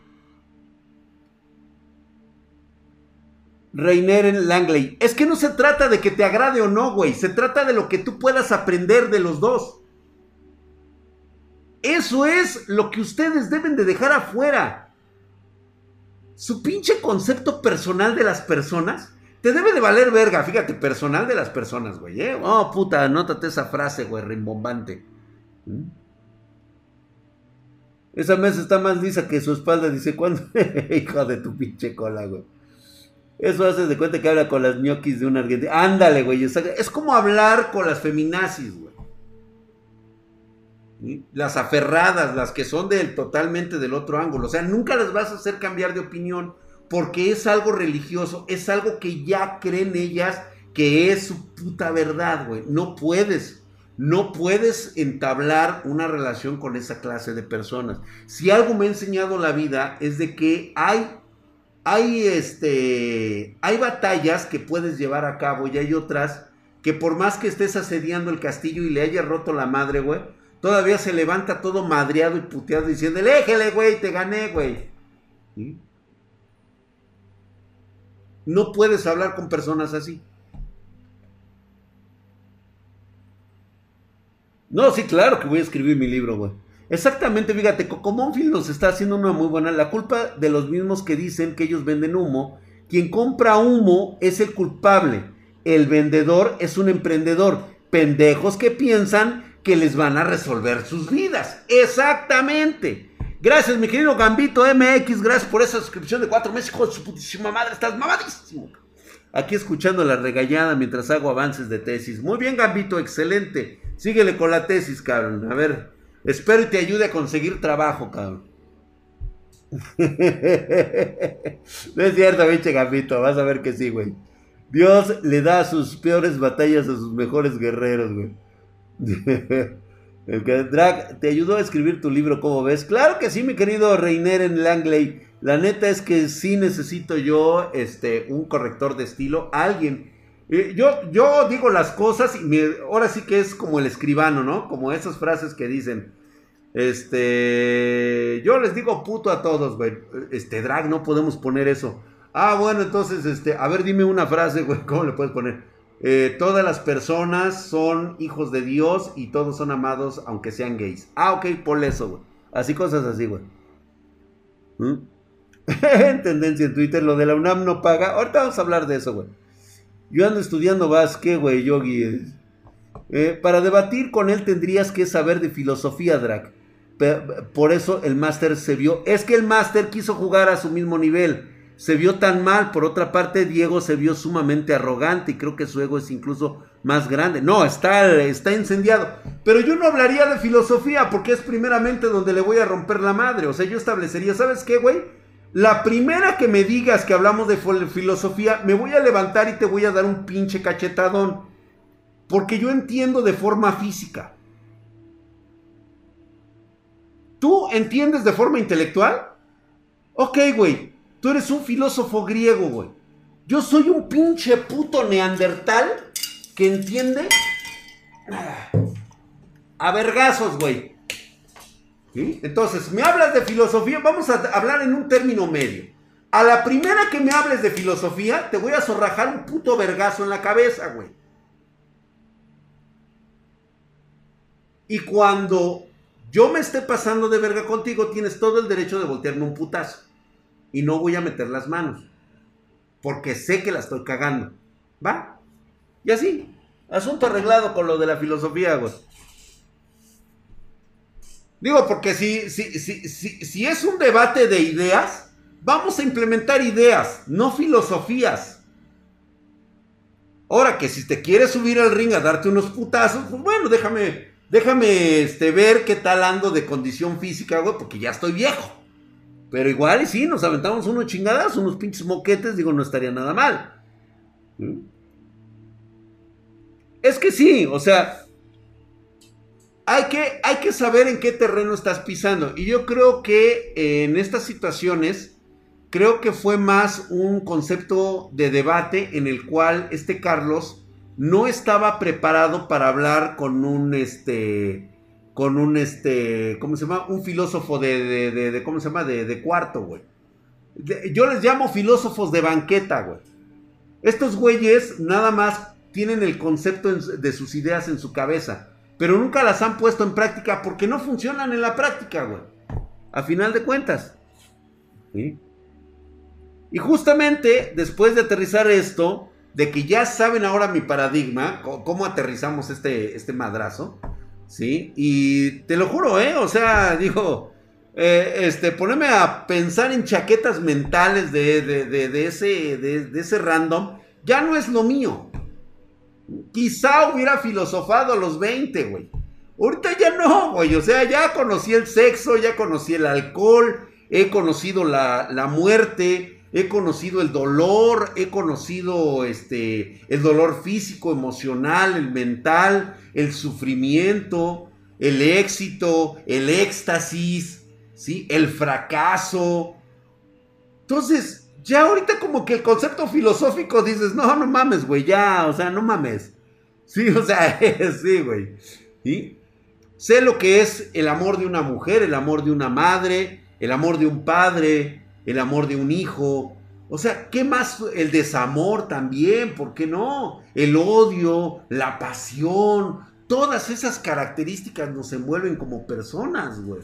Reiner 3.73 4.33
Langley. 4.33 4.97
Es 4.99 5.13
que 5.13 5.25
no 5.25 5.35
se 5.35 5.49
trata 5.49 5.89
de 5.89 5.99
que 5.99 6.11
te 6.11 6.23
agrade 6.23 6.61
o 6.61 6.67
no, 6.67 6.93
güey. 6.93 7.13
Se 7.13 7.29
trata 7.29 7.65
de 7.65 7.73
lo 7.73 7.89
que 7.89 7.97
tú 7.97 8.19
puedas 8.19 8.51
aprender 8.51 9.09
de 9.09 9.19
los 9.19 9.39
dos. 9.39 9.81
Eso 11.81 12.25
es 12.25 12.67
lo 12.67 12.91
que 12.91 13.01
ustedes 13.01 13.49
deben 13.49 13.75
de 13.75 13.85
dejar 13.85 14.11
afuera. 14.11 14.93
Su 16.35 16.61
pinche 16.61 17.01
concepto 17.01 17.61
personal 17.61 18.15
de 18.15 18.23
las 18.23 18.41
personas 18.41 19.13
te 19.41 19.54
debe 19.54 19.73
de 19.73 19.80
valer 19.80 20.12
verga, 20.12 20.43
fíjate, 20.43 20.73
personal 20.73 21.28
de 21.28 21.36
las 21.36 21.49
personas, 21.49 21.99
güey. 21.99 22.21
¿eh? 22.21 22.38
Oh, 22.41 22.69
puta, 22.71 23.04
anótate 23.04 23.47
esa 23.47 23.65
frase, 23.65 24.04
güey, 24.04 24.23
rimbombante. 24.23 25.06
¿Mm? 25.65 25.84
Esa 28.13 28.36
mesa 28.36 28.60
está 28.60 28.80
más 28.80 29.02
lisa 29.02 29.28
que 29.28 29.39
su 29.39 29.54
espalda, 29.54 29.89
dice, 29.89 30.15
¿cuándo? 30.15 30.41
Hijo 30.89 31.23
de 31.25 31.38
tu 31.38 31.56
pinche 31.56 31.95
cola, 31.95 32.25
güey. 32.25 32.43
Eso 33.38 33.65
hace 33.65 33.88
de 33.88 33.97
cuenta 33.97 34.21
que 34.21 34.28
habla 34.28 34.49
con 34.49 34.62
las 34.62 34.75
ñoquis 34.75 35.21
de 35.21 35.25
un 35.25 35.38
argentino. 35.38 35.71
Ándale, 35.73 36.23
güey. 36.23 36.43
Es 36.43 36.89
como 36.89 37.15
hablar 37.15 37.71
con 37.71 37.88
las 37.88 37.99
feminazis, 37.99 38.73
güey. 38.78 38.89
Las 41.32 41.56
aferradas, 41.56 42.36
las 42.36 42.52
que 42.52 42.65
son 42.65 42.89
del, 42.89 43.15
totalmente 43.15 43.80
del 43.80 43.93
otro 43.93 44.17
ángulo. 44.17 44.47
O 44.47 44.49
sea, 44.49 44.63
nunca 44.63 44.97
las 44.97 45.13
vas 45.13 45.32
a 45.32 45.36
hacer 45.36 45.58
cambiar 45.58 45.93
de 45.93 46.02
opinión 46.02 46.56
porque 46.89 47.32
es 47.32 47.47
algo 47.47 47.71
religioso, 47.71 48.45
es 48.49 48.67
algo 48.67 48.99
que 48.99 49.23
ya 49.23 49.60
creen 49.60 49.95
ellas 49.95 50.41
que 50.73 51.12
es 51.12 51.28
su 51.28 51.54
puta 51.56 51.91
verdad, 51.91 52.47
güey. 52.47 52.63
No 52.67 52.95
puedes, 52.95 53.63
no 53.97 54.32
puedes 54.32 54.93
entablar 54.97 55.82
una 55.86 56.08
relación 56.08 56.58
con 56.58 56.75
esa 56.75 57.02
clase 57.02 57.34
de 57.34 57.43
personas. 57.43 57.99
Si 58.25 58.49
algo 58.49 58.73
me 58.73 58.86
ha 58.86 58.89
enseñado 58.89 59.38
la 59.38 59.52
vida 59.52 59.97
es 59.99 60.17
de 60.17 60.36
que 60.36 60.73
hay, 60.75 61.12
hay, 61.84 62.21
este, 62.23 63.58
hay 63.62 63.78
batallas 63.78 64.45
que 64.45 64.60
puedes 64.60 64.97
llevar 64.97 65.25
a 65.25 65.38
cabo 65.38 65.67
y 65.67 65.78
hay 65.78 65.93
otras 65.93 66.45
que 66.82 66.93
por 66.93 67.17
más 67.17 67.38
que 67.38 67.47
estés 67.47 67.75
asediando 67.75 68.32
el 68.32 68.39
castillo 68.39 68.84
y 68.84 68.89
le 68.89 69.02
haya 69.02 69.21
roto 69.21 69.54
la 69.54 69.65
madre, 69.65 69.99
güey, 69.99 70.21
todavía 70.62 70.97
se 70.97 71.13
levanta 71.13 71.62
todo 71.62 71.86
madreado 71.86 72.38
y 72.38 72.41
puteado 72.41 72.88
diciendo, 72.88 73.19
éjele, 73.19 73.71
güey, 73.71 73.99
te 73.99 74.12
gané, 74.12 74.47
güey. 74.47 74.89
¿Sí? 75.56 75.78
No 78.49 78.71
puedes 78.71 79.05
hablar 79.05 79.35
con 79.35 79.47
personas 79.47 79.93
así. 79.93 80.21
No, 84.71 84.89
sí, 84.89 85.03
claro 85.03 85.39
que 85.39 85.47
voy 85.47 85.59
a 85.59 85.62
escribir 85.62 85.97
mi 85.97 86.07
libro, 86.07 86.35
güey. 86.35 86.51
Exactamente, 86.89 87.53
fíjate, 87.53 87.88
Coco 87.88 88.12
Monfield 88.12 88.51
nos 88.51 88.69
está 88.69 88.89
haciendo 88.89 89.17
una 89.17 89.33
muy 89.33 89.45
buena. 89.45 89.69
La 89.69 89.91
culpa 89.91 90.35
de 90.35 90.49
los 90.49 90.67
mismos 90.67 91.03
que 91.03 91.15
dicen 91.15 91.55
que 91.55 91.65
ellos 91.65 91.85
venden 91.85 92.15
humo. 92.15 92.59
Quien 92.89 93.12
compra 93.12 93.59
humo 93.59 94.17
es 94.19 94.39
el 94.39 94.55
culpable. 94.55 95.25
El 95.63 95.85
vendedor 95.85 96.55
es 96.57 96.79
un 96.79 96.89
emprendedor. 96.89 97.65
Pendejos 97.91 98.57
que 98.57 98.71
piensan 98.71 99.57
que 99.62 99.75
les 99.75 99.95
van 99.95 100.17
a 100.17 100.23
resolver 100.23 100.88
sus 100.88 101.12
vidas. 101.12 101.62
Exactamente. 101.67 103.09
Gracias, 103.41 103.78
mi 103.78 103.88
querido 103.88 104.17
Gambito 104.17 104.63
MX. 104.63 105.21
Gracias 105.21 105.45
por 105.49 105.62
esa 105.62 105.80
suscripción 105.80 106.19
de 106.19 106.28
cuatro 106.28 106.52
meses. 106.52 106.71
Hijo 106.71 106.86
de 106.86 106.91
su 106.91 107.04
putísima 107.04 107.52
madre, 107.52 107.71
estás 107.73 107.97
mamadísimo. 107.97 108.69
Aquí 109.32 109.56
escuchando 109.56 110.04
la 110.04 110.17
regallada 110.17 110.75
mientras 110.75 111.10
hago 111.10 111.30
avances 111.30 111.69
de 111.69 111.80
tesis. 111.80 112.21
Muy 112.21 112.38
bien, 112.38 112.58
Gambito, 112.58 112.99
excelente. 112.99 113.80
Síguele 113.95 114.36
con 114.36 114.52
la 114.52 114.67
tesis, 114.67 115.02
cabrón. 115.02 115.49
A 115.49 115.56
ver, 115.56 115.91
espero 116.25 116.63
y 116.63 116.65
te 116.65 116.80
ayude 116.80 117.06
a 117.06 117.12
conseguir 117.12 117.62
trabajo, 117.62 118.12
cabrón. 118.12 118.43
no 119.97 120.08
es 122.04 122.15
cierto, 122.15 122.45
pinche 122.47 122.73
gambito. 122.73 123.21
Vas 123.21 123.38
a 123.38 123.43
ver 123.43 123.62
que 123.62 123.71
sí, 123.71 123.89
güey. 123.89 124.15
Dios 124.69 125.23
le 125.23 125.41
da 125.41 125.63
sus 125.63 125.95
peores 125.95 126.39
batallas 126.39 126.89
a 126.89 126.95
sus 126.95 127.13
mejores 127.13 127.58
guerreros, 127.58 128.12
güey. 128.13 128.36
Drag 130.29 131.19
te 131.19 131.29
ayudó 131.29 131.57
a 131.57 131.61
escribir 131.61 132.01
tu 132.01 132.11
libro, 132.11 132.39
¿cómo 132.39 132.61
ves? 132.61 132.85
Claro 132.85 133.17
que 133.17 133.31
sí, 133.31 133.41
mi 133.41 133.55
querido 133.55 133.97
Reiner 133.97 134.41
en 134.41 134.63
Langley. 134.63 135.23
La 135.41 135.57
neta 135.57 135.89
es 135.89 136.01
que 136.01 136.29
sí 136.29 136.55
necesito 136.55 137.17
yo 137.17 137.71
este, 137.73 138.27
un 138.29 138.45
corrector 138.45 138.95
de 138.95 139.05
estilo, 139.05 139.49
alguien. 139.53 140.11
Eh, 140.49 140.73
yo, 140.75 141.11
yo 141.11 141.47
digo 141.49 141.69
las 141.69 141.91
cosas 141.91 142.35
y 142.35 142.61
ahora 142.83 143.09
sí 143.09 143.21
que 143.21 143.39
es 143.39 143.55
como 143.55 143.79
el 143.79 143.87
escribano, 143.87 144.43
¿no? 144.43 144.67
Como 144.67 144.91
esas 144.91 145.17
frases 145.17 145.55
que 145.55 145.67
dicen. 145.67 146.13
Este, 146.75 148.43
yo 148.45 148.59
les 148.59 148.75
digo 148.75 149.03
puto 149.03 149.31
a 149.31 149.41
todos, 149.41 149.77
güey. 149.77 149.97
Este, 150.29 150.61
drag, 150.61 150.89
no 150.89 151.01
podemos 151.01 151.37
poner 151.37 151.67
eso. 151.67 152.03
Ah, 152.33 152.55
bueno, 152.59 152.81
entonces, 152.83 153.25
este, 153.25 153.55
a 153.55 153.67
ver, 153.67 153.83
dime 153.83 154.03
una 154.03 154.27
frase, 154.27 154.61
güey, 154.61 154.81
¿cómo 154.85 155.05
le 155.05 155.13
puedes 155.13 155.33
poner? 155.33 155.63
Eh, 156.01 156.35
todas 156.39 156.63
las 156.63 156.79
personas 156.79 157.65
son 157.65 158.15
hijos 158.19 158.51
de 158.51 158.62
Dios 158.62 159.12
y 159.15 159.27
todos 159.27 159.57
son 159.57 159.71
amados 159.71 160.23
aunque 160.25 160.51
sean 160.51 160.77
gays. 160.77 161.09
Ah, 161.15 161.33
ok, 161.33 161.63
por 161.63 161.83
eso, 161.83 162.09
güey. 162.09 162.21
Así 162.51 162.73
cosas 162.73 163.05
así, 163.05 163.25
güey. 163.25 163.41
¿Mm? 164.77 164.93
en 165.81 166.21
tendencia 166.23 166.65
en 166.65 166.73
Twitter, 166.73 167.03
lo 167.03 167.17
de 167.17 167.25
la 167.25 167.35
UNAM 167.35 167.65
no 167.65 167.81
paga. 167.81 168.13
Ahorita 168.13 168.39
vamos 168.39 168.57
a 168.57 168.62
hablar 168.62 168.88
de 168.88 168.95
eso, 168.95 169.13
güey. 169.13 169.27
Yo 170.09 170.25
ando 170.25 170.39
estudiando 170.39 170.89
básquet, 170.89 171.39
güey, 171.39 171.63
yogi. 171.63 172.25
Eh, 173.09 173.39
para 173.41 173.62
debatir 173.62 174.09
con 174.09 174.29
él 174.29 174.45
tendrías 174.45 174.91
que 174.91 175.05
saber 175.05 175.41
de 175.41 175.49
filosofía, 175.49 176.17
Drag. 176.17 176.51
Por 177.53 177.71
eso 177.71 178.01
el 178.03 178.15
máster 178.15 178.55
se 178.55 178.75
vio. 178.75 179.03
Es 179.05 179.23
que 179.23 179.35
el 179.35 179.43
máster 179.43 179.89
quiso 179.89 180.15
jugar 180.15 180.49
a 180.49 180.57
su 180.57 180.69
mismo 180.69 180.97
nivel 180.97 181.59
se 181.79 181.95
vio 181.95 182.15
tan 182.15 182.43
mal. 182.43 182.71
Por 182.71 182.83
otra 182.83 183.13
parte, 183.13 183.45
Diego 183.45 183.79
se 183.79 183.95
vio 183.95 184.13
sumamente 184.13 184.75
arrogante 184.75 185.31
y 185.31 185.37
creo 185.37 185.55
que 185.55 185.65
su 185.65 185.81
ego 185.81 185.97
es 185.97 186.11
incluso 186.11 186.61
más 186.83 187.07
grande. 187.09 187.41
No, 187.41 187.63
está, 187.63 188.13
está 188.21 188.51
incendiado. 188.51 189.07
Pero 189.45 189.61
yo 189.61 189.77
no 189.77 189.87
hablaría 189.87 190.25
de 190.25 190.39
filosofía 190.39 191.09
porque 191.09 191.31
es 191.31 191.39
primeramente 191.39 192.07
donde 192.07 192.33
le 192.33 192.41
voy 192.41 192.57
a 192.57 192.65
romper 192.65 192.99
la 192.99 193.13
madre. 193.13 193.47
O 193.47 193.53
sea, 193.53 193.65
yo 193.65 193.77
establecería, 193.77 194.33
¿sabes 194.33 194.65
qué, 194.65 194.75
güey? 194.75 195.05
La 195.53 195.81
primera 195.81 196.35
que 196.35 196.49
me 196.49 196.65
digas 196.65 197.05
que 197.05 197.13
hablamos 197.13 197.47
de 197.47 197.55
filosofía, 197.55 198.61
me 198.65 198.73
voy 198.73 198.91
a 198.91 198.99
levantar 198.99 199.47
y 199.47 199.53
te 199.53 199.65
voy 199.65 199.85
a 199.85 199.91
dar 199.91 200.03
un 200.03 200.25
pinche 200.25 200.61
cachetadón. 200.61 201.43
Porque 202.27 202.59
yo 202.59 202.71
entiendo 202.71 203.21
de 203.21 203.31
forma 203.31 203.71
física. 203.71 204.33
¿Tú 207.39 207.69
entiendes 207.71 208.25
de 208.25 208.33
forma 208.33 208.59
intelectual? 208.59 209.29
Ok, 210.13 210.39
güey. 210.57 210.98
Tú 211.19 211.29
eres 211.29 211.51
un 211.51 211.63
filósofo 211.63 212.23
griego, 212.23 212.69
güey. 212.69 212.89
Yo 213.45 213.62
soy 213.62 213.89
un 213.89 214.08
pinche 214.08 214.58
puto 214.58 215.03
neandertal 215.05 216.12
que 216.55 216.73
entiende 216.73 217.27
a 219.77 219.91
vergazos, 219.91 220.58
güey. 220.60 220.95
Entonces, 222.13 222.91
me 222.91 223.01
hablas 223.01 223.34
de 223.34 223.41
filosofía, 223.41 223.99
vamos 223.99 224.29
a 224.29 224.36
hablar 224.53 224.82
en 224.82 224.93
un 224.93 225.08
término 225.10 225.47
medio. 225.47 225.89
A 226.32 226.43
la 226.43 226.63
primera 226.63 227.10
que 227.10 227.19
me 227.19 227.32
hables 227.32 227.62
de 227.62 227.71
filosofía, 227.71 228.49
te 228.51 228.58
voy 228.58 228.71
a 228.73 228.82
zorrajar 228.82 229.27
un 229.29 229.45
puto 229.45 229.75
vergazo 229.75 230.23
en 230.23 230.29
la 230.29 230.41
cabeza, 230.41 230.93
güey. 230.93 231.10
Y 234.88 234.99
cuando 234.99 235.86
yo 236.32 236.49
me 236.49 236.60
esté 236.60 236.82
pasando 236.82 237.29
de 237.29 237.39
verga 237.39 237.65
contigo, 237.65 238.08
tienes 238.08 238.39
todo 238.39 238.60
el 238.60 238.67
derecho 238.67 238.99
de 238.99 239.05
voltearme 239.05 239.43
un 239.43 239.53
putazo 239.53 240.09
y 240.71 240.82
no 240.84 240.99
voy 240.99 241.15
a 241.15 241.21
meter 241.21 241.49
las 241.49 241.67
manos. 241.67 242.03
Porque 243.01 243.36
sé 243.36 243.63
que 243.63 243.71
la 243.71 243.79
estoy 243.79 244.03
cagando. 244.03 244.51
¿Va? 245.05 245.39
Y 246.03 246.12
así. 246.12 246.55
Asunto 246.89 247.27
arreglado 247.27 247.73
con 247.73 247.88
lo 247.88 247.97
de 247.97 248.08
la 248.08 248.17
filosofía, 248.17 248.75
güey. 248.75 248.91
Digo, 251.62 251.88
porque 251.88 252.13
si, 252.13 252.49
si, 252.49 252.79
si, 252.79 253.08
si, 253.10 253.65
es 253.65 253.84
un 253.84 253.99
debate 253.99 254.47
de 254.47 254.60
ideas, 254.62 255.29
vamos 255.62 255.99
a 255.99 256.03
implementar 256.03 256.62
ideas, 256.62 257.23
no 257.27 257.51
filosofías. 257.51 258.62
Ahora 260.49 260.77
que 260.77 260.88
si 260.88 261.05
te 261.05 261.21
quieres 261.21 261.51
subir 261.51 261.79
al 261.79 261.91
ring 261.91 262.13
a 262.13 262.21
darte 262.21 262.49
unos 262.49 262.71
putazos, 262.71 263.25
pues 263.29 263.41
bueno, 263.41 263.67
déjame, 263.69 264.29
déjame 264.49 265.21
este, 265.21 265.51
ver 265.51 265.84
qué 265.84 265.95
tal 265.95 266.23
ando 266.23 266.49
de 266.49 266.65
condición 266.65 267.19
física, 267.19 267.60
güey, 267.60 267.75
porque 267.77 267.99
ya 267.99 268.12
estoy 268.12 268.32
viejo. 268.32 268.78
Pero 269.51 269.69
igual 269.69 270.03
y 270.03 270.05
sí, 270.05 270.27
nos 270.27 270.43
aventamos 270.43 270.85
unos 270.88 271.07
chingadas, 271.07 271.57
unos 271.57 271.77
pinches 271.77 272.05
moquetes, 272.05 272.55
digo, 272.55 272.71
no 272.71 272.83
estaría 272.83 273.12
nada 273.12 273.33
mal. 273.33 273.81
¿Mm? 274.57 274.79
Es 277.01 277.17
que 277.17 277.31
sí, 277.31 277.65
o 277.65 277.79
sea, 277.79 278.25
hay 279.85 280.03
que, 280.03 280.39
hay 280.43 280.57
que 280.57 280.71
saber 280.71 281.07
en 281.07 281.19
qué 281.19 281.31
terreno 281.31 281.73
estás 281.73 281.99
pisando. 281.99 282.53
Y 282.55 282.65
yo 282.65 282.85
creo 282.85 283.23
que 283.23 283.73
en 283.75 284.17
estas 284.17 284.43
situaciones, 284.43 285.38
creo 285.89 286.21
que 286.21 286.31
fue 286.31 286.57
más 286.57 287.07
un 287.09 287.39
concepto 287.39 288.29
de 288.33 288.51
debate 288.51 289.17
en 289.17 289.27
el 289.27 289.45
cual 289.47 289.88
este 289.91 290.21
Carlos 290.21 290.85
no 291.17 291.47
estaba 291.47 291.99
preparado 291.99 292.67
para 292.67 292.88
hablar 292.88 293.35
con 293.35 293.65
un, 293.65 293.93
este, 293.93 294.89
con 295.39 295.58
un, 295.58 295.78
este, 295.78 296.60
¿cómo 296.60 296.75
se 296.75 296.84
llama? 296.84 297.06
Un 297.08 297.23
filósofo 297.23 297.80
de, 297.80 298.30
de, 298.30 298.62
¿cómo 298.62 298.82
se 298.82 298.89
llama? 298.89 299.06
De, 299.06 299.41
cuarto, 299.41 299.84
güey. 299.84 300.02
yo 301.13 301.28
les 301.28 301.41
llamo 301.41 301.69
filósofos 301.69 302.34
de 302.34 302.41
banqueta, 302.41 303.04
güey. 303.04 303.19
Estos 304.02 304.36
güeyes 304.36 304.99
nada 304.99 305.32
más 305.32 305.75
tienen 305.93 306.23
el 306.23 306.38
concepto 306.38 306.93
de 306.93 307.32
sus 307.32 307.56
ideas 307.56 307.88
en 307.88 307.99
su 307.99 308.12
cabeza, 308.12 308.67
pero 308.97 309.17
nunca 309.17 309.41
las 309.41 309.62
han 309.62 309.78
puesto 309.78 310.04
en 310.04 310.13
práctica 310.13 310.62
porque 310.62 310.88
no 310.88 310.99
funcionan 310.99 311.54
en 311.54 311.62
la 311.62 311.73
práctica, 311.78 312.25
güey. 312.25 312.41
A 313.13 313.23
final 313.23 313.54
de 313.54 313.63
cuentas. 313.63 314.15
Y 315.13 316.78
justamente 316.80 317.71
después 317.78 318.13
de 318.13 318.23
aterrizar 318.23 318.69
esto, 318.69 319.30
de 319.54 319.71
que 319.71 319.86
ya 319.86 320.06
saben 320.06 320.43
ahora 320.43 320.67
mi 320.67 320.82
paradigma, 320.82 321.62
cómo 321.62 322.06
aterrizamos 322.06 322.69
este, 322.69 323.15
este 323.15 323.32
madrazo, 323.32 324.02
¿sí? 324.49 324.91
Y 324.97 325.51
te 325.62 325.77
lo 325.77 325.88
juro, 325.88 326.19
¿eh? 326.19 326.35
O 326.35 326.47
sea, 326.49 326.97
digo, 326.97 327.53
eh, 327.95 328.41
este, 328.41 328.71
ponerme 328.71 329.07
a 329.07 329.47
pensar 329.47 329.91
en 329.93 330.03
chaquetas 330.03 330.59
mentales 330.59 331.31
de, 331.31 331.62
de, 331.62 332.25
ese, 332.25 332.77
de, 332.77 333.19
ese 333.19 333.38
random, 333.38 333.99
ya 334.25 334.41
no 334.41 334.57
es 334.57 334.67
lo 334.67 334.83
mío. 334.83 335.29
Quizá 336.51 337.13
hubiera 337.13 337.38
filosofado 337.38 338.13
a 338.13 338.17
los 338.17 338.39
20, 338.39 338.83
güey. 338.85 339.09
Ahorita 339.59 339.97
ya 339.97 340.15
no, 340.15 340.53
güey. 340.53 340.75
O 340.75 340.81
sea, 340.81 341.03
ya 341.03 341.33
conocí 341.33 341.73
el 341.73 341.88
sexo, 341.88 342.35
ya 342.38 342.55
conocí 342.55 342.95
el 342.95 343.05
alcohol, 343.05 343.88
he 344.09 344.29
conocido 344.29 344.83
la, 344.83 345.29
la 345.31 345.47
muerte, 345.47 346.38
he 346.51 346.67
conocido 346.67 347.21
el 347.21 347.31
dolor, 347.31 348.12
he 348.15 348.29
conocido 348.29 349.25
este, 349.25 350.01
el 350.07 350.21
dolor 350.21 350.62
físico, 350.63 351.12
emocional, 351.12 351.95
el 351.95 352.12
mental, 352.12 352.97
el 353.13 353.33
sufrimiento, 353.33 354.69
el 354.99 355.21
éxito, 355.21 356.17
el 356.25 356.49
éxtasis, 356.49 357.63
¿sí? 357.93 358.27
el 358.29 358.47
fracaso. 358.47 359.75
Entonces, 360.81 361.49
ya 361.63 361.81
ahorita 361.81 362.19
como 362.19 362.45
que 362.45 362.55
el 362.55 362.63
concepto 362.63 363.07
filosófico 363.07 363.83
dices, 363.83 364.15
no, 364.15 364.35
no 364.35 364.47
mames, 364.47 364.85
güey, 364.85 365.03
ya, 365.03 365.45
o 365.47 365.53
sea, 365.53 365.69
no 365.69 365.81
mames. 365.81 366.33
Sí, 366.85 367.09
o 367.15 367.23
sea, 367.23 367.59
sí, 368.01 368.21
güey. 368.21 368.55
¿Sí? 369.03 369.38
Sé 369.97 370.21
lo 370.21 370.38
que 370.38 370.62
es 370.62 370.89
el 370.93 371.07
amor 371.07 371.38
de 371.38 371.45
una 371.45 371.62
mujer, 371.62 372.03
el 372.03 372.13
amor 372.13 372.43
de 372.43 372.51
una 372.51 372.69
madre, 372.69 373.43
el 373.59 373.71
amor 373.71 373.97
de 373.99 374.07
un 374.07 374.23
padre, 374.23 375.03
el 375.29 375.37
amor 375.39 375.67
de 375.67 375.75
un 375.75 375.91
hijo. 375.91 376.57
O 376.89 376.97
sea, 376.97 377.29
¿qué 377.29 377.43
más? 377.43 377.83
El 377.93 378.09
desamor 378.09 378.87
también, 378.87 379.53
¿por 379.53 379.75
qué 379.75 379.85
no? 379.85 380.41
El 380.55 380.75
odio, 380.75 381.61
la 381.69 381.99
pasión, 381.99 383.01
todas 383.27 383.69
esas 383.69 383.99
características 383.99 384.91
nos 384.91 385.13
envuelven 385.13 385.55
como 385.55 385.85
personas, 385.85 386.59
güey. 386.61 386.81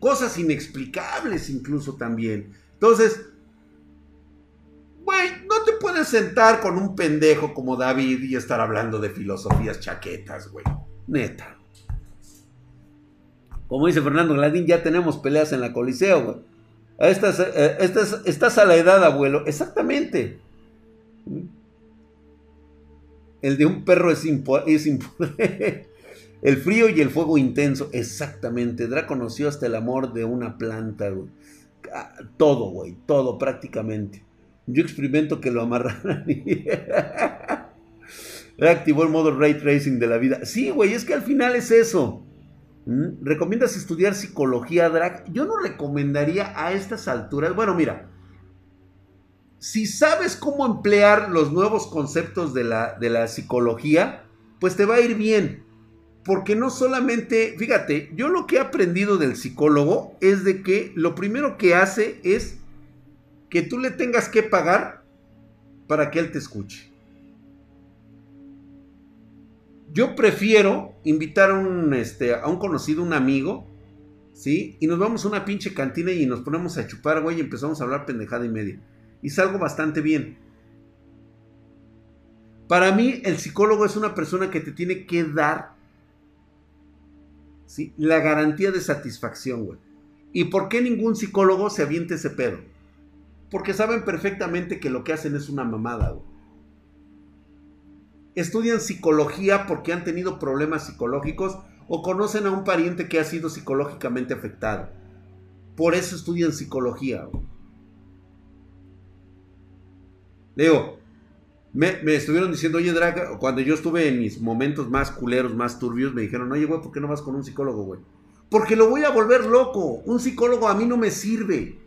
Cosas 0.00 0.36
inexplicables 0.38 1.48
incluso 1.48 1.94
también. 1.94 2.52
Entonces, 2.72 3.26
güey, 5.04 5.28
no 5.48 5.62
te 5.64 5.72
puedes 5.80 6.08
sentar 6.08 6.60
con 6.60 6.76
un 6.78 6.96
pendejo 6.96 7.54
como 7.54 7.76
David 7.76 8.24
y 8.24 8.34
estar 8.34 8.60
hablando 8.60 8.98
de 8.98 9.10
filosofías 9.10 9.78
chaquetas, 9.78 10.48
güey. 10.48 10.64
Neta. 11.06 11.56
Como 13.68 13.86
dice 13.86 14.02
Fernando 14.02 14.34
Gladín, 14.34 14.66
ya 14.66 14.82
tenemos 14.82 15.18
peleas 15.18 15.52
en 15.52 15.60
la 15.60 15.72
Coliseo, 15.72 16.24
güey. 16.24 16.55
Estás, 16.98 17.40
eh, 17.40 17.76
estás, 18.24 18.58
a 18.58 18.64
la 18.64 18.76
edad, 18.76 19.04
abuelo. 19.04 19.44
Exactamente. 19.46 20.38
El 23.42 23.58
de 23.58 23.66
un 23.66 23.84
perro 23.84 24.10
es, 24.10 24.24
es 24.66 24.88
El 26.42 26.56
frío 26.58 26.88
y 26.88 27.00
el 27.00 27.10
fuego 27.10 27.38
intenso. 27.38 27.90
Exactamente. 27.92 28.86
Dra 28.86 29.06
conoció 29.06 29.48
hasta 29.48 29.66
el 29.66 29.74
amor 29.74 30.12
de 30.12 30.24
una 30.24 30.56
planta, 30.58 31.12
ah, 31.92 32.14
todo, 32.36 32.70
güey, 32.70 32.96
todo 33.06 33.38
prácticamente. 33.38 34.24
Yo 34.66 34.82
experimento 34.82 35.40
que 35.40 35.50
lo 35.50 35.62
amarran 35.62 36.24
y... 36.28 36.66
Reactivó 38.58 39.02
el 39.02 39.10
modo 39.10 39.36
ray 39.36 39.54
tracing 39.54 39.98
de 39.98 40.06
la 40.06 40.16
vida. 40.16 40.46
Sí, 40.46 40.70
güey, 40.70 40.94
es 40.94 41.04
que 41.04 41.12
al 41.12 41.22
final 41.22 41.54
es 41.56 41.70
eso. 41.70 42.25
¿Mm? 42.86 43.24
¿Recomiendas 43.24 43.76
estudiar 43.76 44.14
psicología, 44.14 44.88
Drag? 44.88 45.30
Yo 45.32 45.44
no 45.44 45.58
recomendaría 45.58 46.52
a 46.56 46.72
estas 46.72 47.08
alturas. 47.08 47.54
Bueno, 47.54 47.74
mira, 47.74 48.08
si 49.58 49.86
sabes 49.86 50.36
cómo 50.36 50.64
emplear 50.64 51.30
los 51.30 51.52
nuevos 51.52 51.88
conceptos 51.88 52.54
de 52.54 52.64
la, 52.64 52.94
de 52.94 53.10
la 53.10 53.26
psicología, 53.26 54.24
pues 54.60 54.76
te 54.76 54.84
va 54.84 54.96
a 54.96 55.00
ir 55.00 55.16
bien. 55.16 55.64
Porque 56.24 56.54
no 56.56 56.70
solamente, 56.70 57.56
fíjate, 57.58 58.12
yo 58.14 58.28
lo 58.28 58.46
que 58.46 58.56
he 58.56 58.60
aprendido 58.60 59.16
del 59.16 59.36
psicólogo 59.36 60.16
es 60.20 60.44
de 60.44 60.62
que 60.62 60.92
lo 60.94 61.14
primero 61.14 61.58
que 61.58 61.74
hace 61.74 62.20
es 62.24 62.58
que 63.50 63.62
tú 63.62 63.78
le 63.78 63.90
tengas 63.90 64.28
que 64.28 64.42
pagar 64.42 65.04
para 65.88 66.10
que 66.10 66.20
él 66.20 66.30
te 66.30 66.38
escuche. 66.38 66.92
Yo 69.92 70.14
prefiero 70.14 70.94
invitar 71.04 71.50
a 71.50 71.54
un, 71.54 71.94
este, 71.94 72.34
a 72.34 72.46
un 72.46 72.58
conocido, 72.58 73.02
un 73.02 73.12
amigo, 73.12 73.66
¿sí? 74.32 74.76
Y 74.80 74.86
nos 74.86 74.98
vamos 74.98 75.24
a 75.24 75.28
una 75.28 75.44
pinche 75.44 75.72
cantina 75.74 76.12
y 76.12 76.26
nos 76.26 76.40
ponemos 76.40 76.76
a 76.76 76.86
chupar, 76.86 77.22
güey, 77.22 77.38
y 77.38 77.40
empezamos 77.40 77.80
a 77.80 77.84
hablar 77.84 78.04
pendejada 78.04 78.44
y 78.44 78.50
media 78.50 78.80
y 79.22 79.30
salgo 79.30 79.58
bastante 79.58 80.00
bien. 80.00 80.38
Para 82.68 82.92
mí, 82.92 83.20
el 83.24 83.38
psicólogo 83.38 83.84
es 83.84 83.96
una 83.96 84.14
persona 84.14 84.50
que 84.50 84.60
te 84.60 84.72
tiene 84.72 85.06
que 85.06 85.24
dar 85.24 85.74
¿sí? 87.66 87.92
la 87.96 88.18
garantía 88.18 88.72
de 88.72 88.80
satisfacción, 88.80 89.64
güey. 89.64 89.78
¿Y 90.32 90.44
por 90.44 90.68
qué 90.68 90.80
ningún 90.82 91.16
psicólogo 91.16 91.70
se 91.70 91.82
aviente 91.82 92.14
ese 92.14 92.30
pedo? 92.30 92.58
Porque 93.50 93.72
saben 93.72 94.04
perfectamente 94.04 94.80
que 94.80 94.90
lo 94.90 95.04
que 95.04 95.12
hacen 95.12 95.36
es 95.36 95.48
una 95.48 95.64
mamada, 95.64 96.10
güey. 96.10 96.35
Estudian 98.36 98.80
psicología 98.80 99.66
porque 99.66 99.92
han 99.92 100.04
tenido 100.04 100.38
problemas 100.38 100.86
psicológicos 100.86 101.58
o 101.88 102.02
conocen 102.02 102.46
a 102.46 102.50
un 102.50 102.64
pariente 102.64 103.08
que 103.08 103.18
ha 103.18 103.24
sido 103.24 103.48
psicológicamente 103.48 104.34
afectado. 104.34 104.90
Por 105.74 105.94
eso 105.94 106.14
estudian 106.14 106.52
psicología. 106.52 107.28
Leo, 110.54 110.98
me, 111.72 111.98
estuvieron 112.14 112.52
diciendo, 112.52 112.78
oye, 112.78 112.92
Draga, 112.92 113.38
cuando 113.38 113.62
yo 113.62 113.74
estuve 113.74 114.08
en 114.08 114.18
mis 114.18 114.40
momentos 114.40 114.88
más 114.90 115.10
culeros, 115.10 115.54
más 115.54 115.78
turbios, 115.78 116.14
me 116.14 116.22
dijeron, 116.22 116.52
oye, 116.52 116.66
güey, 116.66 116.80
¿por 116.80 116.92
qué 116.92 117.00
no 117.00 117.08
vas 117.08 117.22
con 117.22 117.34
un 117.34 117.44
psicólogo, 117.44 117.84
güey? 117.84 118.00
Porque 118.50 118.76
lo 118.76 118.88
voy 118.88 119.04
a 119.04 119.10
volver 119.10 119.44
loco. 119.44 120.02
Un 120.04 120.20
psicólogo 120.20 120.68
a 120.68 120.74
mí 120.74 120.84
no 120.84 120.96
me 120.96 121.10
sirve. 121.10 121.78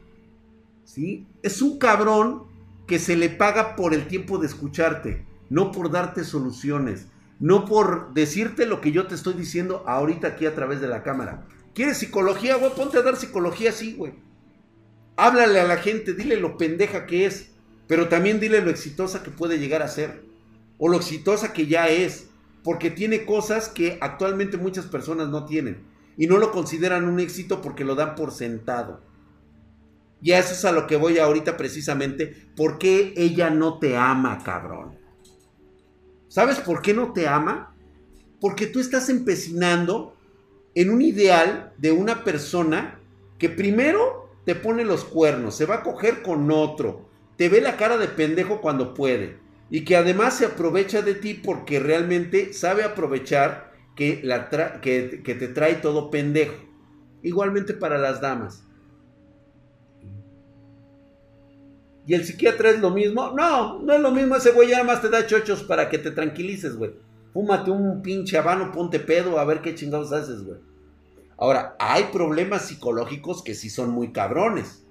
¿Sí? 0.83 1.27
Es 1.43 1.61
un 1.61 1.77
cabrón 1.77 2.43
que 2.87 2.97
se 2.99 3.15
le 3.15 3.29
paga 3.29 3.75
por 3.75 3.93
el 3.93 4.07
tiempo 4.07 4.39
de 4.39 4.47
escucharte, 4.47 5.25
no 5.49 5.71
por 5.71 5.91
darte 5.91 6.23
soluciones, 6.23 7.07
no 7.39 7.65
por 7.65 8.13
decirte 8.13 8.65
lo 8.65 8.81
que 8.81 8.91
yo 8.91 9.07
te 9.07 9.15
estoy 9.15 9.33
diciendo 9.33 9.83
ahorita 9.87 10.27
aquí 10.27 10.45
a 10.45 10.55
través 10.55 10.81
de 10.81 10.87
la 10.87 11.03
cámara. 11.03 11.45
¿Quieres 11.73 11.97
psicología, 11.97 12.57
güey? 12.57 12.73
Ponte 12.75 12.97
a 12.97 13.01
dar 13.01 13.15
psicología 13.15 13.69
así, 13.69 13.93
güey. 13.93 14.13
Háblale 15.15 15.59
a 15.59 15.67
la 15.67 15.77
gente, 15.77 16.13
dile 16.13 16.37
lo 16.37 16.57
pendeja 16.57 17.05
que 17.05 17.25
es. 17.25 17.51
Pero 17.87 18.07
también 18.07 18.39
dile 18.39 18.61
lo 18.61 18.69
exitosa 18.69 19.23
que 19.23 19.31
puede 19.31 19.57
llegar 19.57 19.81
a 19.81 19.87
ser. 19.87 20.23
O 20.77 20.89
lo 20.89 20.97
exitosa 20.97 21.53
que 21.53 21.67
ya 21.67 21.87
es. 21.87 22.27
Porque 22.63 22.91
tiene 22.91 23.25
cosas 23.25 23.69
que 23.69 23.97
actualmente 24.01 24.57
muchas 24.57 24.85
personas 24.85 25.29
no 25.29 25.45
tienen. 25.45 25.83
Y 26.17 26.27
no 26.27 26.37
lo 26.37 26.51
consideran 26.51 27.05
un 27.05 27.19
éxito 27.19 27.61
porque 27.61 27.85
lo 27.85 27.95
dan 27.95 28.15
por 28.15 28.31
sentado. 28.31 29.01
Y 30.21 30.33
eso 30.33 30.53
es 30.53 30.65
a 30.65 30.71
lo 30.71 30.85
que 30.85 30.97
voy 30.97 31.17
ahorita 31.17 31.55
precisamente. 31.57 32.49
¿Por 32.55 32.77
qué 32.77 33.13
ella 33.15 33.49
no 33.49 33.79
te 33.79 33.97
ama, 33.97 34.39
cabrón? 34.43 34.98
¿Sabes 36.29 36.59
por 36.59 36.81
qué 36.81 36.93
no 36.93 37.11
te 37.11 37.27
ama? 37.27 37.75
Porque 38.39 38.67
tú 38.67 38.79
estás 38.79 39.09
empecinando 39.09 40.15
en 40.75 40.91
un 40.91 41.01
ideal 41.01 41.73
de 41.77 41.91
una 41.91 42.23
persona 42.23 42.99
que 43.39 43.49
primero 43.49 44.29
te 44.45 44.55
pone 44.55 44.85
los 44.85 45.03
cuernos, 45.03 45.55
se 45.55 45.65
va 45.65 45.75
a 45.75 45.83
coger 45.83 46.21
con 46.21 46.49
otro, 46.51 47.09
te 47.35 47.49
ve 47.49 47.61
la 47.61 47.77
cara 47.77 47.97
de 47.97 48.07
pendejo 48.07 48.61
cuando 48.61 48.93
puede. 48.93 49.37
Y 49.71 49.85
que 49.85 49.97
además 49.97 50.35
se 50.35 50.45
aprovecha 50.45 51.01
de 51.01 51.15
ti 51.15 51.33
porque 51.33 51.79
realmente 51.79 52.53
sabe 52.53 52.83
aprovechar 52.83 53.73
que, 53.95 54.21
la 54.23 54.49
que, 54.81 55.21
que 55.23 55.35
te 55.35 55.47
trae 55.47 55.75
todo 55.75 56.09
pendejo. 56.09 56.55
Igualmente 57.21 57.73
para 57.73 57.97
las 57.97 58.21
damas. 58.21 58.63
¿Y 62.09 62.15
el 62.15 62.25
psiquiatra 62.25 62.71
es 62.71 62.79
lo 62.79 62.89
mismo? 62.89 63.33
No, 63.37 63.77
no 63.83 63.93
es 63.93 64.01
lo 64.01 64.09
mismo. 64.09 64.35
Ese 64.35 64.49
güey 64.49 64.69
ya 64.69 64.83
más 64.83 64.99
te 64.99 65.11
da 65.11 65.27
chochos 65.27 65.61
para 65.61 65.89
que 65.89 65.99
te 65.99 66.09
tranquilices, 66.09 66.75
güey. 66.75 66.89
Fúmate 67.33 67.69
un 67.69 68.01
pinche 68.01 68.35
habano, 68.35 68.71
ponte 68.71 68.99
pedo, 68.99 69.37
a 69.37 69.45
ver 69.45 69.61
qué 69.61 69.75
chingados 69.75 70.11
haces, 70.11 70.43
güey. 70.43 70.57
Ahora, 71.37 71.75
hay 71.77 72.05
problemas 72.11 72.63
psicológicos 72.63 73.43
que 73.43 73.53
sí 73.53 73.69
son 73.69 73.91
muy 73.91 74.11
cabrones. 74.11 74.87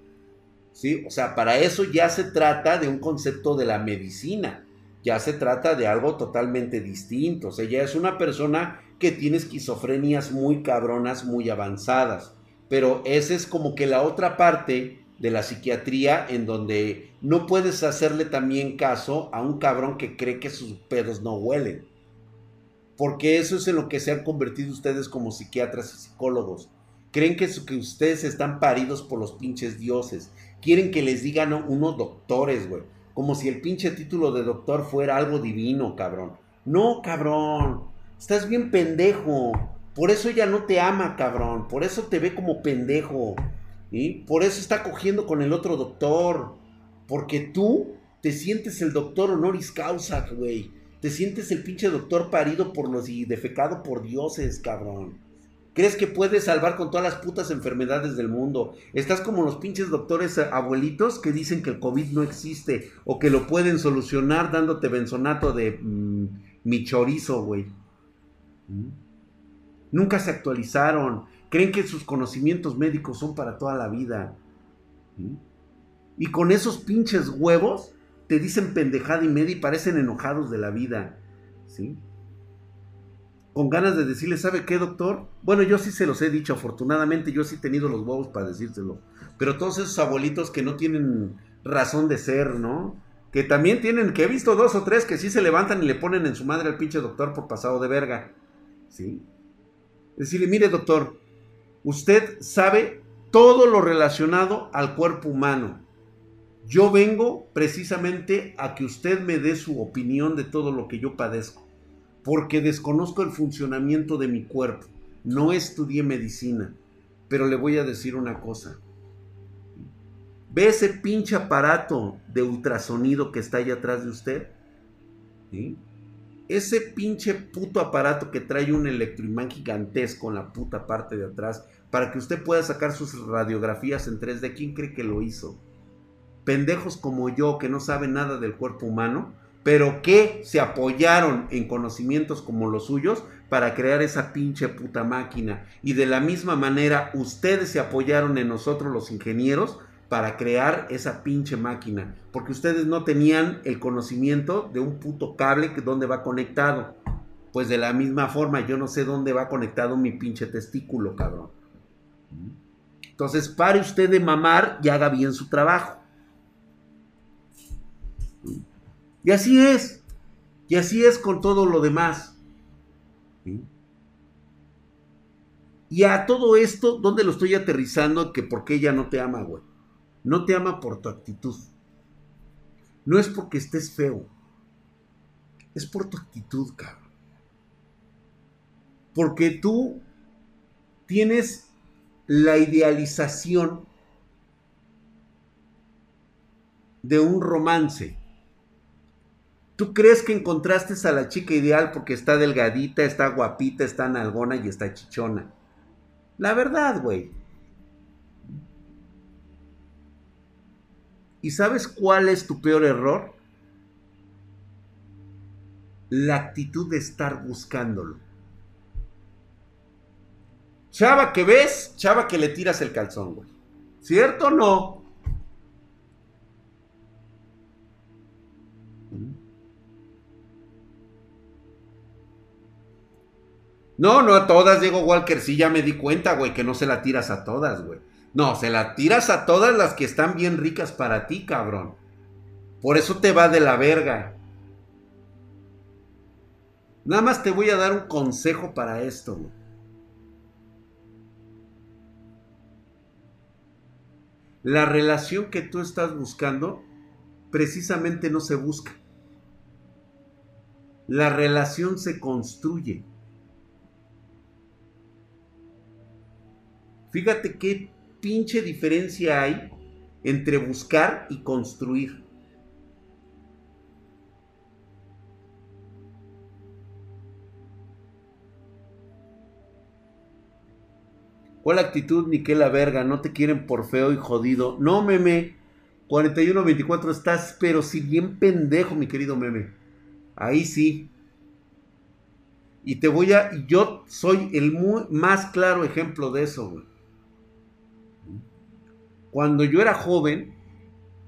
¿sí? 0.71 1.03
O 1.09 1.11
sea, 1.11 1.35
para 1.35 1.59
eso 1.59 1.83
ya 1.83 2.09
se 2.09 2.23
trata 2.23 2.79
de 2.79 2.87
un 2.87 3.01
concepto 3.01 3.57
de 3.57 3.67
la 3.67 3.81
medicina, 3.81 4.65
ya 5.03 5.19
se 5.19 5.33
trata 5.33 5.75
de 5.75 5.89
algo 5.89 6.15
totalmente 6.15 6.81
distinto, 6.81 7.49
o 7.49 7.51
sea, 7.51 7.65
ya 7.65 7.83
es 7.83 7.97
una 7.97 8.17
persona 8.17 8.81
que 9.01 9.11
tiene 9.11 9.39
esquizofrenias 9.39 10.31
muy 10.31 10.63
cabronas, 10.63 11.25
muy 11.25 11.51
avanzadas, 11.51 12.33
pero 12.69 13.03
esa 13.05 13.35
es 13.35 13.49
como 13.49 13.75
que 13.75 13.89
la 13.89 14.03
otra 14.03 14.37
parte 14.37 15.05
de 15.19 15.31
la 15.31 15.43
psiquiatría 15.43 16.27
en 16.29 16.47
donde 16.47 17.11
no 17.21 17.47
puedes 17.47 17.83
hacerle 17.83 18.25
también 18.25 18.77
caso 18.77 19.31
a 19.33 19.43
un 19.43 19.59
cabrón 19.59 19.99
que 19.99 20.17
cree 20.17 20.41
que 20.41 20.51
sus 20.51 20.73
pedos 20.73 21.23
no 21.23 21.35
huelen. 21.35 21.85
Porque 22.97 23.39
eso 23.39 23.57
es 23.57 23.69
en 23.69 23.77
lo 23.77 23.89
que 23.89 24.01
se 24.01 24.13
han 24.13 24.25
convertido 24.25 24.73
ustedes 24.73 25.09
como 25.09 25.31
psiquiatras 25.31 25.95
y 25.95 25.99
psicólogos. 25.99 26.69
Creen 27.13 27.37
que, 27.37 27.49
que 27.67 27.77
ustedes 27.77 28.25
están 28.25 28.61
paridos 28.61 29.03
por 29.03 29.19
los 29.19 29.33
pinches 29.33 29.79
dioses 29.79 30.31
quieren 30.61 30.91
que 30.91 31.03
les 31.03 31.23
digan 31.23 31.53
unos 31.53 31.97
doctores, 31.97 32.69
güey. 32.69 32.83
Como 33.15 33.35
si 33.35 33.49
el 33.49 33.61
pinche 33.61 33.91
título 33.91 34.33
de 34.33 34.43
doctor 34.43 34.85
fuera 34.85 35.17
algo 35.17 35.39
divino, 35.39 35.97
cabrón. 35.97 36.33
No, 36.65 37.03
cabrón. 37.03 37.85
Estás 38.19 38.49
bien 38.49 38.71
pendejo. 38.71 39.53
Por 39.95 40.11
eso 40.11 40.29
ella 40.29 40.47
no 40.47 40.65
te 40.65 40.81
ama, 40.81 41.17
cabrón. 41.17 41.67
Por 41.67 41.83
eso 41.83 42.05
te 42.05 42.19
ve 42.19 42.35
como 42.35 42.63
pendejo. 42.63 43.35
Por 44.27 44.43
eso 44.43 44.61
está 44.61 44.83
cogiendo 44.83 45.27
con 45.27 45.43
el 45.43 45.53
otro 45.53 45.77
doctor. 45.77 46.55
Porque 47.07 47.41
tú 47.41 47.95
te 48.21 48.33
sientes 48.33 48.83
el 48.83 48.93
doctor 48.93 49.31
honoris 49.31 49.73
causa, 49.73 50.27
güey. 50.31 50.71
Te 51.01 51.11
sientes 51.11 51.51
el 51.53 51.63
pinche 51.63 51.89
doctor 51.89 52.31
parido 52.31 52.73
por 52.73 52.91
los 52.91 53.09
y 53.09 53.25
defecado 53.25 53.83
por 53.83 54.03
dioses, 54.03 54.59
cabrón. 54.59 55.19
¿Crees 55.73 55.95
que 55.95 56.09
puedes 56.09 56.45
salvar 56.45 56.75
con 56.75 56.91
todas 56.91 57.05
las 57.05 57.23
putas 57.23 57.53
enfermedades 57.53 58.17
del 58.17 58.29
mundo? 58.29 58.75
Estás 58.95 59.21
como 59.21 59.45
los 59.45 59.59
pinches 59.59 59.91
doctores 59.91 60.37
abuelitos 60.37 61.21
que 61.21 61.31
dicen 61.31 61.63
que 61.63 61.71
el 61.71 61.79
COVID 61.79 62.07
no 62.11 62.25
existe 62.25 62.91
o 63.05 63.21
que 63.21 63.31
lo 63.31 63.47
pueden 63.47 63.79
solucionar 63.79 64.51
dándote 64.51 64.89
benzonato 64.89 65.53
de 65.53 65.79
mm, 65.81 66.27
mi 66.65 66.85
chorizo, 66.85 67.45
güey. 67.45 67.67
¿Mm? 68.67 68.89
Nunca 69.93 70.19
se 70.19 70.31
actualizaron. 70.31 71.27
Creen 71.51 71.73
que 71.73 71.87
sus 71.87 72.05
conocimientos 72.05 72.77
médicos 72.77 73.19
son 73.19 73.35
para 73.35 73.59
toda 73.59 73.75
la 73.75 73.89
vida. 73.89 74.37
¿Mm? 75.17 75.35
Y 76.19 76.27
con 76.31 76.53
esos 76.53 76.79
pinches 76.79 77.29
huevos 77.29 77.93
te 78.27 78.39
dicen 78.39 78.75
pendejada 78.75 79.25
y 79.25 79.29
media 79.29 79.57
y 79.57 79.61
parecen 79.61 79.99
enojados 79.99 80.51
de 80.51 80.59
la 80.59 80.71
vida. 80.71 81.19
¿Sí? 81.67 81.97
con 83.59 83.71
ganas 83.71 83.97
de 83.97 84.05
decirle, 84.05 84.37
¿sabe 84.37 84.65
qué, 84.65 84.79
doctor? 84.79 85.27
Bueno, 85.43 85.65
yo 85.65 85.79
sí 85.79 85.91
se 85.91 86.07
los 86.07 86.23
he 86.23 86.31
dicho, 86.31 86.53
afortunadamente 86.53 87.33
yo 87.33 87.43
sí 87.43 87.57
he 87.57 87.59
tenido 87.59 87.89
los 87.89 88.03
huevos 88.03 88.29
para 88.29 88.47
decírselo. 88.47 89.01
Pero 89.37 89.59
todos 89.59 89.79
esos 89.79 89.99
abuelitos 89.99 90.53
que 90.53 90.63
no 90.63 90.77
tienen 90.77 91.35
razón 91.65 92.07
de 92.07 92.19
ser, 92.19 92.55
¿no? 92.55 92.95
Que 93.33 93.43
también 93.43 93.81
tienen, 93.81 94.13
que 94.13 94.23
he 94.23 94.27
visto 94.29 94.55
dos 94.55 94.77
o 94.77 94.85
tres 94.85 95.05
que 95.05 95.19
sí 95.19 95.29
se 95.29 95.43
levantan 95.43 95.83
y 95.83 95.87
le 95.87 95.97
ponen 95.97 96.25
en 96.27 96.37
su 96.37 96.45
madre 96.45 96.69
al 96.69 96.77
pinche 96.77 97.01
doctor 97.01 97.33
por 97.33 97.49
pasado 97.49 97.81
de 97.81 97.89
verga. 97.89 98.31
¿Sí? 98.91 99.23
Decirle, 100.17 100.47
mire 100.47 100.69
doctor, 100.69 101.19
usted 101.89 102.41
sabe 102.41 103.03
todo 103.31 103.67
lo 103.67 103.81
relacionado 103.81 104.71
al 104.73 104.95
cuerpo 104.95 105.29
humano. 105.29 105.81
Yo 106.67 106.91
vengo 106.91 107.47
precisamente 107.55 108.55
a 108.59 108.75
que 108.75 108.85
usted 108.85 109.21
me 109.21 109.39
dé 109.39 109.57
su 109.57 109.81
opinión 109.81 110.37
de 110.37 110.45
todo 110.45 110.71
lo 110.71 110.87
que 110.87 110.99
yo 110.99 111.17
padezco 111.17 111.69
porque 112.29 112.61
desconozco 112.61 113.23
el 113.23 113.31
funcionamiento 113.31 114.19
de 114.19 114.29
mi 114.29 114.45
cuerpo. 114.45 114.87
No 115.25 115.51
estudié 115.51 116.03
medicina, 116.03 116.75
pero 117.27 117.47
le 117.47 117.57
voy 117.57 117.79
a 117.79 117.85
decir 117.85 118.15
una 118.15 118.41
cosa. 118.41 118.79
¿Ve 120.53 120.67
ese 120.67 120.91
pinche 120.91 121.37
aparato 121.37 122.19
de 122.31 122.43
ultrasonido 122.43 123.33
que 123.33 123.41
está 123.41 123.57
ahí 123.57 123.71
atrás 123.71 124.05
de 124.05 124.11
usted? 124.11 124.49
Ese 126.49 126.83
pinche 126.83 127.33
puto 127.33 127.81
aparato 127.81 128.31
que 128.31 128.41
trae 128.41 128.75
un 128.75 128.87
electroimán 128.87 129.51
gigantesco 129.51 130.29
en 130.29 130.35
la 130.35 130.53
puta 130.53 130.87
parte 130.87 131.17
de 131.17 131.25
atrás 131.25 131.65
para 131.91 132.11
que 132.11 132.19
usted 132.19 132.43
pueda 132.43 132.63
sacar 132.63 132.93
sus 132.93 133.27
radiografías 133.27 134.09
en 134.09 134.21
3D. 134.21 134.55
¿Quién 134.55 134.75
cree 134.75 134.95
que 134.95 135.05
lo 135.05 135.23
hizo? 135.23 135.59
Pendejos 136.45 136.97
como 136.97 137.29
yo 137.29 137.59
que 137.59 137.69
no 137.69 137.81
saben 137.81 138.15
nada 138.15 138.39
del 138.39 138.55
cuerpo 138.55 138.87
humano, 138.87 139.33
pero 139.63 140.01
que 140.03 140.41
se 140.45 140.61
apoyaron 140.61 141.47
en 141.51 141.69
conocimientos 141.69 142.43
como 142.43 142.71
los 142.71 142.87
suyos 142.87 143.25
para 143.49 143.75
crear 143.75 144.03
esa 144.03 144.33
pinche 144.33 144.69
puta 144.69 145.05
máquina. 145.05 145.67
Y 145.83 145.95
de 145.95 146.07
la 146.07 146.21
misma 146.21 146.57
manera, 146.57 147.11
ustedes 147.15 147.69
se 147.69 147.81
apoyaron 147.81 148.39
en 148.39 148.49
nosotros 148.49 148.93
los 148.93 149.11
ingenieros 149.11 149.79
para 150.09 150.37
crear 150.37 150.87
esa 150.91 151.23
pinche 151.23 151.57
máquina. 151.57 152.15
Porque 152.33 152.53
ustedes 152.53 152.87
no 152.87 153.05
tenían 153.05 153.61
el 153.65 153.79
conocimiento 153.79 154.71
de 154.73 154.81
un 154.81 154.99
puto 154.99 155.37
cable 155.37 155.75
que 155.75 155.83
dónde 155.83 156.07
va 156.07 156.23
conectado. 156.23 156.95
Pues 157.53 157.69
de 157.69 157.79
la 157.79 157.93
misma 157.93 158.29
forma, 158.29 158.67
yo 158.67 158.77
no 158.77 158.89
sé 158.89 159.05
dónde 159.05 159.33
va 159.33 159.49
conectado 159.49 159.97
mi 159.97 160.13
pinche 160.13 160.47
testículo, 160.47 161.17
cabrón. 161.17 161.58
Entonces, 163.03 163.49
pare 163.49 163.81
usted 163.81 164.09
de 164.11 164.21
mamar 164.21 164.79
y 164.83 164.89
haga 164.89 165.09
bien 165.09 165.33
su 165.33 165.49
trabajo. 165.49 165.99
Y 169.25 169.31
así 169.31 169.59
es. 169.59 170.05
Y 170.69 170.77
así 170.77 171.05
es 171.05 171.19
con 171.19 171.41
todo 171.41 171.67
lo 171.67 171.81
demás. 171.81 172.37
Y 175.91 176.05
a 176.05 176.27
todo 176.27 176.57
esto, 176.57 176.99
¿dónde 176.99 177.25
lo 177.25 177.33
estoy 177.33 177.55
aterrizando? 177.55 178.33
Que 178.33 178.43
porque 178.43 178.75
ella 178.75 178.93
no 178.93 179.09
te 179.09 179.21
ama, 179.21 179.43
güey. 179.43 179.63
No 180.23 180.45
te 180.45 180.55
ama 180.55 180.81
por 180.81 181.01
tu 181.01 181.09
actitud. 181.09 181.57
No 183.05 183.19
es 183.19 183.29
porque 183.29 183.59
estés 183.59 183.91
feo. 183.91 184.27
Es 185.75 185.87
por 185.87 186.11
tu 186.11 186.19
actitud, 186.19 186.75
cabrón. 186.77 187.11
Porque 189.15 189.51
tú 189.51 190.03
tienes 191.07 191.68
la 192.29 192.59
idealización 192.59 193.87
de 197.03 197.19
un 197.19 197.41
romance. 197.41 198.19
Tú 199.77 199.95
crees 199.95 200.23
que 200.23 200.35
encontraste 200.35 200.95
a 201.09 201.13
la 201.13 201.29
chica 201.29 201.55
ideal 201.55 201.91
porque 201.91 202.13
está 202.13 202.37
delgadita, 202.37 203.03
está 203.03 203.29
guapita, 203.29 203.83
está 203.83 204.09
nalgona 204.09 204.57
y 204.57 204.69
está 204.69 204.93
chichona. 204.93 205.51
La 206.37 206.53
verdad, 206.53 207.03
güey. 207.03 207.33
¿Y 211.41 211.51
sabes 211.53 211.89
cuál 211.89 212.29
es 212.29 212.47
tu 212.47 212.61
peor 212.61 212.85
error? 212.85 213.33
La 216.11 216.37
actitud 216.37 216.91
de 216.91 216.99
estar 216.99 217.47
buscándolo. 217.47 218.28
Chava 220.99 221.33
que 221.33 221.45
ves, 221.45 221.95
chava 221.97 222.27
que 222.27 222.37
le 222.37 222.49
tiras 222.49 222.81
el 222.81 222.91
calzón, 222.91 223.37
güey. 223.37 223.49
¿Cierto 224.01 224.49
o 224.49 224.51
no? 224.51 225.05
No, 233.97 234.23
no 234.23 234.35
a 234.35 234.49
todas, 234.49 234.81
Diego 234.81 234.99
Walker. 235.05 235.41
Sí, 235.41 235.57
ya 235.57 235.69
me 235.69 235.83
di 235.83 235.93
cuenta, 235.93 236.35
güey, 236.35 236.53
que 236.53 236.65
no 236.65 236.75
se 236.75 236.87
la 236.87 237.01
tiras 237.01 237.31
a 237.31 237.45
todas, 237.45 237.87
güey. 237.87 238.01
No, 238.35 238.57
se 238.57 238.69
la 238.69 238.97
tiras 238.97 239.31
a 239.31 239.47
todas 239.47 239.77
las 239.77 239.95
que 239.95 240.05
están 240.05 240.35
bien 240.35 240.59
ricas 240.59 240.91
para 240.91 241.29
ti, 241.29 241.47
cabrón. 241.47 241.95
Por 242.83 242.99
eso 242.99 243.19
te 243.19 243.31
va 243.31 243.49
de 243.49 243.61
la 243.61 243.77
verga. 243.77 244.35
Nada 247.05 247.23
más 247.23 247.45
te 247.45 247.53
voy 247.53 247.71
a 247.71 247.77
dar 247.77 247.93
un 247.93 248.09
consejo 248.09 248.75
para 248.75 249.03
esto, 249.03 249.37
güey. 249.37 249.58
La 254.69 254.85
relación 254.85 255.49
que 255.49 255.63
tú 255.63 255.81
estás 255.81 256.15
buscando 256.15 256.85
precisamente 257.51 258.29
no 258.29 258.39
se 258.39 258.55
busca. 258.55 258.93
La 261.07 261.31
relación 261.31 261.99
se 261.99 262.21
construye. 262.21 263.03
Fíjate 267.11 267.57
qué 267.57 267.91
pinche 268.21 268.61
diferencia 268.61 269.41
hay 269.41 269.71
entre 270.23 270.59
buscar 270.59 271.29
y 271.31 271.43
construir. 271.43 272.28
¿Cuál 281.69 281.81
actitud 281.81 282.29
ni 282.29 282.43
qué 282.43 282.55
la 282.55 282.71
verga? 282.71 283.05
No 283.05 283.21
te 283.21 283.35
quieren 283.35 283.67
por 283.67 283.85
feo 283.85 284.11
y 284.11 284.17
jodido. 284.17 284.79
No, 284.81 285.05
meme. 285.05 285.55
41-24 286.09 287.11
estás, 287.11 287.59
pero 287.61 287.83
si 287.83 288.01
bien 288.01 288.39
pendejo, 288.39 288.95
mi 288.95 289.07
querido 289.07 289.37
meme. 289.37 289.69
Ahí 290.35 290.65
sí. 290.65 291.11
Y 292.85 292.97
te 293.01 293.09
voy 293.09 293.35
a. 293.35 293.51
Yo 293.67 294.03
soy 294.09 294.49
el 294.55 294.79
más 295.11 295.51
claro 295.51 295.85
ejemplo 295.85 296.31
de 296.31 296.45
eso, 296.45 296.71
güey. 296.71 296.85
Cuando 299.31 299.63
yo 299.63 299.83
era 299.83 299.93
joven, 299.93 300.55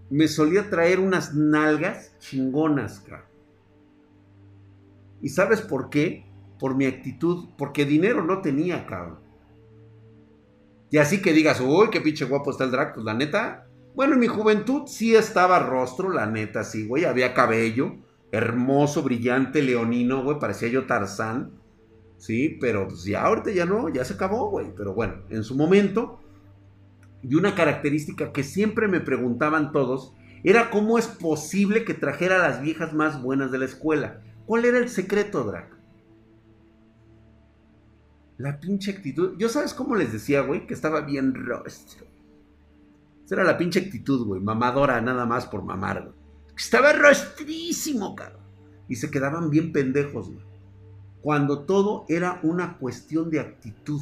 me 0.09 0.27
solía 0.27 0.71
traer 0.71 1.01
unas 1.01 1.35
nalgas 1.35 2.19
chingonas, 2.19 3.01
cara. 3.01 3.27
¿Y 5.21 5.29
sabes 5.29 5.61
por 5.61 5.91
qué? 5.91 6.25
Por 6.59 6.77
mi 6.77 6.87
actitud, 6.87 7.51
porque 7.59 7.85
dinero 7.85 8.25
no 8.25 8.41
tenía, 8.41 8.87
cabrón. 8.87 9.30
Y 10.91 10.99
así 10.99 11.23
que 11.23 11.33
digas, 11.33 11.61
uy, 11.61 11.89
qué 11.91 12.01
pinche 12.01 12.25
guapo 12.25 12.51
está 12.51 12.65
el 12.65 12.71
drag, 12.71 12.95
pues 12.95 13.05
la 13.05 13.15
neta. 13.15 13.67
Bueno, 13.95 14.15
en 14.15 14.21
mi 14.21 14.27
juventud 14.27 14.83
sí 14.87 15.15
estaba 15.15 15.59
rostro, 15.61 16.11
la 16.11 16.27
neta, 16.27 16.65
sí, 16.65 16.87
güey. 16.87 17.05
Había 17.05 17.35
cabello, 17.35 17.97
hermoso, 18.33 19.03
brillante, 19.03 19.63
leonino, 19.63 20.23
güey. 20.25 20.39
Parecía 20.39 20.69
yo 20.69 20.87
Tarzán. 20.87 21.53
Sí, 22.17 22.59
pero 22.61 22.89
pues 22.89 23.05
ya 23.05 23.23
ahorita 23.23 23.51
ya 23.51 23.65
no, 23.65 23.89
ya 23.89 24.05
se 24.05 24.15
acabó, 24.15 24.51
güey. 24.51 24.75
Pero 24.77 24.95
bueno, 24.95 25.23
en 25.31 25.45
su 25.45 25.55
momento 25.57 26.21
y 27.23 27.35
una 27.35 27.55
característica 27.55 28.33
que 28.33 28.43
siempre 28.43 28.89
me 28.89 29.01
preguntaban 29.01 29.73
todos 29.73 30.15
era 30.43 30.71
cómo 30.71 30.99
es 30.99 31.07
posible 31.07 31.85
que 31.85 31.95
trajera 31.95 32.37
a 32.37 32.49
las 32.49 32.63
viejas 32.63 32.95
más 32.95 33.23
buenas 33.23 33.51
de 33.51 33.59
la 33.59 33.67
escuela. 33.67 34.23
¿Cuál 34.47 34.65
era 34.65 34.79
el 34.79 34.89
secreto, 34.89 35.45
Drac? 35.45 35.77
La 38.41 38.59
pinche 38.59 38.91
actitud. 38.91 39.37
Yo 39.37 39.51
sabes 39.51 39.75
cómo 39.75 39.97
les 39.97 40.15
decía, 40.15 40.41
güey, 40.41 40.67
que 40.67 40.73
estaba 40.73 41.03
bien 41.03 41.35
rostro. 41.35 42.07
Esa 43.23 43.35
era 43.35 43.45
la 43.45 43.59
pinche 43.59 43.81
actitud, 43.81 44.27
güey. 44.27 44.41
Mamadora 44.41 44.99
nada 45.03 45.27
más 45.27 45.45
por 45.45 45.63
mamar, 45.63 46.05
güey. 46.05 46.15
Estaba 46.57 46.95
rostrísimo, 46.95 48.15
cabrón. 48.15 48.41
Y 48.89 48.97
se 48.97 49.11
quedaban 49.11 49.51
bien 49.51 49.73
pendejos, 49.73 50.31
güey. 50.31 50.45
Cuando 51.21 51.65
todo 51.65 52.07
era 52.09 52.41
una 52.43 52.79
cuestión 52.79 53.29
de 53.29 53.41
actitud. 53.41 54.01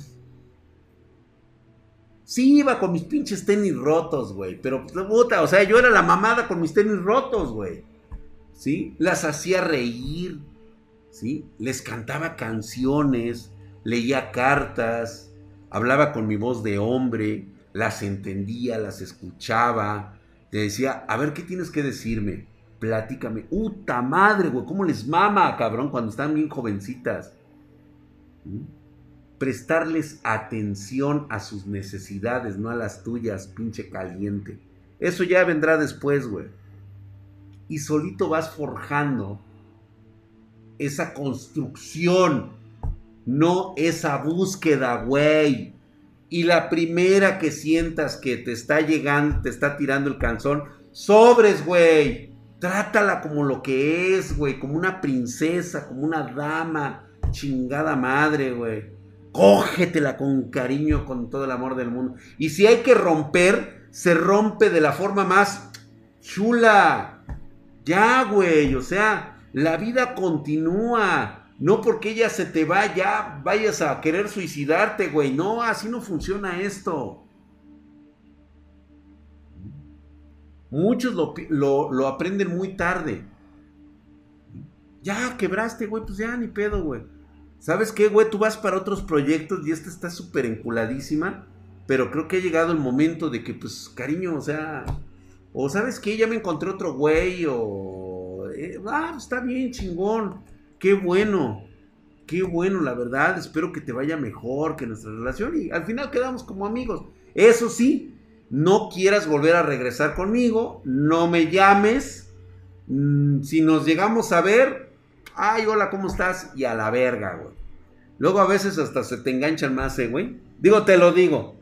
Sí, 2.23 2.59
iba 2.59 2.79
con 2.79 2.93
mis 2.93 3.05
pinches 3.05 3.45
tenis 3.45 3.75
rotos, 3.75 4.33
güey. 4.33 4.61
Pero, 4.61 4.87
puta, 4.87 5.43
o 5.43 5.49
sea, 5.49 5.65
yo 5.65 5.81
era 5.81 5.91
la 5.91 6.03
mamada 6.03 6.47
con 6.47 6.61
mis 6.61 6.73
tenis 6.73 7.03
rotos, 7.03 7.51
güey. 7.51 7.83
¿Sí? 8.53 8.95
Las 8.99 9.25
hacía 9.25 9.63
reír. 9.63 10.39
¿Sí? 11.11 11.45
Les 11.59 11.83
cantaba 11.83 12.37
canciones. 12.37 13.51
Leía 13.89 14.31
cartas. 14.33 15.31
Hablaba 15.71 16.13
con 16.13 16.27
mi 16.27 16.37
voz 16.37 16.63
de 16.63 16.79
hombre. 16.79 17.49
Las 17.73 18.03
entendía, 18.03 18.77
las 18.79 19.01
escuchaba. 19.01 20.19
Te 20.51 20.59
decía, 20.59 21.05
a 21.09 21.17
ver, 21.17 21.33
¿qué 21.33 21.43
tienes 21.43 21.71
que 21.71 21.83
decirme? 21.83 22.47
Platícame. 22.81 23.47
¡Uta 23.51 24.03
madre, 24.03 24.51
güey! 24.51 24.67
¿Cómo 24.67 24.85
les 24.85 25.07
mama, 25.07 25.57
cabrón, 25.57 25.91
cuando 25.91 26.11
están 26.11 26.35
bien 26.35 26.49
jovencitas? 26.49 27.33
¿Mm? 28.45 28.79
prestarles 29.39 30.21
atención 30.25 31.27
a 31.31 31.39
sus 31.39 31.67
necesidades, 31.67 32.59
no 32.59 32.71
a 32.71 32.75
las 32.75 33.05
tuyas, 33.05 33.47
pinche 33.47 33.89
caliente. 33.89 34.59
Eso 34.99 35.23
ya 35.23 35.45
vendrá 35.45 35.79
después, 35.79 36.27
güey. 36.27 36.47
Y 37.69 37.79
solito 37.79 38.29
vas 38.29 38.51
forjando 38.51 39.41
esa 40.79 41.15
construcción, 41.15 42.51
no 43.29 43.75
esa 43.77 44.17
búsqueda, 44.17 45.05
güey. 45.05 45.75
Y 46.29 46.43
la 46.43 46.69
primera 46.69 47.39
que 47.39 47.53
sientas 47.53 48.17
que 48.17 48.37
te 48.37 48.53
está 48.53 48.81
llegando, 48.81 49.43
te 49.43 49.51
está 49.51 49.77
tirando 49.77 50.11
el 50.11 50.19
canzón, 50.19 50.65
sobres, 50.91 51.65
güey. 51.65 52.33
Trátala 52.59 53.21
como 53.21 53.45
lo 53.45 53.63
que 53.63 54.19
es, 54.19 54.37
güey, 54.37 54.59
como 54.59 54.75
una 54.75 55.01
princesa, 55.01 55.87
como 55.87 56.01
una 56.01 56.25
dama, 56.35 57.07
chingada 57.31 57.95
madre, 57.95 58.51
güey 58.53 58.99
cógetela 59.39 60.17
con 60.17 60.51
cariño, 60.51 61.05
con 61.05 61.31
todo 61.31 61.45
el 61.45 61.53
amor 61.53 61.77
del 61.77 61.91
mundo. 61.91 62.17
Y 62.39 62.51
si 62.51 62.67
hay 62.67 62.79
que 62.79 62.95
romper, 62.95 63.87
se 63.93 64.15
rompe 64.15 64.69
de 64.69 64.81
la 64.81 64.93
forma 64.93 65.25
más 65.25 65.71
chula. 66.21 67.23
Ya, 67.85 68.25
güey, 68.25 68.75
o 68.75 68.83
sea, 68.83 69.39
la 69.53 69.77
vida 69.77 70.17
continúa. 70.17 71.38
No 71.59 71.81
porque 71.81 72.11
ella 72.11 72.31
se 72.31 72.47
te 72.47 72.65
vaya, 72.65 73.41
vayas 73.43 73.83
a 73.83 74.01
querer 74.01 74.29
suicidarte, 74.29 75.09
güey. 75.09 75.33
No, 75.33 75.63
así 75.63 75.89
no 75.89 76.01
funciona 76.01 76.61
esto. 76.61 77.25
Muchos 80.71 81.15
lo, 81.15 81.35
lo, 81.91 82.07
aprenden 82.07 82.57
muy 82.57 82.77
tarde. 82.77 83.25
Ya 85.03 85.37
quebraste, 85.37 85.87
güey, 85.87 86.05
pues 86.05 86.19
ya 86.19 86.37
ni 86.37 86.47
pedo, 86.47 86.85
güey. 86.85 87.03
¿Sabes 87.59 87.91
qué, 87.91 88.09
güey? 88.09 88.31
Tú 88.31 88.39
vas 88.39 88.57
para 88.57 88.77
otros 88.77 89.03
proyectos 89.03 89.67
y 89.67 89.73
esta 89.73 89.89
está 89.89 90.11
súper 90.11 90.47
enculadísima. 90.47 91.47
Pero 91.89 92.11
creo 92.11 92.29
que 92.29 92.37
ha 92.37 92.41
llegado 92.41 92.71
el 92.71 92.79
momento 92.79 93.31
de 93.31 93.43
que, 93.43 93.55
pues, 93.55 93.89
cariño, 93.89 94.37
o 94.37 94.41
sea. 94.41 94.85
O 95.55 95.69
sabes 95.69 95.99
qué, 95.99 96.17
ya 96.17 96.27
me 96.27 96.37
encontré 96.37 96.71
otro 96.71 96.95
güey. 96.95 97.47
O. 97.49 98.45
Eh, 98.55 98.79
ah, 98.87 99.15
está 99.17 99.41
bien, 99.41 99.73
chingón. 99.73 100.45
Qué 100.79 100.95
bueno. 100.95 101.65
Qué 102.27 102.43
bueno, 102.43 102.81
la 102.81 102.95
verdad. 102.95 103.39
Espero 103.39 103.73
que 103.73 103.81
te 103.81 103.93
vaya 103.93 104.17
mejor 104.17 104.77
que 104.77 104.87
nuestra 104.87 105.11
relación. 105.11 105.61
Y 105.61 105.71
al 105.71 105.85
final 105.85 106.11
quedamos 106.11 106.43
como 106.43 106.67
amigos. 106.67 107.03
Eso 107.35 107.69
sí, 107.69 108.15
no 108.51 108.89
quieras 108.93 109.27
volver 109.27 109.57
a 109.57 109.63
regresar 109.63 110.15
conmigo, 110.15 110.83
no 110.85 111.29
me 111.29 111.51
llames. 111.51 112.33
Mm, 112.87 113.43
si 113.43 113.61
nos 113.61 113.87
llegamos 113.87 114.33
a 114.33 114.41
ver, 114.41 114.93
ay, 115.35 115.67
hola, 115.67 115.91
¿cómo 115.91 116.09
estás? 116.09 116.51
Y 116.57 116.65
a 116.65 116.75
la 116.75 116.91
verga, 116.91 117.37
güey. 117.37 117.55
Luego 118.19 118.41
a 118.41 118.47
veces 118.47 118.79
hasta 118.79 119.05
se 119.05 119.19
te 119.19 119.31
enganchan 119.31 119.75
más, 119.75 119.99
¿eh, 119.99 120.09
güey? 120.09 120.41
Digo, 120.59 120.85
te 120.85 120.99
lo 120.99 121.13
digo. 121.13 121.58